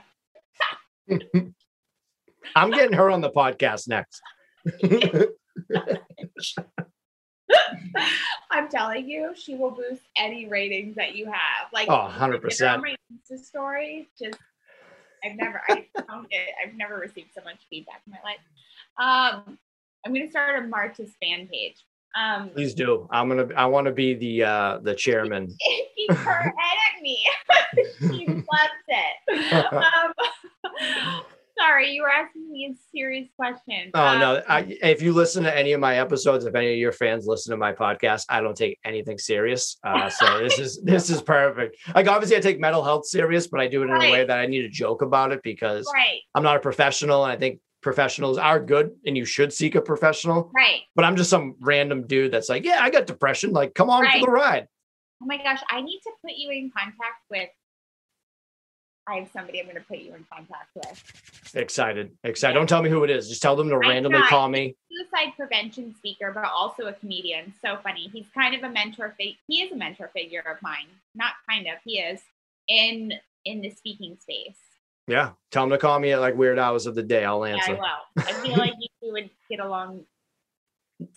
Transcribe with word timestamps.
I'm 2.55 2.71
getting 2.71 2.93
her 2.93 3.09
on 3.09 3.21
the 3.21 3.29
podcast 3.29 3.87
next. 3.87 4.21
I'm 8.51 8.69
telling 8.69 9.07
you, 9.09 9.33
she 9.35 9.55
will 9.55 9.71
boost 9.71 10.01
any 10.17 10.47
ratings 10.47 10.95
that 10.95 11.15
you 11.15 11.25
have. 11.25 11.71
Like, 11.73 11.87
Oh, 11.89 12.07
if 12.07 12.13
you 12.13 12.19
get 12.19 12.59
her 12.59 12.77
100%. 12.77 12.81
My 12.81 12.95
Insta 13.13 13.39
story, 13.43 14.07
just 14.17 14.39
I've 15.23 15.35
never, 15.35 15.61
I 15.69 15.85
don't 16.07 16.29
get, 16.29 16.41
I've 16.65 16.75
never 16.75 16.97
received 16.97 17.29
so 17.35 17.41
much 17.43 17.57
feedback 17.69 18.01
in 18.05 18.13
my 18.13 18.19
life. 18.23 18.39
Um, 18.97 19.57
I'm 20.05 20.13
gonna 20.13 20.29
start 20.29 20.63
a 20.63 20.67
Marta's 20.67 21.11
fan 21.21 21.47
page. 21.47 21.85
Um, 22.17 22.49
Please 22.55 22.73
do. 22.73 23.07
I'm 23.11 23.29
gonna. 23.29 23.47
I 23.55 23.65
want 23.67 23.85
to 23.85 23.93
be 23.93 24.13
the 24.15 24.43
uh 24.43 24.79
the 24.81 24.95
chairman. 24.95 25.55
her 26.09 26.15
head 26.15 26.77
at 26.95 27.01
me. 27.01 27.23
she 27.99 28.25
loves 28.27 28.45
it. 28.87 29.73
Um, 29.73 30.13
sorry, 31.57 31.91
you 31.91 32.01
were 32.01 32.09
asking 32.09 32.51
me 32.51 32.73
a 32.73 32.75
serious 32.95 33.27
question. 33.35 33.91
Oh 33.93 34.01
Um, 34.01 34.19
no! 34.19 34.41
I, 34.49 34.77
if 34.81 35.01
you 35.01 35.13
listen 35.13 35.43
to 35.43 35.55
any 35.55 35.73
of 35.73 35.79
my 35.79 35.99
episodes, 35.99 36.45
if 36.45 36.55
any 36.55 36.73
of 36.73 36.77
your 36.79 36.91
fans 36.91 37.25
listen 37.27 37.51
to 37.51 37.57
my 37.57 37.73
podcast, 37.73 38.25
I 38.29 38.41
don't 38.41 38.55
take 38.57 38.79
anything 38.85 39.17
serious. 39.17 39.77
Uh, 39.83 40.09
so 40.09 40.39
this 40.39 40.57
is 40.57 40.81
this 40.83 41.09
is 41.09 41.21
perfect. 41.21 41.77
Like 41.93 42.07
obviously, 42.07 42.37
I 42.37 42.39
take 42.39 42.59
mental 42.59 42.83
health 42.83 43.05
serious, 43.07 43.47
but 43.47 43.59
I 43.59 43.67
do 43.67 43.81
it 43.83 43.85
in 43.85 43.95
a 43.95 43.99
way 44.11 44.25
that 44.25 44.39
I 44.39 44.45
need 44.45 44.61
to 44.61 44.69
joke 44.69 45.01
about 45.01 45.31
it 45.31 45.41
because 45.43 45.89
right, 45.93 46.19
I'm 46.33 46.43
not 46.43 46.55
a 46.55 46.59
professional, 46.59 47.23
and 47.23 47.31
I 47.31 47.37
think 47.37 47.59
professionals 47.81 48.37
are 48.37 48.59
good, 48.59 48.95
and 49.05 49.15
you 49.17 49.25
should 49.25 49.53
seek 49.53 49.75
a 49.75 49.81
professional. 49.81 50.51
right. 50.55 50.81
But 50.95 51.05
I'm 51.05 51.15
just 51.15 51.29
some 51.29 51.55
random 51.61 52.07
dude 52.07 52.31
that's 52.31 52.49
like, 52.49 52.65
yeah, 52.65 52.79
I 52.81 52.89
got 52.89 53.07
depression. 53.07 53.51
Like, 53.51 53.73
come 53.73 53.89
on 53.89 54.03
Right. 54.03 54.19
for 54.19 54.25
the 54.25 54.31
ride. 54.31 54.67
Oh 55.21 55.25
my 55.25 55.37
gosh, 55.37 55.61
I 55.69 55.81
need 55.81 55.99
to 56.03 56.11
put 56.23 56.33
you 56.35 56.49
in 56.51 56.71
contact 56.71 57.23
with. 57.29 57.49
I 59.07 59.15
have 59.19 59.29
somebody 59.33 59.59
I'm 59.59 59.65
going 59.65 59.75
to 59.77 59.81
put 59.81 59.97
you 59.97 60.13
in 60.13 60.23
contact 60.31 60.69
with. 60.75 61.51
Excited, 61.55 62.11
excited. 62.23 62.53
Yeah. 62.53 62.59
Don't 62.59 62.67
tell 62.69 62.83
me 62.83 62.91
who 62.91 63.03
it 63.03 63.09
is. 63.09 63.27
Just 63.27 63.41
tell 63.41 63.55
them 63.55 63.67
to 63.69 63.75
I'm 63.75 63.81
randomly 63.81 64.21
call 64.23 64.47
me. 64.49 64.75
Suicide 64.91 65.33
prevention 65.35 65.95
speaker, 65.95 66.31
but 66.31 66.43
also 66.45 66.83
a 66.83 66.93
comedian. 66.93 67.53
So 67.65 67.77
funny. 67.81 68.07
He's 68.13 68.27
kind 68.35 68.53
of 68.53 68.61
a 68.63 68.69
mentor. 68.69 69.15
Fi- 69.17 69.37
he 69.47 69.61
is 69.63 69.71
a 69.71 69.75
mentor 69.75 70.11
figure 70.13 70.41
of 70.41 70.61
mine. 70.61 70.85
Not 71.15 71.31
kind 71.49 71.65
of. 71.67 71.73
He 71.83 71.97
is 71.99 72.21
in 72.67 73.13
in 73.45 73.61
the 73.61 73.71
speaking 73.71 74.15
space. 74.19 74.57
Yeah. 75.09 75.31
Tell 75.51 75.63
them 75.63 75.71
to 75.71 75.77
call 75.77 75.99
me 75.99 76.11
at 76.11 76.19
like 76.19 76.35
weird 76.35 76.59
hours 76.59 76.85
of 76.85 76.95
the 76.95 77.03
day. 77.03 77.25
I'll 77.25 77.45
Yeah, 77.45 77.55
answer. 77.55 77.71
I 77.71 77.79
will. 77.79 78.23
I 78.27 78.33
feel 78.33 78.57
like 78.57 78.73
you 79.01 79.11
would 79.11 79.29
get 79.49 79.59
along 79.59 80.05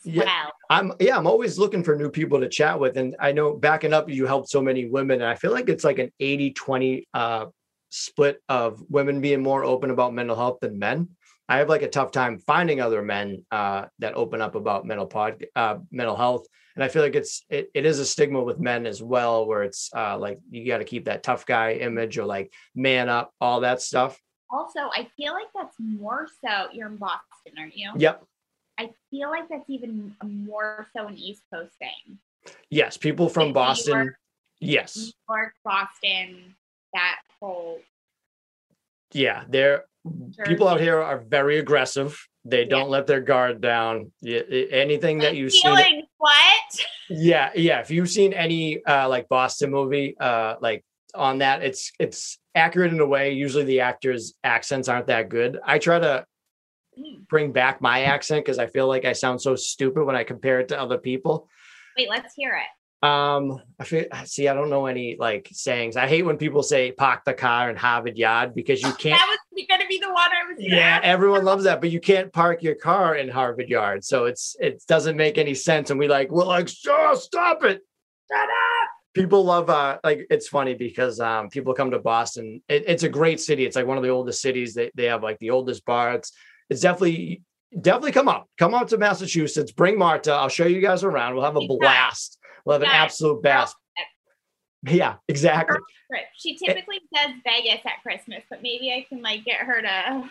Yeah. 0.02 0.24
well. 0.24 0.52
I'm 0.70 0.92
yeah, 1.00 1.16
I'm 1.18 1.26
always 1.26 1.58
looking 1.58 1.84
for 1.84 1.94
new 1.96 2.10
people 2.10 2.40
to 2.40 2.48
chat 2.48 2.80
with. 2.80 2.96
And 2.96 3.14
I 3.20 3.32
know 3.32 3.54
backing 3.54 3.92
up, 3.92 4.08
you 4.08 4.26
helped 4.26 4.48
so 4.48 4.62
many 4.62 4.86
women. 4.86 5.20
And 5.20 5.28
I 5.28 5.34
feel 5.34 5.52
like 5.52 5.68
it's 5.68 5.84
like 5.84 5.98
an 5.98 6.10
80 6.18 6.52
20 6.52 7.08
uh, 7.12 7.46
split 7.90 8.40
of 8.48 8.82
women 8.88 9.20
being 9.20 9.42
more 9.42 9.64
open 9.64 9.90
about 9.90 10.14
mental 10.14 10.36
health 10.36 10.58
than 10.60 10.78
men. 10.78 11.10
I 11.52 11.58
have 11.58 11.68
like 11.68 11.82
a 11.82 11.88
tough 11.88 12.12
time 12.12 12.38
finding 12.38 12.80
other 12.80 13.02
men 13.02 13.44
uh, 13.50 13.84
that 13.98 14.14
open 14.14 14.40
up 14.40 14.54
about 14.54 14.86
mental 14.86 15.04
pod, 15.04 15.44
uh, 15.54 15.76
mental 15.90 16.16
health. 16.16 16.46
And 16.74 16.82
I 16.82 16.88
feel 16.88 17.02
like 17.02 17.14
it's 17.14 17.44
it, 17.50 17.68
it 17.74 17.84
is 17.84 17.98
a 17.98 18.06
stigma 18.06 18.42
with 18.42 18.58
men 18.58 18.86
as 18.86 19.02
well, 19.02 19.46
where 19.46 19.62
it's 19.62 19.90
uh, 19.94 20.16
like 20.16 20.38
you 20.50 20.66
got 20.66 20.78
to 20.78 20.84
keep 20.84 21.04
that 21.04 21.22
tough 21.22 21.44
guy 21.44 21.74
image 21.74 22.16
or 22.16 22.24
like 22.24 22.54
man 22.74 23.10
up, 23.10 23.34
all 23.38 23.60
that 23.60 23.82
stuff. 23.82 24.18
Also, 24.50 24.80
I 24.80 25.08
feel 25.14 25.34
like 25.34 25.48
that's 25.54 25.76
more 25.78 26.26
so. 26.42 26.68
You're 26.72 26.88
in 26.88 26.96
Boston, 26.96 27.52
aren't 27.58 27.76
you? 27.76 27.90
Yep. 27.96 28.24
I 28.78 28.88
feel 29.10 29.28
like 29.28 29.50
that's 29.50 29.68
even 29.68 30.16
more 30.22 30.86
so 30.96 31.06
an 31.06 31.18
East 31.18 31.42
Coast 31.52 31.74
thing. 31.78 32.18
Yes. 32.70 32.96
People 32.96 33.28
from 33.28 33.48
Like 33.48 33.54
Boston. 33.54 33.94
York. 33.94 34.14
Yes. 34.58 34.96
New 34.96 35.12
York, 35.28 35.52
Boston, 35.66 36.54
that 36.94 37.20
whole 37.38 37.78
Yeah. 39.14 39.44
They're 39.48 39.84
people 40.44 40.66
out 40.68 40.80
here 40.80 41.00
are 41.00 41.18
very 41.20 41.58
aggressive. 41.58 42.18
They 42.44 42.64
don't 42.64 42.90
let 42.90 43.06
their 43.06 43.20
guard 43.20 43.60
down. 43.60 44.10
Anything 44.26 45.18
that 45.18 45.32
My 45.32 45.38
you 45.38 45.48
see, 45.48 45.62
feelings, 45.62 46.04
what? 46.18 46.84
yeah, 47.08 47.50
yeah. 47.54 47.78
If 47.80 47.90
you've 47.92 48.10
seen 48.10 48.32
any 48.32 48.84
uh, 48.84 49.08
like 49.08 49.28
Boston 49.28 49.70
movie, 49.70 50.16
uh, 50.18 50.56
like 50.60 50.84
on 51.14 51.38
that, 51.38 51.62
it's 51.62 51.92
it's 52.00 52.38
accurate 52.56 52.92
in 52.92 52.98
a 52.98 53.06
way. 53.06 53.32
Usually 53.32 53.62
the 53.64 53.80
actors' 53.80 54.34
accents 54.42 54.88
aren't 54.88 55.06
that 55.06 55.28
good. 55.28 55.58
I 55.64 55.78
try 55.78 55.98
to 56.00 56.24
Hmm. 56.94 57.22
bring 57.26 57.52
back 57.52 57.80
my 57.80 58.02
accent 58.02 58.44
because 58.44 58.58
I 58.58 58.66
feel 58.66 58.86
like 58.86 59.06
I 59.06 59.14
sound 59.14 59.40
so 59.40 59.56
stupid 59.56 60.04
when 60.04 60.14
I 60.14 60.24
compare 60.24 60.60
it 60.60 60.68
to 60.68 60.78
other 60.78 60.98
people. 60.98 61.48
Wait, 61.96 62.10
let's 62.10 62.34
hear 62.34 62.50
it. 62.54 62.66
Um, 63.02 63.60
I 63.80 63.84
feel 63.84 64.04
see, 64.24 64.46
I 64.46 64.54
don't 64.54 64.70
know 64.70 64.86
any 64.86 65.16
like 65.18 65.48
sayings. 65.52 65.96
I 65.96 66.06
hate 66.06 66.22
when 66.22 66.36
people 66.36 66.62
say 66.62 66.92
park 66.92 67.24
the 67.24 67.34
car 67.34 67.68
in 67.68 67.76
Harvard 67.76 68.16
Yard 68.16 68.54
because 68.54 68.80
you 68.80 68.92
can't 68.98 69.18
That 69.18 69.26
was 69.28 69.38
going 69.68 69.80
to 69.80 69.86
be 69.88 69.98
the 69.98 70.06
one 70.12 70.16
I 70.30 70.52
was 70.52 70.56
yeah 70.58 70.96
ask. 70.96 71.04
everyone 71.04 71.44
loves 71.44 71.64
that 71.64 71.80
but 71.80 71.90
you 71.90 72.00
can't 72.00 72.32
park 72.32 72.62
your 72.62 72.74
car 72.74 73.16
in 73.16 73.28
harvard 73.28 73.68
yard 73.68 74.04
so 74.04 74.24
it's 74.26 74.54
it 74.60 74.82
doesn't 74.86 75.16
make 75.16 75.38
any 75.38 75.54
sense 75.54 75.90
and 75.90 75.98
we 75.98 76.08
like 76.08 76.30
we're 76.30 76.44
like 76.44 76.68
oh, 76.88 77.14
stop 77.14 77.62
it 77.64 77.80
Shut 78.30 78.40
up. 78.40 78.88
people 79.14 79.44
love 79.44 79.70
uh 79.70 79.98
like 80.04 80.26
it's 80.30 80.48
funny 80.48 80.74
because 80.74 81.20
um 81.20 81.48
people 81.48 81.74
come 81.74 81.90
to 81.92 81.98
boston 81.98 82.60
it, 82.68 82.84
it's 82.86 83.02
a 83.02 83.08
great 83.08 83.40
city 83.40 83.64
it's 83.64 83.76
like 83.76 83.86
one 83.86 83.96
of 83.96 84.02
the 84.02 84.10
oldest 84.10 84.40
cities 84.42 84.74
they, 84.74 84.90
they 84.94 85.04
have 85.06 85.22
like 85.22 85.38
the 85.38 85.50
oldest 85.50 85.84
bar 85.84 86.14
it's 86.14 86.32
it's 86.70 86.80
definitely 86.80 87.42
definitely 87.80 88.12
come 88.12 88.28
out 88.28 88.48
come 88.58 88.74
out 88.74 88.88
to 88.88 88.98
massachusetts 88.98 89.72
bring 89.72 89.98
marta 89.98 90.32
i'll 90.32 90.48
show 90.48 90.66
you 90.66 90.80
guys 90.80 91.04
around 91.04 91.34
we'll 91.34 91.44
have 91.44 91.56
a 91.56 91.66
blast 91.66 92.38
have 92.70 92.82
an 92.82 92.88
absolute 92.88 93.42
blast 93.42 93.76
yeah 94.84 95.16
exactly 95.28 95.76
She 96.36 96.54
eh 96.54 96.66
typically 96.66 97.00
does 97.14 97.32
Vegas 97.44 97.80
at 97.84 98.02
Christmas, 98.02 98.42
but 98.50 98.62
maybe 98.62 98.92
I 98.92 99.06
can 99.08 99.22
like 99.22 99.44
get 99.44 99.60
her 99.60 99.80
to. 99.82 100.28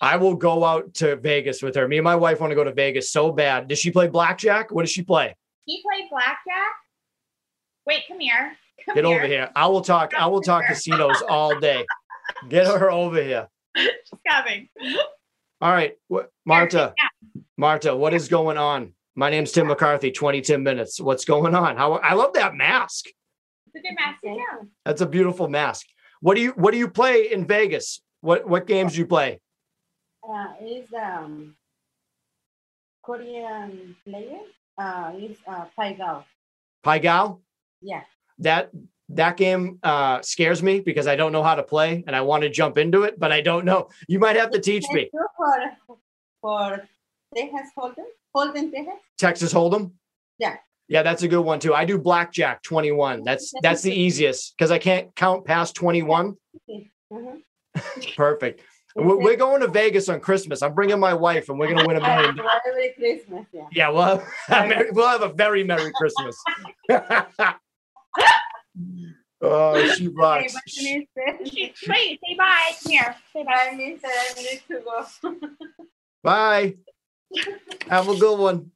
i 0.00 0.16
will 0.16 0.34
go 0.34 0.64
out 0.64 0.92
to 0.94 1.16
vegas 1.16 1.62
with 1.62 1.74
her 1.76 1.86
me 1.86 1.98
and 1.98 2.04
my 2.04 2.16
wife 2.16 2.40
want 2.40 2.50
to 2.50 2.54
go 2.56 2.64
to 2.64 2.72
vegas 2.72 3.12
so 3.12 3.30
bad 3.30 3.68
does 3.68 3.78
she 3.78 3.90
play 3.90 4.08
blackjack 4.08 4.70
what 4.72 4.82
does 4.82 4.90
she 4.90 5.02
play 5.02 5.34
He 5.66 5.80
played 5.82 6.08
blackjack. 6.10 6.72
Wait, 7.86 8.02
come 8.08 8.20
here. 8.20 8.56
Come 8.84 8.94
Get 8.96 9.04
over 9.04 9.26
here. 9.26 9.50
I 9.54 9.66
will 9.66 9.80
talk. 9.80 10.12
I 10.14 10.26
will 10.26 10.40
talk 10.40 10.64
casinos 10.66 11.22
all 11.28 11.58
day. 11.60 11.84
Get 12.48 12.66
her 12.66 12.90
over 12.90 13.22
here. 13.22 13.48
She's 13.76 13.90
coming. 14.28 14.68
All 15.60 15.70
right, 15.70 15.94
what, 16.08 16.30
Marta. 16.44 16.94
Marta, 17.56 17.94
what 17.94 18.12
is 18.14 18.28
going 18.28 18.58
on? 18.58 18.92
My 19.14 19.30
name's 19.30 19.52
Tim 19.52 19.66
McCarthy. 19.66 20.10
Twenty 20.10 20.40
Tim 20.40 20.62
minutes. 20.62 21.00
What's 21.00 21.24
going 21.24 21.54
on? 21.54 21.76
How 21.76 21.94
I 21.94 22.14
love 22.14 22.32
that 22.34 22.54
mask. 22.54 23.06
It's 23.66 23.76
a 23.76 23.80
good 23.80 23.96
master 23.98 24.34
too. 24.62 24.68
That's 24.84 25.00
a 25.00 25.06
beautiful 25.06 25.48
mask. 25.48 25.86
What 26.20 26.34
do 26.34 26.40
you 26.40 26.52
What 26.52 26.72
do 26.72 26.78
you 26.78 26.88
play 26.88 27.30
in 27.30 27.46
Vegas? 27.46 28.00
What 28.20 28.48
What 28.48 28.66
games 28.66 28.94
do 28.94 29.00
you 29.00 29.06
play? 29.06 29.40
Uh, 30.26 30.52
is 30.64 30.86
um 30.94 31.56
Korean 33.04 33.96
player. 34.04 34.40
Uh, 34.78 35.12
is 35.18 35.36
uh 35.46 35.66
Pai 35.76 35.94
Gow. 35.94 36.24
Pai 36.82 37.00
Gow. 37.00 37.40
Yeah. 37.82 38.02
That 38.38 38.70
that 39.10 39.36
game 39.36 39.78
uh, 39.82 40.22
scares 40.22 40.62
me 40.62 40.80
because 40.80 41.06
I 41.06 41.16
don't 41.16 41.32
know 41.32 41.42
how 41.42 41.54
to 41.54 41.62
play 41.62 42.02
and 42.06 42.16
I 42.16 42.22
want 42.22 42.44
to 42.44 42.48
jump 42.48 42.78
into 42.78 43.02
it, 43.02 43.20
but 43.20 43.30
I 43.30 43.42
don't 43.42 43.66
know. 43.66 43.88
You 44.08 44.18
might 44.18 44.36
have 44.36 44.50
to 44.52 44.58
teach 44.58 44.84
me. 44.90 45.10
For 45.36 45.98
for 46.40 46.88
Texas 47.34 47.70
Hold'em, 47.78 48.04
Hold'em 48.36 48.70
Texas. 48.72 48.94
Texas 49.18 49.52
Hold'em. 49.54 49.92
Yeah. 50.38 50.56
Yeah, 50.88 51.02
that's 51.02 51.22
a 51.22 51.28
good 51.28 51.40
one 51.40 51.58
too. 51.58 51.74
I 51.74 51.84
do 51.84 51.98
blackjack 51.98 52.62
21. 52.62 53.22
That's 53.24 53.52
that's 53.62 53.82
the 53.82 53.92
easiest 53.92 54.54
because 54.56 54.70
I 54.70 54.78
can't 54.78 55.14
count 55.16 55.44
past 55.44 55.74
21. 55.74 56.34
Uh-huh. 56.70 57.80
Perfect. 58.16 58.60
We're, 58.94 59.16
we're 59.18 59.36
going 59.36 59.62
to 59.62 59.68
Vegas 59.68 60.10
on 60.10 60.20
Christmas. 60.20 60.60
I'm 60.60 60.74
bringing 60.74 61.00
my 61.00 61.14
wife 61.14 61.48
and 61.48 61.58
we're 61.58 61.68
going 61.68 61.78
to 61.78 61.86
win 61.86 61.96
a 61.96 62.00
million. 62.00 62.38
Every 62.68 62.90
Christmas, 62.98 63.46
yeah. 63.52 63.66
Yeah, 63.72 63.88
we'll 63.88 64.02
have, 64.48 64.86
we'll 64.92 65.08
have 65.08 65.22
a 65.22 65.32
very 65.32 65.64
Merry 65.64 65.90
Christmas. 65.94 66.36
oh, 69.40 69.92
she 69.94 70.08
rocks. 70.08 70.52
but 70.52 70.62
you 70.76 70.98
need 70.98 71.08
She- 71.48 71.72
Wait, 71.88 72.20
say 72.22 72.36
bye. 72.36 72.72
Come 72.82 72.92
here. 72.92 73.16
Say 73.32 73.44
bye. 73.44 73.68
I 73.72 73.74
need 73.74 74.00
I 74.04 74.34
need 74.42 74.62
to 74.68 74.80
go. 74.84 75.36
Bye. 76.22 76.74
Have 77.88 78.08
a 78.08 78.16
good 78.16 78.38
one. 78.38 78.70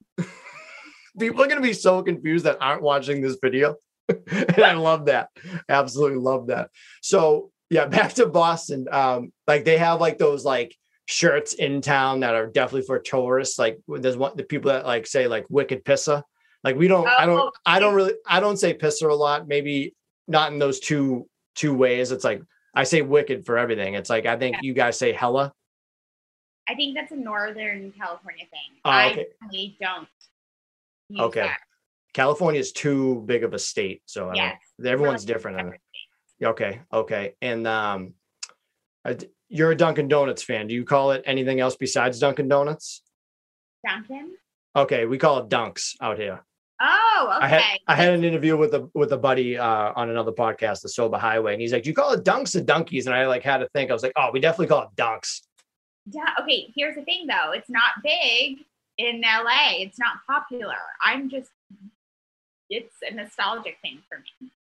People 1.18 1.42
are 1.42 1.46
going 1.46 1.60
to 1.60 1.66
be 1.66 1.72
so 1.72 2.02
confused 2.02 2.44
that 2.44 2.58
aren't 2.60 2.82
watching 2.82 3.22
this 3.22 3.38
video. 3.42 3.76
and 4.08 4.58
I 4.62 4.74
love 4.74 5.06
that. 5.06 5.30
Absolutely 5.68 6.18
love 6.18 6.48
that. 6.48 6.70
So, 7.02 7.50
yeah, 7.70 7.86
back 7.96 8.12
to 8.14 8.26
Boston. 8.26 8.86
Um, 8.90 9.32
like 9.46 9.64
they 9.64 9.78
have 9.78 10.00
like 10.00 10.18
those 10.18 10.44
like 10.44 10.76
shirts 11.06 11.54
in 11.54 11.80
town 11.80 12.20
that 12.20 12.34
are 12.34 12.46
definitely 12.46 12.86
for 12.86 12.98
tourists. 12.98 13.58
Like 13.58 13.78
there's 13.88 14.16
one 14.16 14.36
the 14.36 14.44
people 14.44 14.70
that 14.72 14.84
like 14.86 15.06
say 15.06 15.26
like 15.26 15.46
wicked 15.48 15.84
pissa. 15.84 16.22
Like 16.62 16.76
we 16.76 16.88
don't, 16.88 17.06
I 17.06 17.24
Oh, 17.24 17.26
don't, 17.36 17.54
I 17.64 17.78
don't 17.78 17.94
really, 17.94 18.14
I 18.26 18.40
don't 18.40 18.56
say 18.58 18.74
pisser 18.74 19.10
a 19.10 19.14
lot. 19.14 19.46
Maybe 19.48 19.94
not 20.28 20.52
in 20.52 20.58
those 20.58 20.80
two 20.80 21.28
two 21.54 21.74
ways. 21.74 22.12
It's 22.12 22.24
like 22.24 22.42
I 22.74 22.84
say 22.84 23.00
wicked 23.02 23.46
for 23.46 23.56
everything. 23.56 23.94
It's 23.94 24.10
like 24.10 24.26
I 24.26 24.36
think 24.36 24.56
you 24.62 24.74
guys 24.74 24.98
say 24.98 25.12
hella. 25.12 25.52
I 26.68 26.74
think 26.74 26.96
that's 26.96 27.12
a 27.12 27.16
Northern 27.16 27.92
California 27.92 28.44
thing. 28.50 28.78
Oh, 28.84 28.90
I 28.90 29.10
okay. 29.12 29.26
really 29.42 29.76
don't. 29.80 30.08
Okay. 31.18 31.40
that. 31.40 31.58
California 32.12 32.58
is 32.60 32.72
too 32.72 33.22
big 33.26 33.44
of 33.44 33.52
a 33.54 33.58
state, 33.58 34.02
so 34.06 34.30
I 34.30 34.34
Yes. 34.34 34.60
everyone's 34.84 35.24
different. 35.24 35.60
in 35.60 35.66
it. 35.68 35.80
separate 36.40 36.52
Okay, 36.52 36.80
okay, 36.92 37.34
and 37.40 37.66
um, 37.66 38.14
uh, 39.04 39.14
you're 39.48 39.70
a 39.70 39.76
Dunkin' 39.76 40.08
Donuts 40.08 40.42
fan. 40.42 40.66
Do 40.66 40.74
you 40.74 40.84
call 40.84 41.12
it 41.12 41.22
anything 41.26 41.60
else 41.60 41.76
besides 41.76 42.18
Dunkin' 42.18 42.48
Donuts? 42.48 43.02
Dunkin'? 43.86 44.34
Okay, 44.74 45.06
we 45.06 45.18
call 45.18 45.38
it 45.38 45.48
Dunks 45.48 45.94
out 46.00 46.18
here. 46.18 46.44
Oh, 46.80 47.32
okay. 47.36 47.44
I 47.44 47.48
had 47.48 47.62
I 47.88 47.94
had 47.94 48.12
an 48.14 48.24
interview 48.24 48.56
with 48.56 48.74
a 48.74 48.90
with 48.94 49.12
a 49.12 49.16
buddy 49.18 49.56
uh, 49.56 49.92
on 49.96 50.10
another 50.10 50.32
podcast, 50.32 50.82
the 50.82 50.88
Sober 50.90 51.16
Highway, 51.16 51.52
and 51.54 51.60
he's 51.62 51.72
like, 51.72 51.84
"Do 51.84 51.88
you 51.90 51.94
call 51.94 52.12
it 52.12 52.24
Dunks 52.24 52.54
or 52.54 52.60
Dunkies?" 52.62 53.06
And 53.06 53.14
I 53.14 53.26
like 53.26 53.42
had 53.42 53.58
to 53.58 53.68
think. 53.74 53.90
I 53.90 53.94
was 53.94 54.02
like, 54.02 54.12
"Oh, 54.16 54.30
we 54.32 54.40
definitely 54.40 54.66
call 54.66 54.82
it 54.82 54.88
Dunks." 54.96 55.40
Yeah. 56.10 56.34
Okay. 56.40 56.72
Here's 56.76 56.96
the 56.96 57.02
thing, 57.02 57.26
though. 57.26 57.52
It's 57.52 57.70
not 57.70 58.02
big 58.02 58.58
in 58.98 59.20
LA. 59.22 59.78
It's 59.78 59.98
not 59.98 60.18
popular. 60.26 60.76
I'm 61.04 61.28
just. 61.28 61.50
It's 62.68 62.94
a 63.08 63.14
nostalgic 63.14 63.78
thing 63.82 63.98
for 64.08 64.18
me. 64.40 64.50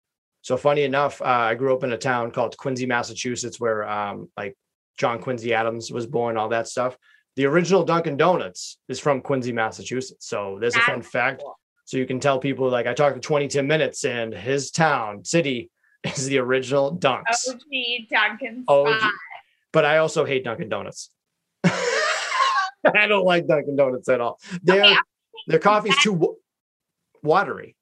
So 0.42 0.56
funny 0.56 0.82
enough, 0.84 1.20
uh, 1.20 1.24
I 1.24 1.54
grew 1.56 1.74
up 1.74 1.82
in 1.82 1.92
a 1.92 1.98
town 1.98 2.30
called 2.30 2.56
Quincy, 2.56 2.86
Massachusetts, 2.86 3.58
where 3.58 3.88
um, 3.88 4.28
like 4.36 4.56
John 4.96 5.20
Quincy 5.20 5.52
Adams 5.52 5.90
was 5.90 6.06
born, 6.06 6.36
all 6.36 6.48
that 6.50 6.68
stuff. 6.68 6.96
The 7.34 7.46
original 7.46 7.82
Dunkin' 7.84 8.16
Donuts 8.16 8.78
is 8.88 9.00
from 9.00 9.20
Quincy, 9.20 9.52
Massachusetts. 9.52 10.26
So 10.28 10.58
there's 10.60 10.76
a 10.76 10.80
fun 10.80 11.00
That's 11.00 11.10
fact. 11.10 11.42
cool. 11.42 11.58
So 11.84 11.96
you 11.96 12.06
can 12.06 12.18
tell 12.20 12.38
people 12.38 12.68
like 12.70 12.86
I 12.86 12.94
talked 12.94 13.16
to 13.16 13.20
22 13.20 13.62
minutes 13.62 14.04
and 14.04 14.32
his 14.32 14.70
town 14.70 15.24
city 15.24 15.70
is 16.04 16.26
the 16.26 16.38
original 16.38 16.96
Dunks. 16.96 17.48
OG 17.48 18.08
Dunkin' 18.10 18.64
OG. 18.68 18.98
spot. 19.00 19.12
But 19.72 19.84
I 19.84 19.98
also 19.98 20.24
hate 20.24 20.44
Dunkin' 20.44 20.68
Donuts. 20.68 21.10
I 22.94 23.06
don't 23.06 23.24
like 23.24 23.46
Dunkin' 23.46 23.76
Donuts 23.76 24.08
at 24.08 24.20
all. 24.20 24.38
Their 24.62 24.84
Okay, 24.84 24.96
their 25.46 25.58
coffee's 25.58 25.96
too 26.02 26.12
wa- 26.12 26.34
watery. 27.22 27.76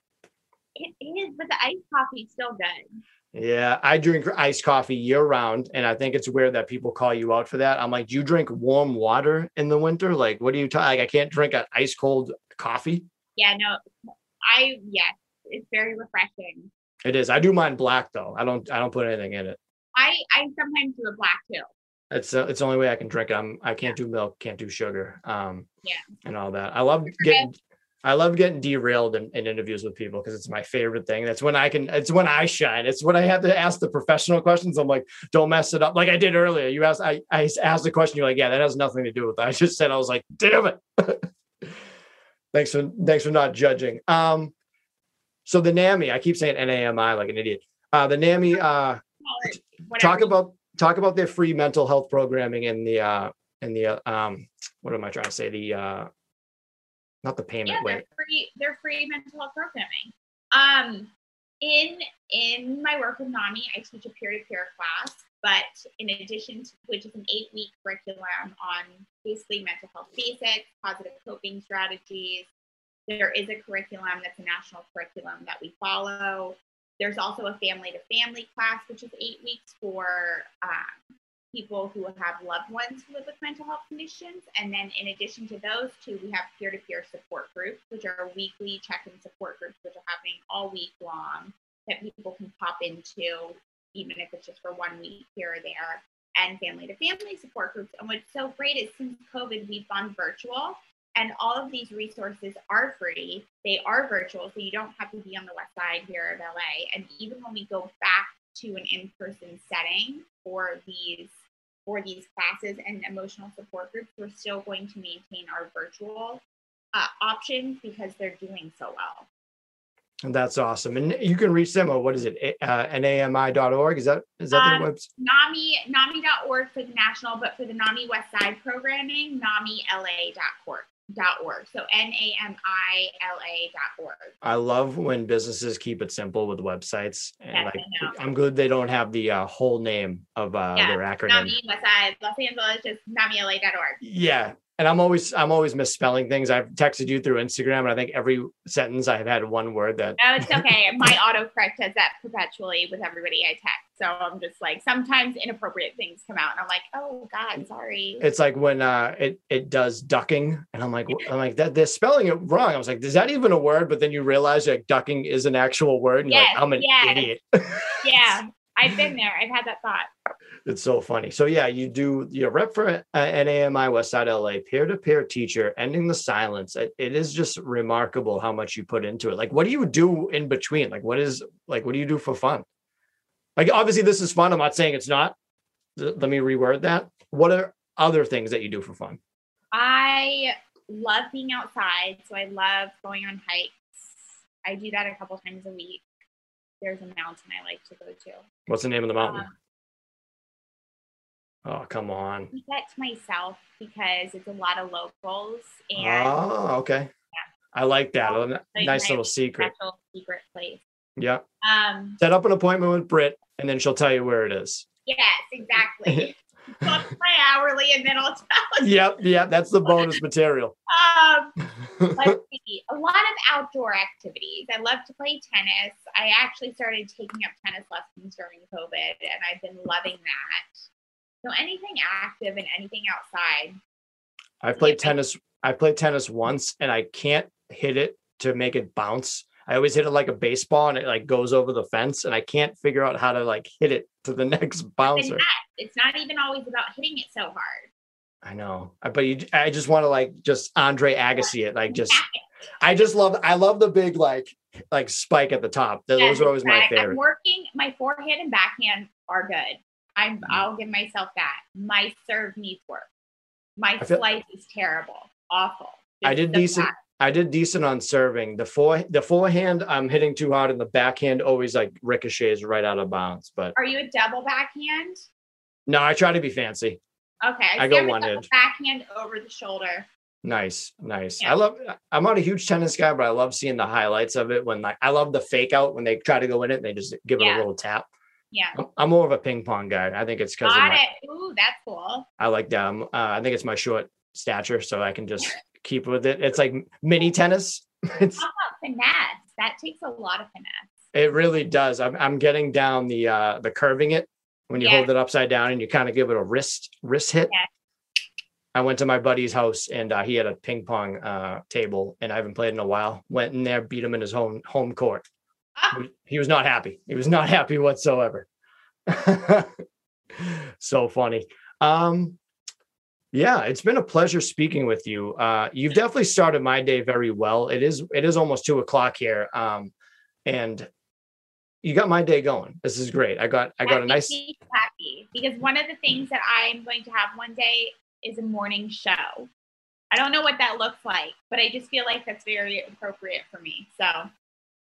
It 0.75 0.95
is, 1.01 1.35
but 1.37 1.47
the 1.49 1.57
iced 1.63 1.85
coffee's 1.95 2.31
still 2.33 2.53
good. 2.53 3.03
Yeah, 3.33 3.81
I 3.83 3.99
drink 3.99 4.27
iced 4.37 4.65
coffee 4.65 4.95
year 4.95 5.23
round, 5.23 5.69
and 5.75 5.85
I 5.85 5.95
think 5.95 6.15
it's 6.15 6.29
weird 6.29 6.55
that 6.55 6.69
people 6.69 6.93
call 6.93 7.13
you 7.13 7.33
out 7.33 7.49
for 7.49 7.57
that. 7.59 7.81
I'm 7.81 7.91
like, 7.91 8.07
do 8.07 8.15
you 8.15 8.23
drink 8.23 8.49
warm 8.51 8.95
water 8.95 9.51
in 9.57 9.69
the 9.69 9.79
winter? 9.79 10.15
Like, 10.15 10.41
what 10.41 10.53
do 10.53 10.61
you 10.61 10.69
talk? 10.69 10.83
Like, 10.83 11.01
I 11.01 11.07
can't 11.07 11.31
drink 11.31 11.53
an 11.53 11.65
ice 11.73 11.95
cold 11.95 12.33
coffee. 12.59 13.05
Yeah, 13.37 13.57
no, 13.57 14.13
I 14.57 14.77
yes, 14.89 15.15
it's 15.47 15.67
very 15.73 15.97
refreshing. 15.97 16.71
It 17.05 17.17
is. 17.17 17.29
I 17.29 17.41
do 17.41 17.53
mine 17.53 17.77
black 17.77 18.13
though. 18.13 18.35
I 18.39 18.45
don't. 18.45 18.71
I 18.71 18.79
don't 18.79 18.93
put 18.93 19.07
anything 19.07 19.33
in 19.33 19.47
it. 19.47 19.59
I 19.97 20.15
I 20.33 20.43
sometimes 20.59 20.95
do 20.97 21.09
a 21.09 21.17
black 21.17 21.41
too. 21.53 21.61
It's 22.11 22.35
uh, 22.35 22.47
it's 22.49 22.61
the 22.61 22.67
only 22.67 22.79
way 22.79 22.91
I 22.91 22.97
can 22.97 23.09
drink 23.09 23.31
it. 23.31 23.35
I'm 23.35 23.59
I 23.63 23.75
can't 23.75 23.97
do 23.97 24.07
milk, 24.07 24.39
can't 24.39 24.59
do 24.59 24.69
sugar, 24.69 25.21
um, 25.25 25.67
Yeah. 25.83 25.95
and 26.25 26.37
all 26.37 26.53
that. 26.53 26.77
I 26.77 26.83
love 26.83 27.07
getting 27.25 27.55
I 28.05 28.13
love 28.13 28.37
getting 28.37 28.61
derailed 28.61 29.17
in, 29.17 29.31
in 29.33 29.47
interviews 29.47 29.83
with 29.83 29.95
people 29.95 30.21
because 30.21 30.35
it's 30.35 30.49
my 30.49 30.63
favorite 30.63 31.07
thing. 31.07 31.25
That's 31.25 31.41
when 31.43 31.57
I 31.57 31.71
can. 31.71 31.89
It's 31.89 32.13
when 32.13 32.29
I 32.29 32.45
shine. 32.45 32.85
It's 32.85 33.03
when 33.03 33.17
I 33.17 33.23
have 33.23 33.41
to 33.43 33.59
ask 33.59 33.81
the 33.81 33.89
professional 33.89 34.43
questions. 34.43 34.77
I'm 34.77 34.87
like, 34.87 35.07
don't 35.33 35.49
mess 35.49 35.73
it 35.73 35.83
up, 35.83 35.95
like 35.95 36.11
I 36.11 36.19
did 36.19 36.35
earlier. 36.35 36.69
You 36.69 36.85
asked, 36.85 37.01
I 37.01 37.23
I 37.31 37.49
asked 37.63 37.85
the 37.85 37.91
question. 37.91 38.19
You're 38.19 38.27
like, 38.27 38.37
yeah, 38.37 38.51
that 38.51 38.61
has 38.61 38.77
nothing 38.77 39.05
to 39.05 39.13
do 39.13 39.27
with 39.27 39.39
it. 39.39 39.43
I 39.43 39.53
just 39.53 39.79
said 39.79 39.91
I 39.91 39.97
was 39.97 40.09
like, 40.09 40.23
damn 40.37 40.67
it. 40.67 40.79
thanks 42.53 42.73
for 42.73 42.91
thanks 43.07 43.25
for 43.25 43.31
not 43.31 43.55
judging. 43.55 44.01
Um, 44.07 44.53
so 45.45 45.63
the 45.63 45.73
NAMI, 45.73 46.11
I 46.13 46.19
keep 46.19 46.37
saying 46.37 46.57
NAMI 46.57 47.17
like 47.17 47.31
an 47.31 47.39
idiot. 47.39 47.63
Uh, 47.91 48.07
the 48.07 48.17
NAMI, 48.19 48.61
uh, 48.61 48.99
talk 49.99 50.21
about 50.21 50.53
talk 50.77 50.99
about 50.99 51.17
their 51.17 51.27
free 51.27 51.53
mental 51.53 51.87
health 51.87 52.09
programming 52.11 52.65
in 52.65 52.85
the 52.85 53.01
uh 53.01 53.31
in 53.63 53.73
the 53.73 53.87
uh, 53.87 53.99
um 54.07 54.49
what 54.83 54.95
am 54.95 55.05
I 55.05 55.11
trying 55.11 55.25
to 55.25 55.31
say 55.31 55.49
the 55.49 55.75
uh 55.75 56.09
not 57.25 57.37
the 57.37 57.43
payment 57.43 57.71
yeah, 57.71 57.83
way 57.83 57.93
they're 57.95 58.27
free. 58.27 58.51
They're 58.57 58.79
free 58.83 59.09
mental 59.11 59.41
health 59.41 59.53
programming. 59.57 60.13
Um, 60.53 61.09
in 61.61 61.99
in 62.31 62.83
my 62.83 63.01
work 63.01 63.19
with 63.19 63.29
NAMI, 63.29 63.65
I 63.75 63.81
teach 63.81 64.05
a 64.07 64.11
peer-to-peer 64.11 64.67
class, 64.77 65.17
but 65.43 65.65
in 65.99 66.11
addition 66.11 66.63
to 66.63 66.71
which 66.87 67.07
is 67.07 67.15
an 67.15 67.25
eight-week 67.35 67.71
curriculum 67.83 68.21
on 68.45 68.85
basically 69.25 69.65
mental 69.65 69.89
health 69.95 70.09
basics, 70.15 70.69
positive 70.85 71.13
coping 71.27 71.61
strategies. 71.61 72.45
There 73.09 73.31
is 73.31 73.49
a 73.49 73.57
curriculum 73.57 74.21
that's 74.23 74.39
a 74.39 74.43
national 74.43 74.85
curriculum 74.95 75.45
that 75.47 75.59
we 75.61 75.75
follow. 75.81 76.57
There's 77.01 77.19
also 77.19 77.47
a 77.47 77.59
family-to-family 77.59 78.49
class, 78.55 78.81
which 78.89 79.03
is 79.03 79.11
eight 79.21 79.41
weeks 79.45 79.75
for 79.81 80.07
um, 80.63 81.17
people 81.55 81.91
who 81.95 82.05
have 82.05 82.37
loved 82.45 82.71
ones 82.71 83.03
who 83.07 83.15
live 83.15 83.27
with 83.27 83.37
mental 83.43 83.65
health 83.65 83.83
conditions. 83.89 84.45
And 84.61 84.73
then 84.73 84.91
in 85.01 85.09
addition 85.09 85.47
to 85.49 85.59
those 85.59 85.91
two, 86.05 86.19
we 86.23 86.31
have 86.31 86.45
peer-to-peer 86.59 87.05
support 87.11 87.53
groups, 87.55 87.83
which 87.91 88.05
are 88.05 88.31
weekly 88.35 88.81
check-in 88.83 89.21
support 89.21 89.59
groups, 89.59 89.77
which 89.83 89.95
are 89.97 90.03
happening 90.07 90.35
all 90.51 90.71
week 90.71 90.93
long 91.01 91.53
that 91.89 92.01
people 92.01 92.33
can 92.33 92.53
pop 92.59 92.79
into, 92.81 93.55
even 93.95 94.19
if 94.19 94.33
it's 94.33 94.47
just 94.47 94.61
for 94.63 94.73
one 94.73 94.99
week 95.01 95.27
here 95.35 95.53
or 95.53 95.63
there, 95.63 96.03
and 96.37 96.59
family-to-family 96.59 97.37
support 97.37 97.75
groups. 97.75 97.93
And 98.01 98.09
what's 98.09 98.33
so 98.33 98.53
great 98.57 98.77
is 98.77 98.91
since 98.97 99.17
COVID, 99.33 99.69
we've 99.69 99.89
gone 99.89 100.15
virtual. 100.17 100.77
And 101.17 101.33
all 101.39 101.55
of 101.55 101.71
these 101.71 101.93
resources 101.93 102.55
are 102.71 102.97
free. 102.99 103.45
They 103.65 103.81
are 103.87 104.09
virtual, 104.09 104.51
so 104.53 104.61
you 104.61 104.73
don't 104.73 104.93
have 104.99 105.11
to 105.13 105.19
be 105.19 105.37
on 105.37 105.47
the 105.47 105.53
west 105.55 105.71
side 105.79 106.03
here 106.09 106.31
of 106.35 106.41
LA. 106.41 106.87
And 106.95 107.05
even 107.19 107.39
when 107.43 107.53
we 107.55 107.67
go 107.67 107.91
back 108.01 108.27
to 108.57 108.69
an 108.75 108.85
in-person 108.91 109.61
setting 109.73 110.23
for 110.43 110.81
these 110.87 111.29
for 111.85 112.01
these 112.03 112.25
classes 112.35 112.79
and 112.87 113.05
emotional 113.09 113.51
support 113.55 113.93
groups, 113.93 114.09
we're 114.17 114.31
still 114.31 114.61
going 114.63 114.89
to 114.89 114.99
maintain 114.99 115.47
our 115.55 115.71
virtual 115.75 116.41
uh, 116.95 117.07
options 117.21 117.79
because 117.83 118.13
they're 118.19 118.37
doing 118.41 118.73
so 118.79 118.87
well. 118.97 119.27
and 120.23 120.35
that's 120.35 120.57
awesome 120.59 120.97
and 120.97 121.15
you 121.21 121.37
can 121.37 121.53
reach 121.53 121.73
them 121.75 121.91
at 121.91 121.97
what 121.97 122.15
is 122.15 122.25
it 122.25 122.57
uh, 122.63 122.87
nami.org 122.99 123.99
is 123.99 124.05
that 124.07 124.23
is 124.41 124.51
that 124.51 124.63
their 124.65 124.77
Um, 124.77 124.83
website 124.95 125.09
NAMI, 125.19 125.67
NAMI.org 125.89 126.71
for 126.73 126.83
the 126.83 126.95
national, 126.95 127.37
but 127.37 127.57
for 127.57 127.65
the 127.67 127.75
NAMI 127.75 128.09
West 128.09 128.31
Side 128.31 128.57
programming, 128.63 129.41
NAMILA.org. 129.41 130.85
Dot 131.13 131.37
org. 131.45 131.67
So 131.71 131.81
N 131.93 132.13
A 132.13 132.35
M 132.47 132.57
I 132.65 133.09
L 133.31 133.39
A 133.39 133.71
dot 133.73 134.05
org. 134.07 134.15
i 134.41 134.55
love 134.55 134.97
when 134.97 135.27
businesses 135.27 135.77
keep 135.77 136.01
it 136.01 136.11
simple 136.11 136.47
with 136.47 136.61
websites 136.61 137.33
and 137.41 137.53
Yes, 137.53 137.75
like 138.03 138.21
i'm 138.21 138.33
good 138.33 138.57
they 138.57 138.69
don't 138.69 138.89
have 138.89 139.13
the 139.13 139.31
uh, 139.31 139.47
whole 139.47 139.79
name 139.81 140.21
of 140.35 140.55
uh, 140.57 140.75
Yeah, 140.79 140.87
their 140.89 141.01
acronym 141.01 141.29
NAMI 141.45 141.61
West 141.69 141.83
Side, 141.85 142.17
Los 142.23 142.35
Angeles, 142.41 142.79
just 142.85 143.01
NAMILA.org. 143.09 143.97
yeah 144.01 144.53
and 144.79 144.89
i'm 144.89 144.99
always 145.01 145.33
i'm 145.35 145.53
always 145.53 145.75
misspelling 145.75 146.29
things 146.29 146.51
i've 146.51 146.69
texted 146.71 147.09
you 147.09 147.21
through 147.21 147.37
instagram 147.43 147.81
and 147.81 147.91
i 147.91 147.95
think 147.95 148.11
every 148.15 148.45
sentence 148.67 149.07
i've 149.09 149.27
had 149.27 149.45
one 149.45 149.73
word 149.75 149.99
that 149.99 150.17
No, 150.23 150.35
it's 150.35 150.51
okay. 150.51 150.91
My 150.97 151.07
autocorrect 151.07 151.77
does 151.81 151.93
that 151.95 152.15
perpetually 152.23 152.89
with 152.91 153.01
everybody 153.05 153.45
I 153.45 153.53
text. 153.53 153.69
So 153.97 154.07
I'm 154.07 154.41
just 154.41 154.61
like, 154.61 154.83
sometimes 154.83 155.37
inappropriate 155.37 155.93
things 155.97 156.23
come 156.27 156.37
out, 156.37 156.51
and 156.51 156.61
I'm 156.61 156.67
like, 156.67 156.83
oh 156.97 157.29
God, 157.31 157.65
sorry. 157.69 158.19
it's 158.21 158.41
like 158.41 158.57
when 158.57 158.83
uh 158.83 159.15
it 159.19 159.39
it 159.49 159.71
does 159.71 160.03
ducking 160.03 160.65
and 160.75 160.83
i'm 160.83 160.91
like 160.91 161.07
i'm 161.31 161.37
like 161.39 161.57
that 161.57 161.75
they're 161.75 161.87
spelling 161.87 162.27
it 162.27 162.33
wrong 162.35 162.71
i 162.75 162.77
was 162.77 162.89
like 162.89 163.03
is 163.05 163.15
that 163.15 163.31
even 163.31 163.53
a 163.53 163.59
word 163.59 163.89
but 163.89 164.01
then 164.01 164.11
you 164.11 164.23
realize 164.23 164.67
like 164.67 164.87
ducking 164.89 165.25
is 165.25 165.47
an 165.47 165.55
actual 165.55 166.01
word 166.01 166.25
and 166.25 166.33
you're 166.33 166.43
Yes, 166.43 166.55
like 166.55 166.63
i'm 166.63 166.73
an 166.73 166.83
yes. 166.83 167.07
idiot 167.17 167.41
Yeah, 168.05 168.47
I've 168.77 168.97
been 168.97 169.17
there. 169.17 169.33
I've 169.41 169.51
had 169.51 169.67
that 169.67 169.81
thought. 169.83 170.07
it's 170.67 170.83
so 170.83 171.01
funny. 171.01 171.31
So 171.31 171.47
yeah 171.47 171.67
you 171.67 171.89
do 171.89 172.27
your 172.31 172.51
rep 172.51 172.75
for 172.75 172.89
uh, 172.89 173.03
nami 173.15 173.93
westside 173.93 174.27
la 174.27 174.61
peer-to-peer 174.69 175.25
teacher 175.25 175.73
ending 175.79 176.07
the 176.07 176.15
silence. 176.15 176.77
It, 176.77 176.93
it 176.99 177.15
is 177.15 177.33
just 177.33 177.59
remarkable 177.59 178.41
how 178.41 178.53
much 178.53 178.77
you 178.77 178.85
put 178.85 179.05
into 179.05 179.31
it. 179.31 179.37
Like 179.37 179.53
what 179.53 179.65
do 179.65 179.71
you 179.71 179.87
do 179.87 180.29
in 180.31 180.49
between? 180.49 180.91
Like 180.91 181.03
what 181.03 181.19
is 181.19 181.43
like 181.69 181.85
what 181.85 181.93
do 181.93 181.99
you 181.99 182.07
do 182.07 182.19
for 182.19 182.35
fun? 182.35 182.65
Like 183.57 183.71
obviously 183.73 184.03
this 184.03 184.21
is 184.21 184.33
fun. 184.33 184.53
I'm 184.53 184.59
not 184.59 184.75
saying 184.75 184.95
it's 184.95 185.09
not. 185.09 185.37
Let 185.97 186.29
me 186.29 186.39
reword 186.39 186.83
that. 186.83 187.09
What 187.31 187.53
are 187.53 187.75
other 187.97 188.25
things 188.25 188.51
that 188.51 188.63
you 188.63 188.69
do 188.69 188.81
for 188.81 188.95
fun? 188.95 189.19
I 189.73 190.55
love 190.89 191.25
being 191.33 191.53
outside, 191.53 192.19
so 192.29 192.37
I 192.37 192.47
love 192.47 192.91
going 193.05 193.25
on 193.27 193.41
hikes. 193.47 193.73
I 194.67 194.75
do 194.75 194.91
that 194.93 195.07
a 195.07 195.15
couple 195.17 195.41
times 195.47 195.67
a 195.67 195.71
week. 195.71 196.03
There's 196.85 197.01
a 197.01 197.07
mountain 197.07 197.49
I 197.59 197.65
like 197.65 197.83
to 197.89 197.95
go 197.95 198.07
to. 198.13 198.31
what's 198.67 198.83
the 198.83 198.91
name 198.91 199.03
of 199.03 199.09
the 199.09 199.15
mountain 199.15 199.41
Um, 201.65 201.73
oh 201.81 201.87
come 201.89 202.11
on 202.11 202.43
I 202.43 202.47
keep 202.47 202.67
that 202.69 202.83
to 202.95 203.01
myself 203.01 203.57
because 203.81 204.35
it's 204.35 204.47
a 204.47 204.53
lot 204.53 204.77
of 204.79 204.93
locals 204.93 205.61
and 205.91 206.29
Oh, 206.29 206.77
okay. 206.81 207.09
I 207.77 207.83
like 207.85 208.13
that. 208.13 208.31
Like 208.31 208.87
nice 208.87 209.09
little 209.11 209.25
secret. 209.25 209.73
special 209.75 209.99
secret 210.15 210.43
place. 210.53 210.79
Yeah. 211.17 211.39
Um, 211.69 212.17
Set 212.21 212.33
up 212.33 212.45
an 212.45 212.53
appointment 212.53 212.93
with 212.93 213.09
Britt 213.09 213.37
and 213.59 213.69
then 213.69 213.81
she'll 213.81 213.95
tell 213.95 214.13
you 214.13 214.25
where 214.25 214.47
it 214.47 214.53
is. 214.53 214.87
yes, 215.07 215.19
exactly. 215.53 216.37
Book 216.67 216.81
my 217.21 217.35
hourly 217.53 217.93
and 217.95 218.07
then 218.07 218.17
I'll 218.17 218.35
tell 218.35 218.87
you. 218.87 218.95
Yep. 218.95 219.17
Yep. 219.21 219.51
That's 219.51 219.71
the 219.71 219.81
bonus 219.81 220.21
material. 220.23 220.77
Um, 221.19 221.53
let's 222.01 222.41
see. 222.53 222.83
A 222.91 222.95
lot 222.97 223.15
of 223.17 223.37
outdoor 223.53 223.95
activities. 223.95 224.67
I 224.75 224.81
love 224.81 224.99
to 225.07 225.13
play 225.15 225.41
tennis. 225.53 225.95
I 226.17 226.31
actually 226.41 226.73
started 226.73 227.09
taking 227.09 227.41
up 227.45 227.53
tennis 227.65 227.87
lessons 227.91 228.37
during 228.37 228.61
COVID 228.73 229.15
and 229.21 229.41
I've 229.53 229.61
been 229.63 229.77
loving 229.85 230.17
that. 230.19 230.79
So 231.45 231.51
anything 231.59 231.97
active 232.23 232.57
and 232.57 232.67
anything 232.79 233.03
outside. 233.15 233.75
I've 234.63 234.79
played 234.79 234.97
Yeah. 235.01 235.09
tennis. 235.11 235.37
I 235.63 235.73
played 235.73 235.97
tennis 235.97 236.29
once 236.31 236.75
and 236.81 236.91
I 236.91 237.03
can't 237.03 237.47
hit 237.69 237.97
it 237.97 238.19
to 238.41 238.55
make 238.55 238.77
it 238.77 238.95
bounce. 238.95 239.45
I 239.67 239.77
always 239.77 239.95
hit 239.95 240.05
it 240.07 240.11
like 240.11 240.29
a 240.29 240.33
baseball 240.33 240.89
and 240.91 240.99
it 240.99 241.07
like 241.07 241.27
goes 241.27 241.53
over 241.53 241.73
the 241.73 241.85
fence 241.85 242.25
and 242.25 242.35
I 242.35 242.41
can't 242.41 242.79
figure 242.79 243.03
out 243.03 243.19
how 243.19 243.33
to 243.33 243.45
like 243.45 243.69
hit 243.81 243.93
it 243.93 244.09
to 244.25 244.35
the 244.35 244.45
next 244.57 244.83
bouncer. 244.97 245.39
It's 245.79 245.97
not 245.97 246.17
even 246.19 246.39
always 246.39 246.67
about 246.69 246.85
hitting 246.97 247.19
it 247.19 247.27
so 247.33 247.43
hard. 247.45 247.91
I 248.43 248.53
know. 248.55 248.93
But 249.03 249.21
you 249.25 249.39
I 249.53 249.71
just 249.71 249.89
want 249.89 250.05
to 250.05 250.09
like 250.09 250.43
just 250.43 250.71
Andre 250.77 251.15
Agassi 251.15 251.67
it. 251.67 251.75
Like 251.75 251.93
just 251.95 252.13
I 252.83 252.95
just 252.95 253.15
love 253.15 253.37
I 253.43 253.55
love 253.55 253.81
the 253.81 253.89
big 253.89 254.17
like 254.17 254.47
like 254.93 255.09
spike 255.09 255.53
at 255.53 255.63
the 255.63 255.69
top. 255.69 256.05
Those 256.07 256.21
Yes, 256.21 256.41
are 256.41 256.47
always 256.49 256.65
my 256.65 256.85
exact- 256.85 257.09
I'm 257.11 257.17
working 257.17 257.65
my 257.75 257.95
forehand 257.97 258.41
and 258.43 258.51
backhand 258.51 259.09
are 259.29 259.47
good. 259.49 259.79
I'm 260.17 260.39
Mhm. 260.39 260.43
I'll 260.51 260.77
give 260.77 260.89
myself 260.91 261.31
that. 261.37 261.57
My 261.75 262.15
serve 262.29 262.57
needs 262.57 262.83
work. 262.87 263.09
My 263.79 263.99
feel- 263.99 264.19
slice 264.19 264.45
is 264.53 264.67
terrible. 264.73 265.31
Awful. 265.51 265.89
I 266.25 266.35
did 266.35 266.53
decent. 266.53 266.87
fact. 266.87 266.99
I 267.21 267.31
did 267.31 267.51
decent 267.51 267.85
on 267.85 268.01
serving. 268.01 268.57
The 268.57 268.67
fore 268.67 269.05
the 269.09 269.23
forehand 269.23 269.85
I'm 269.87 270.09
hitting 270.09 270.35
too 270.35 270.53
hard 270.53 270.71
and 270.71 270.81
the 270.81 270.87
backhand 270.87 271.43
always 271.43 271.75
like 271.75 271.93
ricochets 272.03 272.65
right 272.65 272.85
out 272.85 272.99
of 272.99 273.11
bounds. 273.11 273.53
But 273.55 273.73
Are 273.77 273.85
you 273.85 273.99
a 274.01 274.09
double 274.13 274.43
backhand? 274.45 275.17
no, 275.87 276.03
I 276.03 276.15
try 276.15 276.33
to 276.33 276.41
be 276.41 276.51
fancy. 276.51 277.01
Okay. 277.45 277.67
I 277.79 277.89
see 277.89 277.95
go 277.95 278.07
one 278.07 278.25
edge. 278.25 278.49
Backhand 278.51 279.07
over 279.17 279.39
the 279.39 279.51
shoulder. 279.51 280.07
Nice, 280.43 280.93
nice. 281.01 281.41
Yeah. 281.41 281.53
I 281.53 281.55
love 281.55 281.79
I'm 282.13 282.23
not 282.25 282.37
a 282.37 282.41
huge 282.41 282.67
tennis 282.67 282.97
guy, 282.97 283.13
but 283.15 283.25
I 283.25 283.31
love 283.31 283.55
seeing 283.55 283.77
the 283.77 283.87
highlights 283.87 284.37
of 284.37 284.51
it 284.51 284.65
when 284.65 284.83
like 284.83 284.99
I 285.01 285.11
love 285.11 285.33
the 285.33 285.41
fake 285.41 285.73
out 285.73 285.95
when 285.95 286.05
they 286.05 286.17
try 286.17 286.39
to 286.39 286.47
go 286.49 286.63
in 286.65 286.71
it 286.71 286.77
and 286.77 286.85
they 286.85 286.93
just 286.93 287.15
give 287.27 287.41
it 287.41 287.47
a 287.47 287.57
little 287.57 287.75
tap. 287.75 288.07
Yeah. 288.51 288.67
I'm- 288.77 288.89
I'm 288.97 289.11
more 289.11 289.25
of 289.25 289.33
a 289.33 289.39
ping 289.39 289.65
pong 289.65 289.89
guy. 289.89 290.11
I 290.15 290.25
think 290.25 290.41
it's 290.41 290.55
because 290.55 290.75
Got 290.75 290.89
my, 290.91 290.95
it. 290.97 291.29
Ooh, 291.31 291.53
that's 291.57 291.77
cool. 291.85 292.27
I 292.39 292.49
like 292.49 292.71
that. 292.71 292.87
Uh, 292.95 293.09
I 293.13 293.41
think 293.43 293.55
it's 293.55 293.65
my 293.65 293.75
short 293.75 294.11
stature, 294.33 294.81
so 294.81 295.03
I 295.03 295.13
can 295.13 295.27
just 295.27 295.47
keep 295.85 296.07
with 296.07 296.27
it. 296.27 296.43
It's 296.43 296.59
like 296.59 296.75
mini 297.03 297.31
tennis. 297.31 297.87
It's 298.21 298.39
How 298.41 298.47
about 298.49 298.79
finesse? 298.83 299.53
That 299.59 299.77
takes 299.83 299.99
a 300.03 300.11
lot 300.11 300.41
of 300.41 300.49
finesse. 300.53 300.91
It 301.15 301.33
really 301.33 301.63
does. 301.65 302.01
I'm 302.01 302.17
I'm 302.17 302.39
getting 302.39 302.73
down 302.73 303.07
the 303.07 303.29
uh 303.29 303.61
the 303.61 303.71
curving 303.71 304.11
it 304.11 304.29
when 304.69 304.81
you 304.81 304.89
Yeah. 304.89 304.97
hold 304.97 305.11
it 305.11 305.17
upside 305.17 305.49
down 305.49 305.71
and 305.73 305.81
you 305.81 305.87
kind 305.89 306.09
of 306.09 306.15
give 306.15 306.29
it 306.31 306.37
a 306.37 306.43
wrist 306.43 306.97
wrist 307.03 307.31
hit. 307.31 307.49
Yeah. 307.53 307.59
I 308.77 308.81
went 308.81 308.99
to 308.99 309.07
my 309.07 309.21
buddy's 309.21 309.53
house 309.53 309.87
and 309.89 310.13
uh, 310.13 310.25
he 310.25 310.35
had 310.35 310.47
a 310.47 310.57
ping 310.57 310.85
pong 310.85 311.19
uh, 311.19 311.61
table 311.71 312.17
and 312.21 312.33
I 312.33 312.37
haven't 312.37 312.55
played 312.55 312.75
in 312.75 312.81
a 312.81 312.87
while. 312.87 313.23
Went 313.29 313.55
in 313.55 313.63
there, 313.63 313.81
beat 313.81 314.03
him 314.03 314.15
in 314.15 314.21
his 314.21 314.33
home 314.33 314.63
home 314.67 314.93
court. 314.95 315.29
Ah. 315.77 316.03
He 316.25 316.39
was 316.41 316.49
not 316.49 316.67
happy. 316.67 317.01
He 317.07 317.15
was 317.15 317.29
not 317.29 317.49
happy 317.57 317.79
whatsoever. 317.79 318.49
so 320.79 321.09
funny. 321.09 321.47
Um, 321.81 322.39
yeah, 323.35 323.63
it's 323.63 323.83
been 323.83 323.97
a 323.97 324.03
pleasure 324.03 324.41
speaking 324.41 324.87
with 324.87 325.07
you. 325.07 325.35
Uh, 325.35 325.69
you've 325.73 325.93
definitely 325.95 326.25
started 326.25 326.63
my 326.63 326.81
day 326.81 327.01
very 327.01 327.33
well. 327.33 327.69
It 327.69 327.83
is 327.83 328.03
it 328.15 328.25
is 328.25 328.37
almost 328.37 328.65
two 328.65 328.79
o'clock 328.79 329.17
here, 329.17 329.49
um, 329.53 329.93
and 330.47 330.89
you 331.83 331.95
got 331.95 332.09
my 332.09 332.23
day 332.23 332.41
going. 332.43 332.79
This 332.85 332.97
is 332.99 333.11
great. 333.11 333.39
I 333.39 333.49
got 333.49 333.73
I 333.79 333.87
got 333.87 333.97
That 333.97 334.03
a 334.05 334.07
nice. 334.07 334.31
happy 334.73 335.29
because 335.33 335.59
one 335.61 335.77
of 335.77 335.87
the 335.89 335.97
things 335.97 336.31
that 336.31 336.41
I'm 336.49 336.85
going 336.85 337.03
to 337.05 337.11
have 337.11 337.31
one 337.37 337.55
day 337.55 337.91
is 338.23 338.39
a 338.39 338.43
morning 338.43 338.89
show. 338.89 339.49
I 340.13 340.17
don't 340.17 340.31
know 340.31 340.43
what 340.43 340.59
that 340.59 340.79
looks 340.79 341.05
like, 341.05 341.33
but 341.51 341.59
I 341.59 341.71
just 341.71 341.89
feel 341.91 342.05
like 342.05 342.25
that's 342.25 342.45
very 342.45 342.85
appropriate 342.87 343.43
for 343.51 343.61
me. 343.61 343.89
So 344.01 344.07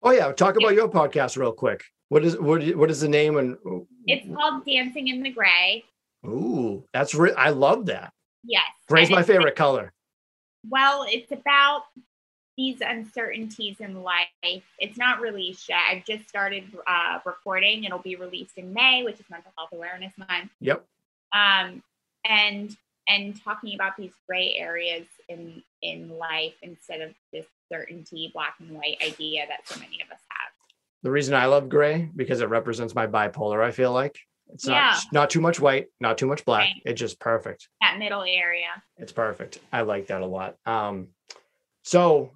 Oh 0.04 0.12
yeah, 0.12 0.32
talk 0.32 0.56
about 0.56 0.74
your 0.74 0.88
podcast 0.88 1.36
real 1.38 1.52
quick. 1.52 1.84
What 2.08 2.24
is 2.24 2.40
what 2.40 2.64
is, 2.64 2.76
what 2.76 2.90
is 2.90 3.02
the 3.02 3.10
name 3.10 3.38
and 3.38 3.58
it's 4.06 4.26
called 4.34 4.66
Dancing 4.66 5.10
in 5.10 5.22
the 5.22 5.32
Gray. 5.32 5.84
ooh, 6.26 6.86
that's 6.94 7.14
re- 7.14 7.34
I 7.34 7.50
love 7.50 7.88
that. 7.88 8.14
Yes. 8.44 8.64
Gray's 8.88 9.10
my 9.10 9.24
favorite 9.24 9.56
color. 9.56 9.94
Well, 10.70 11.06
it's 11.08 11.32
about 11.32 11.84
these 12.58 12.82
uncertainties 12.82 13.78
in 13.80 14.02
life. 14.02 14.64
It's 14.80 14.98
not 14.98 15.22
released 15.22 15.70
yet. 15.70 15.82
I've 15.92 16.06
just 16.06 16.28
started 16.28 16.64
uh, 16.88 17.20
recording. 17.26 17.84
It'll 17.84 18.00
be 18.00 18.16
released 18.16 18.58
in 18.58 18.74
May, 18.74 19.04
which 19.04 19.20
is 19.20 19.26
Mental 19.30 19.52
Health 19.58 19.70
Awareness 19.74 20.14
Month. 20.18 20.52
Yep. 20.60 20.84
Um, 21.34 21.84
and 22.26 22.76
and 23.08 23.42
talking 23.42 23.74
about 23.76 23.96
these 23.96 24.12
gray 24.28 24.56
areas 24.58 25.06
in 25.30 25.62
in 25.82 26.10
life 26.18 26.56
instead 26.62 27.02
of 27.02 27.14
this 27.32 27.46
certainty, 27.72 28.32
black 28.34 28.56
and 28.60 28.72
white 28.72 28.98
idea 29.06 29.46
that 29.48 29.68
so 29.68 29.80
many 29.80 30.02
of 30.02 30.12
us 30.12 30.20
have. 30.30 30.52
The 31.04 31.12
reason 31.12 31.36
I 31.36 31.46
love 31.46 31.70
gray 31.70 32.10
because 32.16 32.42
it 32.42 32.50
represents 32.50 32.96
my 32.96 33.06
bipolar. 33.06 33.64
I 33.64 33.72
feel 33.72 33.92
like 33.92 34.18
it's 34.54 34.66
not 34.66 34.74
Yeah. 34.76 35.00
not 35.12 35.30
too 35.30 35.42
much 35.42 35.60
white, 35.60 35.88
not 36.00 36.18
too 36.18 36.26
much 36.28 36.46
black. 36.46 36.62
Right. 36.62 36.82
It's 36.86 37.00
just 37.00 37.20
perfect. 37.20 37.68
That 37.82 37.98
middle 38.00 38.24
area. 38.24 38.68
It's 38.98 39.12
perfect. 39.12 39.60
I 39.72 39.82
like 39.82 40.08
that 40.08 40.22
a 40.22 40.26
lot. 40.26 40.56
Um, 40.66 41.10
so 41.84 42.32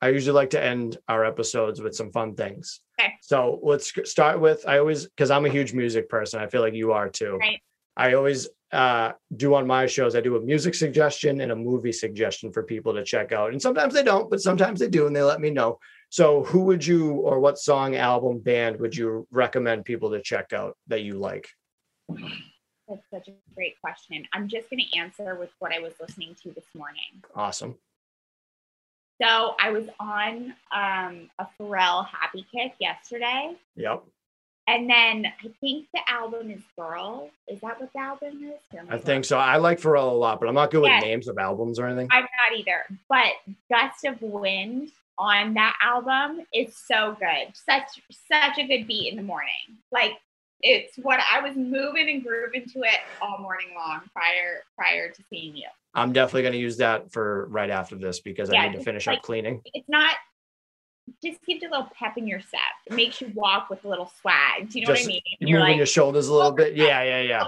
I 0.00 0.10
usually 0.10 0.34
like 0.34 0.50
to 0.50 0.62
end 0.62 0.98
our 1.08 1.24
episodes 1.24 1.80
with 1.80 1.94
some 1.94 2.12
fun 2.12 2.34
things. 2.34 2.80
Okay. 3.00 3.12
So 3.22 3.58
let's 3.62 3.92
start 4.10 4.40
with 4.40 4.64
I 4.66 4.78
always 4.78 5.06
because 5.06 5.30
I'm 5.30 5.44
a 5.46 5.50
huge 5.50 5.72
music 5.72 6.08
person. 6.08 6.40
I 6.40 6.46
feel 6.46 6.60
like 6.60 6.74
you 6.74 6.92
are 6.92 7.08
too. 7.08 7.36
Right. 7.40 7.60
I 7.96 8.14
always 8.14 8.48
uh, 8.70 9.12
do 9.36 9.54
on 9.54 9.66
my 9.66 9.86
shows. 9.86 10.14
I 10.14 10.20
do 10.20 10.36
a 10.36 10.40
music 10.40 10.74
suggestion 10.74 11.40
and 11.40 11.50
a 11.50 11.56
movie 11.56 11.90
suggestion 11.90 12.52
for 12.52 12.62
people 12.62 12.94
to 12.94 13.02
check 13.02 13.32
out, 13.32 13.50
and 13.50 13.60
sometimes 13.60 13.94
they 13.94 14.02
don't, 14.04 14.30
but 14.30 14.40
sometimes 14.40 14.78
they 14.78 14.88
do, 14.88 15.06
and 15.06 15.16
they 15.16 15.22
let 15.22 15.40
me 15.40 15.50
know. 15.50 15.78
So, 16.10 16.42
who 16.44 16.60
would 16.64 16.86
you, 16.86 17.12
or 17.12 17.38
what 17.38 17.58
song, 17.58 17.96
album, 17.96 18.38
band 18.38 18.80
would 18.80 18.96
you 18.96 19.26
recommend 19.30 19.84
people 19.84 20.10
to 20.10 20.22
check 20.22 20.52
out 20.52 20.76
that 20.86 21.02
you 21.02 21.18
like? 21.18 21.48
That's 22.08 23.02
such 23.12 23.28
a 23.28 23.32
great 23.54 23.78
question. 23.80 24.26
I'm 24.32 24.48
just 24.48 24.70
going 24.70 24.82
to 24.90 24.98
answer 24.98 25.34
with 25.34 25.50
what 25.58 25.72
I 25.72 25.80
was 25.80 25.92
listening 26.00 26.34
to 26.42 26.52
this 26.52 26.64
morning. 26.74 27.22
Awesome. 27.34 27.76
So 29.20 29.54
I 29.60 29.70
was 29.70 29.84
on 30.00 30.54
um, 30.74 31.28
a 31.38 31.46
Pharrell 31.60 32.06
Happy 32.06 32.46
Kick 32.50 32.74
yesterday. 32.78 33.52
Yep. 33.76 34.04
And 34.68 34.88
then 34.88 35.26
I 35.26 35.48
think 35.60 35.86
the 35.92 36.00
album 36.08 36.50
is 36.50 36.60
Girl. 36.76 37.30
Is 37.48 37.60
that 37.60 37.80
what 37.80 37.90
the 37.92 37.98
album 37.98 38.52
is? 38.52 38.80
I 38.88 38.98
think 38.98 39.24
so. 39.24 39.38
I 39.38 39.56
like 39.56 39.80
Pharrell 39.80 40.10
a 40.10 40.14
lot, 40.14 40.40
but 40.40 40.48
I'm 40.48 40.54
not 40.54 40.70
good 40.70 40.82
with 40.82 41.02
names 41.02 41.26
of 41.26 41.38
albums 41.38 41.78
or 41.78 41.86
anything. 41.86 42.08
I'm 42.10 42.22
not 42.22 42.58
either. 42.58 42.84
But 43.08 43.32
Gust 43.70 44.04
of 44.04 44.20
Wind 44.20 44.92
on 45.18 45.54
that 45.54 45.76
album 45.82 46.46
is 46.54 46.76
so 46.76 47.16
good. 47.18 47.54
Such 47.54 48.00
such 48.30 48.58
a 48.58 48.66
good 48.66 48.86
beat 48.86 49.10
in 49.10 49.16
the 49.16 49.22
morning. 49.22 49.78
Like 49.92 50.12
it's 50.60 50.96
what 50.98 51.20
I 51.32 51.40
was 51.40 51.56
moving 51.56 52.08
and 52.08 52.22
grooving 52.22 52.66
to 52.72 52.80
it 52.80 53.00
all 53.20 53.38
morning 53.38 53.68
long 53.76 54.00
prior 54.12 54.62
prior 54.76 55.10
to 55.10 55.22
seeing 55.30 55.56
you. 55.56 55.68
I'm 55.94 56.12
definitely 56.12 56.42
going 56.42 56.52
to 56.52 56.58
use 56.58 56.76
that 56.76 57.10
for 57.10 57.46
right 57.48 57.70
after 57.70 57.96
this 57.96 58.20
because 58.20 58.50
I 58.50 58.68
need 58.68 58.76
to 58.76 58.84
finish 58.84 59.06
like- 59.06 59.18
up 59.18 59.22
cleaning. 59.22 59.62
It's 59.74 59.88
not 59.88 60.14
just 61.24 61.42
gives 61.46 61.62
you 61.62 61.68
a 61.68 61.70
little 61.70 61.90
pep 61.98 62.18
in 62.18 62.26
your 62.26 62.40
step. 62.40 62.60
It 62.86 62.92
makes 62.92 63.20
you 63.20 63.32
walk 63.34 63.70
with 63.70 63.84
a 63.84 63.88
little 63.88 64.12
swag. 64.20 64.70
Do 64.70 64.78
you 64.78 64.86
know 64.86 64.94
Just 64.94 65.06
what 65.06 65.12
I 65.12 65.14
mean? 65.14 65.22
You're 65.40 65.60
moving 65.60 65.72
like 65.72 65.76
your 65.78 65.86
shoulders 65.86 66.28
a 66.28 66.34
little 66.34 66.52
bit. 66.52 66.76
Yeah, 66.76 67.02
yeah, 67.02 67.22
yeah. 67.22 67.46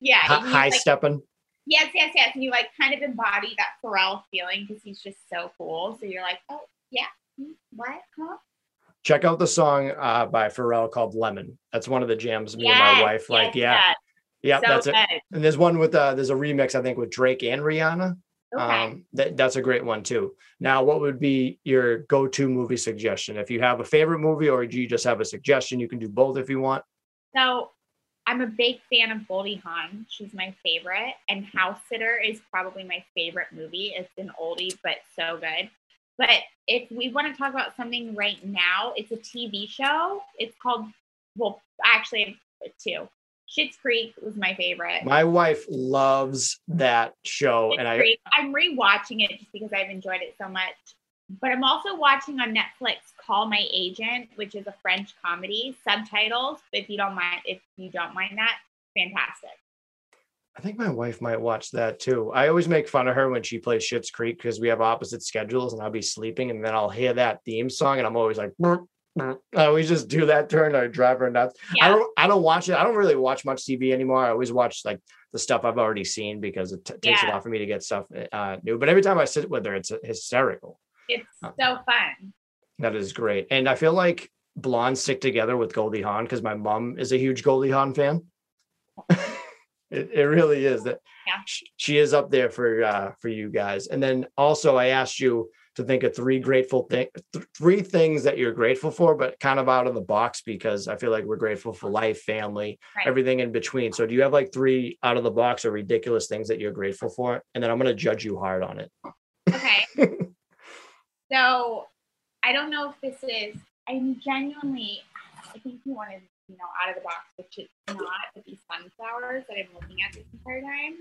Yeah. 0.00 0.40
You, 0.40 0.48
high 0.48 0.64
like, 0.64 0.74
stepping. 0.74 1.22
Yes, 1.66 1.90
yes, 1.94 2.12
yes. 2.14 2.30
And 2.34 2.42
you 2.42 2.50
like 2.50 2.70
kind 2.78 2.94
of 2.94 3.02
embody 3.02 3.54
that 3.56 3.68
Pharrell 3.84 4.22
feeling 4.32 4.66
because 4.66 4.82
he's 4.82 5.00
just 5.00 5.18
so 5.32 5.52
cool. 5.56 5.96
So 6.00 6.06
you're 6.06 6.22
like, 6.22 6.38
oh 6.50 6.62
yeah, 6.90 7.06
hmm, 7.38 7.52
what? 7.74 8.00
Huh? 8.18 8.36
Check 9.04 9.24
out 9.24 9.38
the 9.38 9.46
song 9.46 9.92
uh, 9.98 10.26
by 10.26 10.48
Pharrell 10.48 10.90
called 10.90 11.14
Lemon. 11.14 11.58
That's 11.72 11.88
one 11.88 12.02
of 12.02 12.08
the 12.08 12.16
jams 12.16 12.56
me 12.56 12.68
and 12.68 12.78
my 12.78 13.02
wife 13.02 13.30
like. 13.30 13.54
Yeah, 13.54 13.74
yes. 13.74 13.96
yeah, 14.42 14.60
so 14.60 14.74
that's 14.74 14.86
it. 14.88 15.22
And 15.32 15.42
there's 15.42 15.56
one 15.56 15.78
with 15.78 15.94
uh, 15.94 16.14
there's 16.14 16.30
a 16.30 16.34
remix 16.34 16.74
I 16.74 16.82
think 16.82 16.98
with 16.98 17.10
Drake 17.10 17.42
and 17.42 17.62
Rihanna. 17.62 18.16
Okay. 18.54 18.62
Um, 18.62 19.04
that, 19.12 19.36
that's 19.36 19.56
a 19.56 19.62
great 19.62 19.84
one 19.84 20.02
too. 20.02 20.34
Now, 20.58 20.82
what 20.82 21.00
would 21.00 21.20
be 21.20 21.58
your 21.64 21.98
go-to 22.04 22.48
movie 22.48 22.78
suggestion? 22.78 23.36
If 23.36 23.50
you 23.50 23.60
have 23.60 23.80
a 23.80 23.84
favorite 23.84 24.20
movie 24.20 24.48
or 24.48 24.66
do 24.66 24.80
you 24.80 24.88
just 24.88 25.04
have 25.04 25.20
a 25.20 25.24
suggestion, 25.24 25.80
you 25.80 25.88
can 25.88 25.98
do 25.98 26.08
both 26.08 26.38
if 26.38 26.48
you 26.48 26.60
want. 26.60 26.82
so 27.36 27.70
I'm 28.26 28.42
a 28.42 28.46
big 28.46 28.76
fan 28.92 29.10
of 29.10 29.26
Goldie 29.26 29.62
Hawn. 29.64 30.04
She's 30.10 30.34
my 30.34 30.54
favorite. 30.62 31.14
And 31.30 31.46
House 31.46 31.78
Sitter 31.90 32.18
is 32.18 32.40
probably 32.50 32.84
my 32.84 33.02
favorite 33.14 33.46
movie. 33.52 33.94
It's 33.96 34.10
an 34.18 34.30
oldie, 34.38 34.76
but 34.84 34.96
so 35.16 35.38
good. 35.38 35.70
But 36.18 36.30
if 36.66 36.90
we 36.90 37.10
want 37.10 37.32
to 37.32 37.38
talk 37.38 37.52
about 37.52 37.76
something 37.76 38.14
right 38.14 38.44
now, 38.44 38.92
it's 38.96 39.12
a 39.12 39.16
TV 39.16 39.68
show. 39.68 40.22
It's 40.38 40.56
called, 40.60 40.86
well, 41.36 41.62
actually, 41.84 42.38
two. 42.82 43.08
Schitt's 43.48 43.76
Creek 43.76 44.14
was 44.20 44.36
my 44.36 44.54
favorite. 44.54 45.04
My 45.04 45.24
wife 45.24 45.64
loves 45.70 46.60
that 46.68 47.14
show, 47.24 47.70
Schitt's 47.70 47.78
and 47.78 47.88
I 47.88 47.96
Creek. 47.98 48.20
I'm 48.36 48.52
rewatching 48.52 49.24
it 49.24 49.38
just 49.38 49.52
because 49.52 49.72
I've 49.72 49.88
enjoyed 49.88 50.20
it 50.20 50.34
so 50.36 50.48
much. 50.48 50.74
But 51.40 51.50
I'm 51.50 51.64
also 51.64 51.94
watching 51.94 52.40
on 52.40 52.54
Netflix 52.54 52.96
Call 53.24 53.46
My 53.46 53.66
Agent, 53.72 54.28
which 54.36 54.54
is 54.54 54.66
a 54.66 54.74
French 54.82 55.14
comedy, 55.24 55.76
subtitles. 55.84 56.58
If 56.72 56.90
you 56.90 56.96
don't 56.96 57.14
mind, 57.14 57.42
if 57.44 57.60
you 57.76 57.90
don't 57.90 58.14
mind 58.14 58.38
that, 58.38 58.56
fantastic. 58.96 59.50
I 60.58 60.60
think 60.60 60.76
my 60.76 60.88
wife 60.90 61.20
might 61.22 61.40
watch 61.40 61.70
that 61.70 62.00
too. 62.00 62.32
I 62.32 62.48
always 62.48 62.66
make 62.66 62.88
fun 62.88 63.06
of 63.06 63.14
her 63.14 63.30
when 63.30 63.44
she 63.44 63.58
plays 63.60 63.88
Schitt's 63.88 64.10
Creek 64.10 64.38
because 64.38 64.58
we 64.58 64.66
have 64.66 64.80
opposite 64.80 65.22
schedules, 65.22 65.72
and 65.72 65.80
I'll 65.80 65.90
be 65.90 66.02
sleeping, 66.02 66.50
and 66.50 66.64
then 66.64 66.74
I'll 66.74 66.90
hear 66.90 67.12
that 67.12 67.44
theme 67.44 67.70
song, 67.70 67.98
and 67.98 68.06
I'm 68.06 68.16
always 68.16 68.38
like, 68.38 68.50
"Burp, 68.58 68.84
burp." 69.14 69.40
I 69.54 69.66
always 69.66 69.86
just 69.88 70.08
do 70.08 70.26
that 70.26 70.50
turn. 70.50 70.74
I 70.74 70.88
drive 70.88 71.20
her 71.20 71.30
nuts. 71.30 71.60
I 71.80 71.88
don't. 71.90 72.10
I 72.16 72.26
don't 72.26 72.42
watch 72.42 72.68
it. 72.68 72.74
I 72.74 72.82
don't 72.82 72.96
really 72.96 73.14
watch 73.14 73.44
much 73.44 73.64
TV 73.64 73.92
anymore. 73.92 74.24
I 74.24 74.30
always 74.30 74.50
watch 74.52 74.82
like 74.84 75.00
the 75.32 75.38
stuff 75.38 75.64
I've 75.64 75.78
already 75.78 76.02
seen 76.02 76.40
because 76.40 76.72
it 76.72 76.84
t- 76.84 76.94
takes 77.00 77.22
a 77.22 77.26
lot 77.28 77.42
for 77.44 77.50
me 77.50 77.58
to 77.58 77.66
get 77.66 77.84
stuff 77.84 78.06
uh, 78.32 78.56
new. 78.64 78.78
But 78.78 78.88
every 78.88 79.02
time 79.02 79.18
I 79.18 79.26
sit 79.26 79.48
with 79.48 79.64
her, 79.64 79.76
it's 79.76 79.92
hysterical. 80.02 80.80
it's 81.08 81.24
Uh, 81.40 81.52
so 81.56 81.76
fun. 81.86 82.32
That 82.80 82.96
is 82.96 83.12
great, 83.12 83.46
and 83.52 83.68
I 83.68 83.76
feel 83.76 83.92
like 83.92 84.28
blondes 84.56 85.02
stick 85.02 85.20
together 85.20 85.56
with 85.56 85.72
Goldie 85.72 86.02
Hawn 86.02 86.24
because 86.24 86.42
my 86.42 86.54
mom 86.56 86.98
is 86.98 87.12
a 87.12 87.16
huge 87.16 87.44
Goldie 87.44 87.70
Hawn 87.70 87.94
fan. 87.94 88.24
it, 89.90 90.10
it 90.12 90.24
really 90.24 90.64
is 90.66 90.82
that 90.84 90.98
Yeah. 91.26 91.40
she 91.76 91.98
is 91.98 92.12
up 92.12 92.30
there 92.30 92.50
for 92.50 92.84
uh, 92.84 93.12
for 93.20 93.28
you 93.28 93.48
guys. 93.50 93.86
And 93.88 94.02
then 94.02 94.26
also, 94.36 94.76
I 94.76 94.86
asked 94.88 95.18
you 95.20 95.50
to 95.76 95.84
think 95.84 96.02
of 96.02 96.14
three 96.14 96.40
grateful 96.40 96.82
thing, 96.90 97.06
th- 97.32 97.46
three 97.56 97.80
things 97.82 98.24
that 98.24 98.36
you're 98.36 98.52
grateful 98.52 98.90
for, 98.90 99.14
but 99.14 99.38
kind 99.38 99.60
of 99.60 99.68
out 99.68 99.86
of 99.86 99.94
the 99.94 100.00
box 100.00 100.42
because 100.42 100.88
I 100.88 100.96
feel 100.96 101.12
like 101.12 101.24
we're 101.24 101.36
grateful 101.36 101.72
for 101.72 101.88
life, 101.88 102.22
family, 102.22 102.78
Right. 102.96 103.06
everything 103.06 103.38
in 103.40 103.52
between. 103.52 103.92
So, 103.92 104.04
do 104.06 104.14
you 104.14 104.22
have 104.22 104.32
like 104.32 104.52
three 104.52 104.98
out 105.02 105.16
of 105.16 105.22
the 105.22 105.30
box 105.30 105.64
or 105.64 105.70
ridiculous 105.70 106.26
things 106.26 106.48
that 106.48 106.58
you're 106.58 106.72
grateful 106.72 107.08
for? 107.08 107.42
And 107.54 107.62
then 107.62 107.70
I'm 107.70 107.78
going 107.78 107.86
to 107.86 107.94
judge 107.94 108.24
you 108.24 108.38
hard 108.38 108.62
on 108.62 108.80
it. 108.80 108.90
Okay. 109.48 109.86
so 111.32 111.86
I 112.42 112.52
don't 112.52 112.70
know 112.70 112.90
if 112.90 113.00
this 113.00 113.22
is, 113.28 113.56
I'm 113.88 114.20
genuinely, 114.20 115.00
I 115.54 115.58
think 115.58 115.80
you 115.84 115.94
wanted, 115.94 116.22
you 116.48 116.56
know, 116.56 116.64
out 116.82 116.90
of 116.90 116.96
the 116.96 117.02
box, 117.02 117.16
which 117.36 117.58
it's 117.58 117.70
not, 117.88 117.98
but 118.34 118.44
these 118.44 118.60
sunflowers 118.70 119.44
that 119.48 119.56
I'm 119.58 119.74
looking 119.74 119.98
at 120.06 120.14
this 120.14 120.24
entire 120.32 120.62
time. 120.62 120.96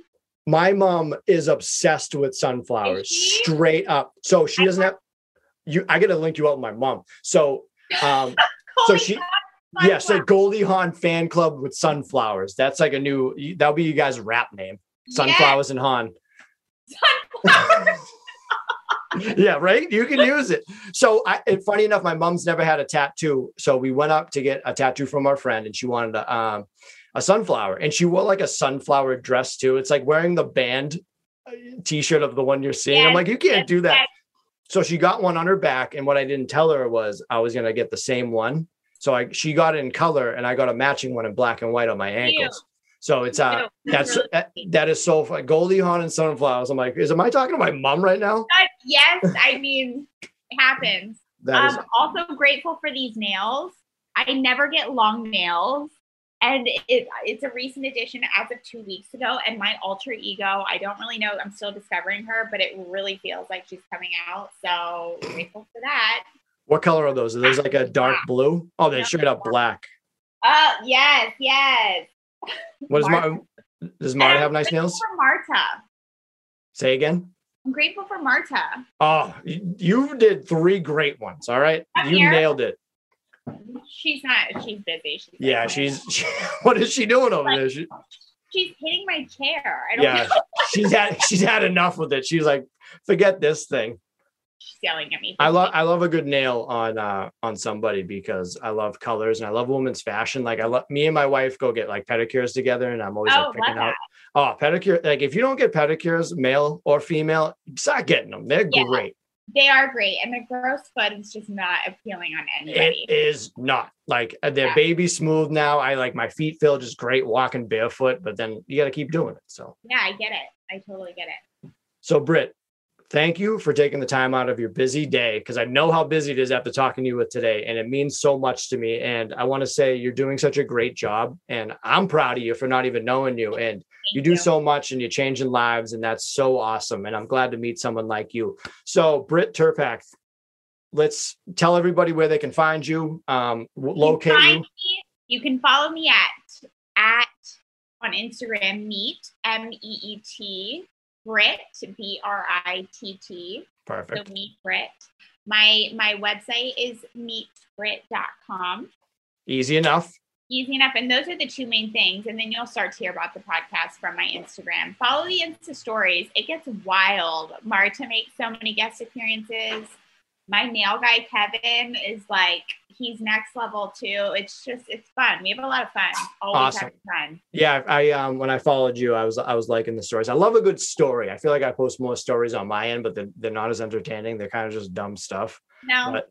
My 0.45 0.73
mom 0.73 1.15
is 1.25 1.47
obsessed 1.47 2.15
with 2.15 2.35
sunflowers, 2.35 3.09
straight 3.09 3.87
up. 3.87 4.13
So 4.23 4.45
she 4.45 4.63
I 4.63 4.65
doesn't 4.65 4.83
have 4.83 4.95
you. 5.65 5.85
I 5.89 5.99
got 5.99 6.07
to 6.07 6.15
link 6.15 6.37
you 6.37 6.47
out 6.47 6.57
with 6.57 6.61
my 6.61 6.71
mom. 6.71 7.03
So, 7.23 7.63
um, 8.01 8.35
so 8.87 8.95
she, 8.97 9.15
crap, 9.15 9.27
yeah, 9.83 9.97
so. 9.97 10.21
Goldie 10.21 10.61
Hawn 10.61 10.93
fan 10.93 11.27
club 11.27 11.59
with 11.59 11.73
sunflowers. 11.73 12.55
That's 12.55 12.79
like 12.79 12.93
a 12.93 12.99
new. 12.99 13.35
That'll 13.57 13.73
be 13.73 13.83
you 13.83 13.93
guys' 13.93 14.19
rap 14.19 14.49
name. 14.53 14.79
Sunflowers 15.09 15.69
and 15.71 15.79
Hawn. 15.79 16.13
Sunflowers. 17.43 17.86
yeah, 19.37 19.53
right. 19.53 19.89
You 19.91 20.05
can 20.05 20.19
use 20.19 20.51
it. 20.51 20.63
So, 20.93 21.21
I, 21.25 21.41
and 21.47 21.63
funny 21.63 21.85
enough, 21.85 22.03
my 22.03 22.13
mom's 22.13 22.45
never 22.45 22.63
had 22.63 22.79
a 22.79 22.85
tattoo. 22.85 23.53
So 23.57 23.77
we 23.77 23.91
went 23.91 24.11
up 24.11 24.31
to 24.31 24.41
get 24.41 24.61
a 24.65 24.73
tattoo 24.73 25.05
from 25.05 25.27
our 25.27 25.37
friend, 25.37 25.65
and 25.65 25.75
she 25.75 25.85
wanted 25.85 26.15
a, 26.15 26.35
um, 26.35 26.65
a 27.15 27.21
sunflower, 27.21 27.77
and 27.77 27.93
she 27.93 28.05
wore 28.05 28.23
like 28.23 28.41
a 28.41 28.47
sunflower 28.47 29.17
dress 29.17 29.57
too. 29.57 29.77
It's 29.77 29.89
like 29.89 30.05
wearing 30.05 30.35
the 30.35 30.43
band 30.43 30.99
uh, 31.47 31.51
T-shirt 31.83 32.21
of 32.21 32.35
the 32.35 32.43
one 32.43 32.63
you're 32.63 32.73
seeing. 32.73 33.05
I'm 33.05 33.13
like, 33.13 33.27
you 33.27 33.37
can't 33.37 33.59
yes, 33.59 33.67
do 33.67 33.81
that. 33.81 33.93
yes. 33.95 34.07
So 34.69 34.83
she 34.83 34.97
got 34.97 35.23
one 35.23 35.37
on 35.37 35.47
her 35.47 35.55
back, 35.55 35.95
and 35.95 36.05
what 36.05 36.17
I 36.17 36.25
didn't 36.25 36.49
tell 36.49 36.69
her 36.71 36.89
was 36.89 37.23
I 37.29 37.39
was 37.39 37.53
gonna 37.53 37.73
get 37.73 37.89
the 37.89 37.97
same 37.97 38.31
one. 38.31 38.67
So 38.99 39.15
I 39.15 39.31
she 39.31 39.53
got 39.53 39.75
it 39.75 39.79
in 39.79 39.91
color, 39.91 40.33
and 40.33 40.45
I 40.45 40.55
got 40.55 40.69
a 40.69 40.73
matching 40.73 41.15
one 41.15 41.25
in 41.25 41.33
black 41.33 41.61
and 41.61 41.71
white 41.71 41.87
on 41.87 41.97
my 41.97 42.09
ankles. 42.09 42.63
So 42.99 43.23
it's 43.23 43.39
uh 43.39 43.67
Ew, 43.85 43.91
that's 43.91 44.17
that, 44.31 44.51
that 44.69 44.89
is 44.89 45.03
so 45.03 45.23
fun. 45.23 45.45
Goldie 45.45 45.79
Hawn 45.79 46.01
and 46.01 46.11
sunflowers. 46.11 46.69
I'm 46.69 46.77
like, 46.77 46.97
is 46.97 47.11
am 47.11 47.21
I 47.21 47.29
talking 47.29 47.55
to 47.55 47.59
my 47.59 47.71
mom 47.71 48.03
right 48.03 48.19
now? 48.19 48.45
But 48.59 48.69
yes, 48.83 49.23
I 49.43 49.57
mean, 49.57 50.07
it 50.21 50.29
happens. 50.59 51.17
Is 51.43 51.53
um, 51.53 51.85
also 51.97 52.33
grateful 52.35 52.77
for 52.81 52.91
these 52.91 53.15
nails. 53.15 53.71
I 54.15 54.33
never 54.33 54.67
get 54.67 54.93
long 54.93 55.29
nails. 55.29 55.91
And 56.41 56.67
it, 56.67 57.07
it's 57.25 57.43
a 57.43 57.49
recent 57.49 57.85
addition 57.85 58.21
as 58.37 58.51
of 58.51 58.61
two 58.63 58.81
weeks 58.81 59.13
ago. 59.13 59.39
And 59.47 59.57
my 59.57 59.75
alter 59.81 60.11
ego, 60.11 60.63
I 60.67 60.77
don't 60.77 60.99
really 60.99 61.17
know. 61.17 61.31
I'm 61.43 61.51
still 61.51 61.71
discovering 61.71 62.25
her, 62.25 62.47
but 62.51 62.61
it 62.61 62.73
really 62.87 63.17
feels 63.17 63.49
like 63.49 63.65
she's 63.67 63.81
coming 63.91 64.11
out. 64.27 64.51
So 64.63 65.17
grateful 65.21 65.67
for 65.73 65.81
that. 65.81 66.23
what 66.65 66.81
color 66.81 67.07
are 67.07 67.13
those? 67.13 67.35
Are 67.35 67.39
those 67.39 67.57
like 67.57 67.73
a 67.73 67.87
dark 67.87 68.17
blue? 68.27 68.69
Oh, 68.77 68.89
they're 68.89 69.05
straight 69.05 69.25
up 69.25 69.43
black. 69.43 69.87
Oh, 70.43 70.75
yes, 70.83 71.33
yes. 71.39 72.07
What 72.79 72.99
does 73.01 73.09
Marta. 73.09 73.29
Marta? 73.29 73.43
Does 73.99 74.15
Marta 74.15 74.39
have 74.39 74.51
nice 74.51 74.71
nails? 74.71 74.97
For 74.99 75.15
Marta. 75.15 75.63
Say 76.73 76.93
again. 76.93 77.31
I'm 77.65 77.71
grateful 77.71 78.05
for 78.05 78.21
Marta. 78.21 78.61
Oh, 78.99 79.35
you, 79.43 79.75
you 79.77 80.17
did 80.17 80.47
three 80.47 80.79
great 80.79 81.19
ones. 81.19 81.49
All 81.49 81.59
right, 81.59 81.85
I'm 81.95 82.09
you 82.09 82.17
here. 82.17 82.31
nailed 82.31 82.61
it. 82.61 82.79
She's 83.89 84.23
not, 84.23 84.63
she's 84.63 84.79
busy. 84.85 85.17
She's 85.17 85.29
Yeah, 85.39 85.65
busy. 85.65 85.89
she's. 85.89 86.25
what 86.63 86.77
is 86.77 86.91
she 86.93 87.05
doing 87.05 87.33
over 87.33 87.49
there? 87.53 87.69
She, 87.69 87.87
she's 88.53 88.73
hitting 88.79 89.05
my 89.05 89.25
chair. 89.25 89.83
I 89.91 89.95
don't 89.95 90.05
yeah, 90.05 90.27
know. 90.27 90.41
she's 90.71 90.91
had 90.91 91.21
she's 91.23 91.41
had 91.41 91.63
enough 91.63 91.97
with 91.97 92.13
it. 92.13 92.25
She's 92.25 92.45
like, 92.45 92.65
forget 93.05 93.41
this 93.41 93.65
thing. 93.65 93.99
She's 94.59 94.79
yelling 94.81 95.13
at 95.13 95.21
me. 95.21 95.35
I 95.39 95.49
love 95.49 95.69
I 95.73 95.83
love 95.83 96.01
a 96.01 96.09
good 96.09 96.25
nail 96.25 96.65
on 96.67 96.97
uh 96.97 97.29
on 97.43 97.55
somebody 97.55 98.01
because 98.03 98.57
I 98.61 98.69
love 98.71 98.99
colors 98.99 99.39
and 99.39 99.47
I 99.47 99.51
love 99.51 99.69
women's 99.69 100.01
fashion. 100.01 100.43
Like 100.43 100.59
I 100.59 100.65
love 100.65 100.85
me 100.89 101.05
and 101.05 101.13
my 101.13 101.25
wife 101.25 101.57
go 101.57 101.71
get 101.71 101.87
like 101.87 102.05
pedicures 102.05 102.53
together 102.53 102.91
and 102.91 103.01
I'm 103.01 103.17
always 103.17 103.33
Oh, 103.35 103.51
like 103.53 103.53
picking 103.55 103.77
out. 103.77 103.93
Oh, 104.35 104.55
pedicure! 104.59 105.03
Like 105.03 105.21
if 105.21 105.35
you 105.35 105.41
don't 105.41 105.57
get 105.57 105.73
pedicures, 105.73 106.35
male 106.35 106.81
or 106.85 106.99
female, 106.99 107.55
start 107.77 108.07
getting 108.07 108.31
them. 108.31 108.47
They're 108.47 108.69
Yeah. 108.71 108.83
great. 108.85 109.15
They 109.55 109.69
are 109.69 109.89
great, 109.93 110.17
and 110.21 110.33
the 110.33 110.41
gross 110.49 110.81
foot 110.93 111.13
is 111.13 111.31
just 111.31 111.49
not 111.49 111.79
appealing 111.87 112.33
on 112.37 112.45
anybody. 112.59 113.05
It 113.07 113.09
is 113.09 113.53
not 113.55 113.91
like 114.05 114.35
uh, 114.43 114.49
they're 114.49 114.67
Yeah. 114.67 114.73
baby 114.73 115.07
smooth 115.07 115.51
now. 115.51 115.79
I 115.79 115.93
like 115.93 116.13
my 116.15 116.27
feet 116.27 116.57
feel 116.59 116.77
just 116.77 116.97
great 116.97 117.25
walking 117.25 117.67
barefoot, 117.67 118.21
but 118.21 118.35
then 118.35 118.61
you 118.67 118.75
got 118.77 118.85
to 118.85 118.91
keep 118.91 119.09
doing 119.09 119.35
it. 119.35 119.41
So, 119.47 119.77
yeah, 119.83 119.99
I 120.01 120.11
get 120.11 120.33
it. 120.33 120.47
I 120.69 120.79
totally 120.85 121.13
get 121.15 121.29
it. 121.29 121.71
so 122.01 122.19
Britt, 122.19 122.53
thank 123.09 123.39
you 123.39 123.59
for 123.59 123.73
taking 123.73 123.99
the 123.99 124.05
time 124.05 124.33
out 124.33 124.49
of 124.49 124.59
your 124.59 124.69
busy 124.69 125.05
day 125.05 125.39
because 125.39 125.57
I 125.57 125.65
know 125.65 125.91
how 125.91 126.03
busy 126.03 126.31
it 126.31 126.39
is 126.39 126.51
after 126.51 126.71
talking 126.71 127.03
to 127.03 127.07
you 127.07 127.17
with 127.17 127.29
today, 127.29 127.65
and 127.65 127.77
it 127.77 127.87
means 127.87 128.19
so 128.19 128.37
much 128.37 128.69
to 128.69 128.77
me. 128.77 128.99
And 128.99 129.33
I 129.33 129.43
want 129.45 129.61
to 129.61 129.67
say 129.67 129.95
you're 129.95 130.11
doing 130.11 130.37
such 130.37 130.57
a 130.57 130.63
great 130.63 130.95
job, 130.95 131.37
and 131.49 131.73
I'm 131.83 132.07
proud 132.07 132.37
of 132.37 132.43
you 132.43 132.53
for 132.53 132.67
not 132.67 132.85
even 132.85 133.05
knowing 133.05 133.37
you. 133.37 133.55
And 133.55 133.83
you 134.13 134.21
do 134.21 134.35
so 134.35 134.61
much 134.61 134.91
and 134.91 135.01
you're 135.01 135.09
changing 135.09 135.49
lives 135.49 135.93
and 135.93 136.03
that's 136.03 136.25
so 136.25 136.57
awesome 136.57 137.05
and 137.05 137.15
i'm 137.15 137.27
glad 137.27 137.51
to 137.51 137.57
meet 137.57 137.77
someone 137.77 138.07
like 138.07 138.33
you 138.33 138.57
so 138.85 139.19
britt 139.23 139.53
turpak 139.53 139.99
let's 140.93 141.35
tell 141.55 141.75
everybody 141.75 142.11
where 142.13 142.27
they 142.27 142.37
can 142.37 142.51
find 142.51 142.87
you 142.87 143.21
um 143.27 143.67
You 143.75 143.91
locate 143.91 144.33
find 144.33 144.55
you 144.55 144.59
me- 144.61 145.03
you 145.27 145.41
can 145.41 145.59
follow 145.59 145.91
me 145.91 146.07
at 146.07 146.69
at 146.95 147.27
on 148.01 148.13
Instagram 148.13 148.85
meet 148.85 149.19
m 149.43 149.71
e 149.73 149.77
e 149.81 150.21
t 150.25 150.85
Britt 151.27 151.59
b 151.97 152.21
r 152.23 152.45
i 152.65 152.87
t 152.97 153.19
t 153.21 153.59
so 153.87 153.93
perfect 153.93 154.31
meet 154.31 154.51
Britt. 154.63 154.89
My 155.45 155.91
my 155.93 156.15
website 156.15 156.73
is 156.77 157.05
meetbritt.com. 157.15 158.89
easy 159.47 159.77
enough 159.77 160.17
Easy 160.49 160.75
enough. 160.75 160.93
And 160.95 161.11
those 161.11 161.27
are 161.27 161.37
the 161.37 161.45
two 161.45 161.67
main 161.67 161.91
things. 161.91 162.25
And 162.25 162.39
then 162.39 162.53
you'll 162.53 162.67
start 162.67 162.93
to 162.93 162.99
hear 162.99 163.11
about 163.11 163.33
the 163.33 163.41
podcast 163.41 163.99
from 163.99 164.15
my 164.15 164.23
Instagram. 164.33 164.95
Follow 164.95 165.27
the 165.27 165.41
Insta 165.45 165.75
stories. 165.75 166.29
It 166.35 166.47
gets 166.47 166.67
wild. 166.85 167.51
Marta 167.63 168.07
makes 168.07 168.31
so 168.37 168.49
many 168.49 168.73
guest 168.73 169.01
appearances. 169.01 169.89
My 170.49 170.63
nail 170.63 170.99
guy, 171.01 171.27
Kevin, 171.29 171.95
is 171.95 172.21
like, 172.29 172.63
he's 172.87 173.19
next 173.19 173.55
level 173.55 173.93
too. 173.95 174.33
It's 174.35 174.63
just, 174.63 174.85
it's 174.87 175.09
fun. 175.09 175.43
We 175.43 175.49
have 175.49 175.59
a 175.59 175.67
lot 175.67 175.83
of 175.83 175.91
fun. 175.91 176.11
Always 176.41 176.75
Awesome. 176.75 176.89
fun. 177.05 177.39
yeah 177.51 177.83
i 177.87 178.11
um 178.11 178.37
when 178.39 178.49
i 178.49 178.57
followed 178.57 178.97
you 178.97 179.13
i 179.13 179.23
was 179.25 179.37
i 179.37 179.53
was 179.53 179.67
liking 179.69 179.95
the 179.95 180.01
stories 180.03 180.29
i 180.29 180.33
love 180.33 180.55
a 180.55 180.61
good 180.61 180.79
story 180.79 181.29
i 181.31 181.37
feel 181.37 181.51
like 181.51 181.63
i 181.63 181.71
post 181.71 181.99
more 181.99 182.15
stories 182.15 182.53
on 182.53 182.67
my 182.67 182.89
end 182.89 183.03
but 183.03 183.13
they're, 183.15 183.27
they're 183.37 183.51
not 183.51 183.69
as 183.69 183.81
entertaining 183.81 184.37
they're 184.37 184.49
kind 184.49 184.67
of 184.67 184.73
just 184.73 184.93
dumb 184.93 185.15
stuff 185.17 185.59
No. 185.83 186.11
But- 186.13 186.27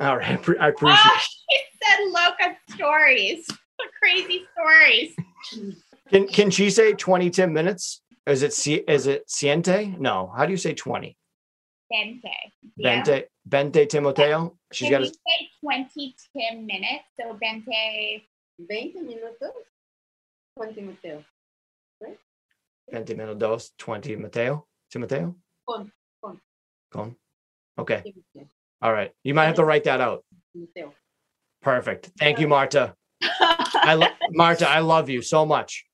all 0.00 0.16
right 0.16 0.30
I 0.30 0.36
pre- 0.36 0.58
i 0.58 0.68
appreciate 0.68 1.00
oh, 1.04 1.20
he 1.48 1.58
said 1.82 1.98
loca 2.10 2.56
stories. 2.74 3.46
Crazy 4.00 4.44
stories. 4.52 5.14
can 6.10 6.26
can 6.28 6.50
she 6.50 6.70
say 6.70 6.92
20 6.94 7.30
10 7.30 7.52
minutes 7.52 8.00
is 8.26 8.42
it 8.42 8.54
is 8.88 9.06
it 9.06 9.26
ciente 9.28 9.98
no 9.98 10.32
how 10.36 10.46
do 10.46 10.52
you 10.52 10.56
say 10.56 10.72
20 10.72 11.16
Bente. 11.92 12.30
Yeah. 12.76 13.02
Bente 13.02 13.24
Bente 13.48 13.88
Timoteo. 13.88 14.56
She's 14.72 14.88
Can 14.88 15.00
got 15.00 15.06
you 15.06 15.10
a 15.10 15.14
say 15.14 15.50
20 15.62 16.16
Tim 16.36 16.66
minutes? 16.66 17.04
So 17.18 17.38
Bente 17.42 18.22
20 18.68 18.98
minutos. 19.00 19.52
20 20.58 20.80
Mateo. 20.82 21.24
Right? 22.00 22.18
Bente 22.92 23.16
Minutos, 23.16 23.70
20 23.78 24.16
Mateo. 24.16 24.66
Timoteo? 24.90 25.36
Con, 25.68 25.92
con. 26.22 26.40
Con. 26.90 27.16
Okay. 27.78 28.02
All 28.82 28.92
right. 28.92 29.12
You 29.22 29.34
might 29.34 29.46
have 29.46 29.56
to 29.56 29.64
write 29.64 29.84
that 29.84 30.00
out. 30.00 30.24
Mateo. 30.54 30.92
Perfect. 31.62 32.10
Thank 32.18 32.38
you, 32.38 32.48
Marta. 32.48 32.94
I 33.22 33.94
love 33.94 34.10
Marta, 34.30 34.68
I 34.68 34.80
love 34.80 35.08
you 35.08 35.22
so 35.22 35.44
much. 35.44 35.84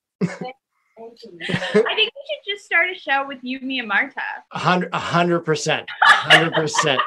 I 0.97 1.03
think 1.03 2.13
we 2.15 2.23
should 2.29 2.55
just 2.55 2.65
start 2.65 2.89
a 2.95 2.99
show 2.99 3.27
with 3.27 3.39
you, 3.43 3.61
me, 3.61 3.79
and 3.81 3.89
Marta. 3.89 4.21
A 4.53 4.59
hundred 4.99 5.41
percent. 5.45 5.89
Hundred 6.03 6.53
percent. 6.53 7.01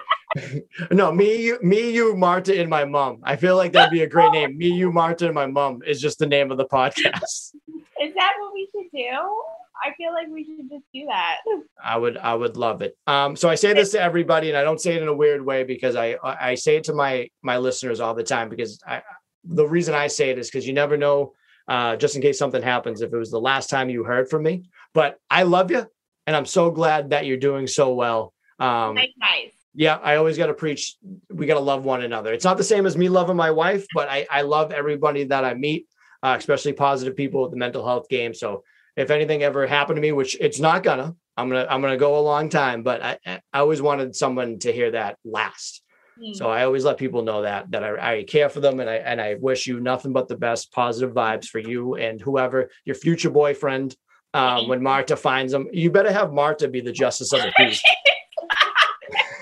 No, 0.91 1.11
me, 1.11 1.41
you, 1.41 1.59
me, 1.63 1.91
you, 1.91 2.15
Marta, 2.15 2.59
and 2.59 2.69
my 2.69 2.83
mom. 2.83 3.21
I 3.23 3.37
feel 3.37 3.55
like 3.55 3.71
that'd 3.71 3.91
be 3.91 4.03
a 4.03 4.07
great 4.07 4.31
name. 4.31 4.57
Me, 4.57 4.67
you, 4.67 4.91
Marta, 4.91 5.25
and 5.25 5.33
my 5.33 5.45
mom 5.45 5.81
is 5.87 6.01
just 6.01 6.19
the 6.19 6.27
name 6.27 6.51
of 6.51 6.57
the 6.57 6.65
podcast. 6.65 7.55
Is 8.01 8.13
that 8.13 8.33
what 8.39 8.53
we 8.53 8.67
should 8.71 8.91
do? 8.91 9.41
I 9.83 9.93
feel 9.95 10.11
like 10.11 10.27
we 10.27 10.43
should 10.43 10.69
just 10.69 10.85
do 10.93 11.05
that. 11.05 11.37
I 11.83 11.97
would 11.97 12.17
I 12.17 12.33
would 12.33 12.57
love 12.57 12.81
it. 12.81 12.97
Um, 13.07 13.35
so 13.35 13.47
I 13.47 13.55
say 13.55 13.73
this 13.73 13.91
to 13.91 14.01
everybody, 14.01 14.49
and 14.49 14.57
I 14.57 14.63
don't 14.63 14.81
say 14.81 14.95
it 14.95 15.01
in 15.01 15.07
a 15.07 15.13
weird 15.13 15.45
way 15.45 15.63
because 15.63 15.95
I 15.95 16.17
I 16.23 16.55
say 16.55 16.77
it 16.77 16.83
to 16.85 16.93
my 16.93 17.29
my 17.41 17.57
listeners 17.57 17.99
all 17.99 18.13
the 18.13 18.23
time 18.23 18.49
because 18.49 18.81
I 18.85 19.01
the 19.45 19.67
reason 19.67 19.95
I 19.95 20.07
say 20.07 20.29
it 20.29 20.39
is 20.39 20.47
because 20.49 20.67
you 20.67 20.73
never 20.73 20.97
know, 20.97 21.33
uh, 21.67 21.95
just 21.95 22.15
in 22.15 22.21
case 22.21 22.39
something 22.39 22.61
happens, 22.61 23.01
if 23.01 23.13
it 23.13 23.17
was 23.17 23.31
the 23.31 23.39
last 23.39 23.69
time 23.69 23.89
you 23.89 24.03
heard 24.03 24.29
from 24.29 24.43
me. 24.43 24.63
But 24.93 25.19
I 25.29 25.43
love 25.43 25.71
you, 25.71 25.85
and 26.25 26.35
I'm 26.35 26.45
so 26.45 26.71
glad 26.71 27.11
that 27.11 27.25
you're 27.25 27.37
doing 27.37 27.67
so 27.67 27.93
well. 27.93 28.33
Um, 28.59 28.95
nice, 28.95 29.09
nice. 29.17 29.51
yeah, 29.75 29.95
I 29.95 30.15
always 30.15 30.37
got 30.37 30.47
to 30.47 30.53
preach. 30.53 30.95
We 31.29 31.45
got 31.45 31.55
to 31.55 31.59
love 31.59 31.83
one 31.83 32.01
another. 32.03 32.33
It's 32.33 32.45
not 32.45 32.57
the 32.57 32.63
same 32.63 32.85
as 32.85 32.97
me 32.97 33.09
loving 33.09 33.35
my 33.35 33.51
wife, 33.51 33.85
but 33.93 34.09
I, 34.09 34.25
I 34.31 34.41
love 34.41 34.71
everybody 34.71 35.25
that 35.25 35.45
I 35.45 35.53
meet, 35.53 35.87
uh, 36.23 36.35
especially 36.37 36.73
positive 36.73 37.15
people 37.15 37.41
with 37.41 37.51
the 37.51 37.57
mental 37.57 37.85
health 37.85 38.09
game. 38.09 38.33
So 38.33 38.63
if 38.95 39.11
anything 39.11 39.43
ever 39.43 39.67
happened 39.67 39.97
to 39.97 40.01
me, 40.01 40.11
which 40.11 40.35
it's 40.39 40.59
not 40.59 40.83
gonna, 40.83 41.15
I'm 41.37 41.49
gonna 41.49 41.67
I'm 41.69 41.81
gonna 41.81 41.97
go 41.97 42.17
a 42.17 42.21
long 42.21 42.49
time. 42.49 42.81
But 42.81 43.03
I, 43.03 43.19
I 43.25 43.59
always 43.59 43.81
wanted 43.81 44.15
someone 44.15 44.57
to 44.59 44.71
hear 44.71 44.91
that 44.91 45.17
last. 45.23 45.83
Hmm. 46.19 46.33
So 46.33 46.49
I 46.49 46.63
always 46.63 46.83
let 46.83 46.97
people 46.97 47.21
know 47.21 47.41
that 47.43 47.69
that 47.71 47.83
I, 47.83 48.17
I 48.17 48.23
care 48.23 48.49
for 48.49 48.59
them 48.59 48.79
and 48.79 48.89
I 48.89 48.95
and 48.95 49.21
I 49.21 49.35
wish 49.35 49.67
you 49.67 49.79
nothing 49.79 50.13
but 50.13 50.27
the 50.27 50.37
best, 50.37 50.71
positive 50.71 51.13
vibes 51.13 51.47
for 51.47 51.59
you 51.59 51.95
and 51.95 52.19
whoever 52.19 52.69
your 52.85 52.95
future 52.95 53.29
boyfriend. 53.29 53.95
Uh, 54.33 54.63
when 54.65 54.83
Marta 54.83 55.15
finds 55.15 55.51
them, 55.51 55.67
you 55.71 55.89
better 55.89 56.11
have 56.11 56.31
Marta 56.31 56.67
be 56.67 56.81
the 56.81 56.91
justice 56.91 57.33
of 57.33 57.41
the 57.41 57.51
peace. 57.57 57.81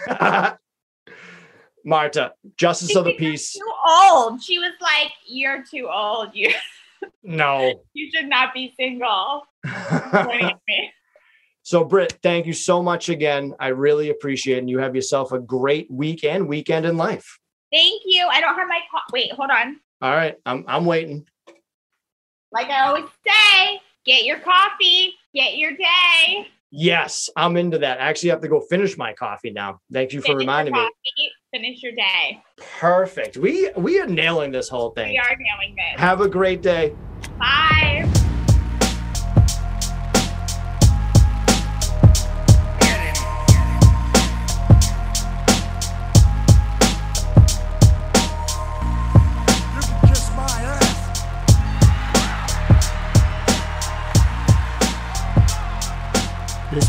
Marta, 1.84 2.34
justice 2.56 2.96
of 2.96 3.06
the 3.06 3.14
peace. 3.16 3.54
too 3.54 3.72
old. 3.88 4.42
She 4.42 4.58
was 4.58 4.74
like, 4.82 5.12
"You're 5.26 5.64
too 5.64 5.90
old. 5.92 6.30
You 6.34 6.52
No. 7.24 7.84
you 7.94 8.10
should 8.14 8.28
not 8.28 8.54
be 8.54 8.74
single." 8.78 9.44
Me. 11.66 11.70
so, 11.70 11.84
Britt, 11.84 12.18
thank 12.22 12.46
you 12.46 12.54
so 12.54 12.82
much 12.84 13.10
again. 13.10 13.54
I 13.60 13.68
really 13.70 14.10
appreciate 14.10 14.58
it. 14.58 14.60
And 14.60 14.70
you 14.70 14.80
have 14.80 14.96
yourself 14.96 15.32
a 15.32 15.40
great 15.40 15.90
week 15.90 16.24
and 16.24 16.48
weekend 16.48 16.86
in 16.86 16.98
life. 16.98 17.40
Thank 17.72 18.04
you. 18.06 18.28
I 18.28 18.40
don't 18.40 18.56
have 18.56 18.68
my 18.68 18.80
co- 18.92 19.00
wait. 19.12 19.32
Hold 19.34 19.50
on. 19.50 19.80
All 20.02 20.12
right. 20.12 20.36
I'm 20.46 20.64
I'm 20.68 20.86
waiting. 20.86 21.28
Like 22.52 22.70
I 22.70 22.88
always 22.88 23.06
say, 23.28 23.82
get 24.06 24.24
your 24.24 24.40
coffee, 24.40 25.14
get 25.34 25.58
your 25.58 25.72
day. 25.72 26.48
Yes, 26.72 27.30
I'm 27.36 27.58
into 27.58 27.78
that. 27.80 28.00
I 28.02 28.06
actually 28.06 28.30
have 28.30 28.42
to 28.42 28.48
go 28.48 28.60
finish 28.62 28.98
my 28.98 29.14
coffee 29.14 29.50
now. 29.52 29.80
Thank 29.92 30.14
you 30.14 30.20
for 30.20 30.28
Finish 30.28 30.34
your 30.34 30.40
reminding 30.40 30.74
me. 30.74 30.80
coffee, 30.80 31.32
Finish 31.54 31.84
your 31.84 31.94
day. 31.94 32.44
Perfect. 32.58 33.38
We 33.38 33.72
we 33.76 34.00
are 34.00 34.08
nailing 34.08 34.52
this 34.52 34.70
whole 34.70 34.92
thing. 34.92 35.10
We 35.12 35.18
are 35.18 35.36
nailing 35.38 35.76
this. 35.76 36.00
Have 36.00 36.22
a 36.22 36.28
great 36.30 36.62
day. 36.62 36.94
Bye. 37.40 38.10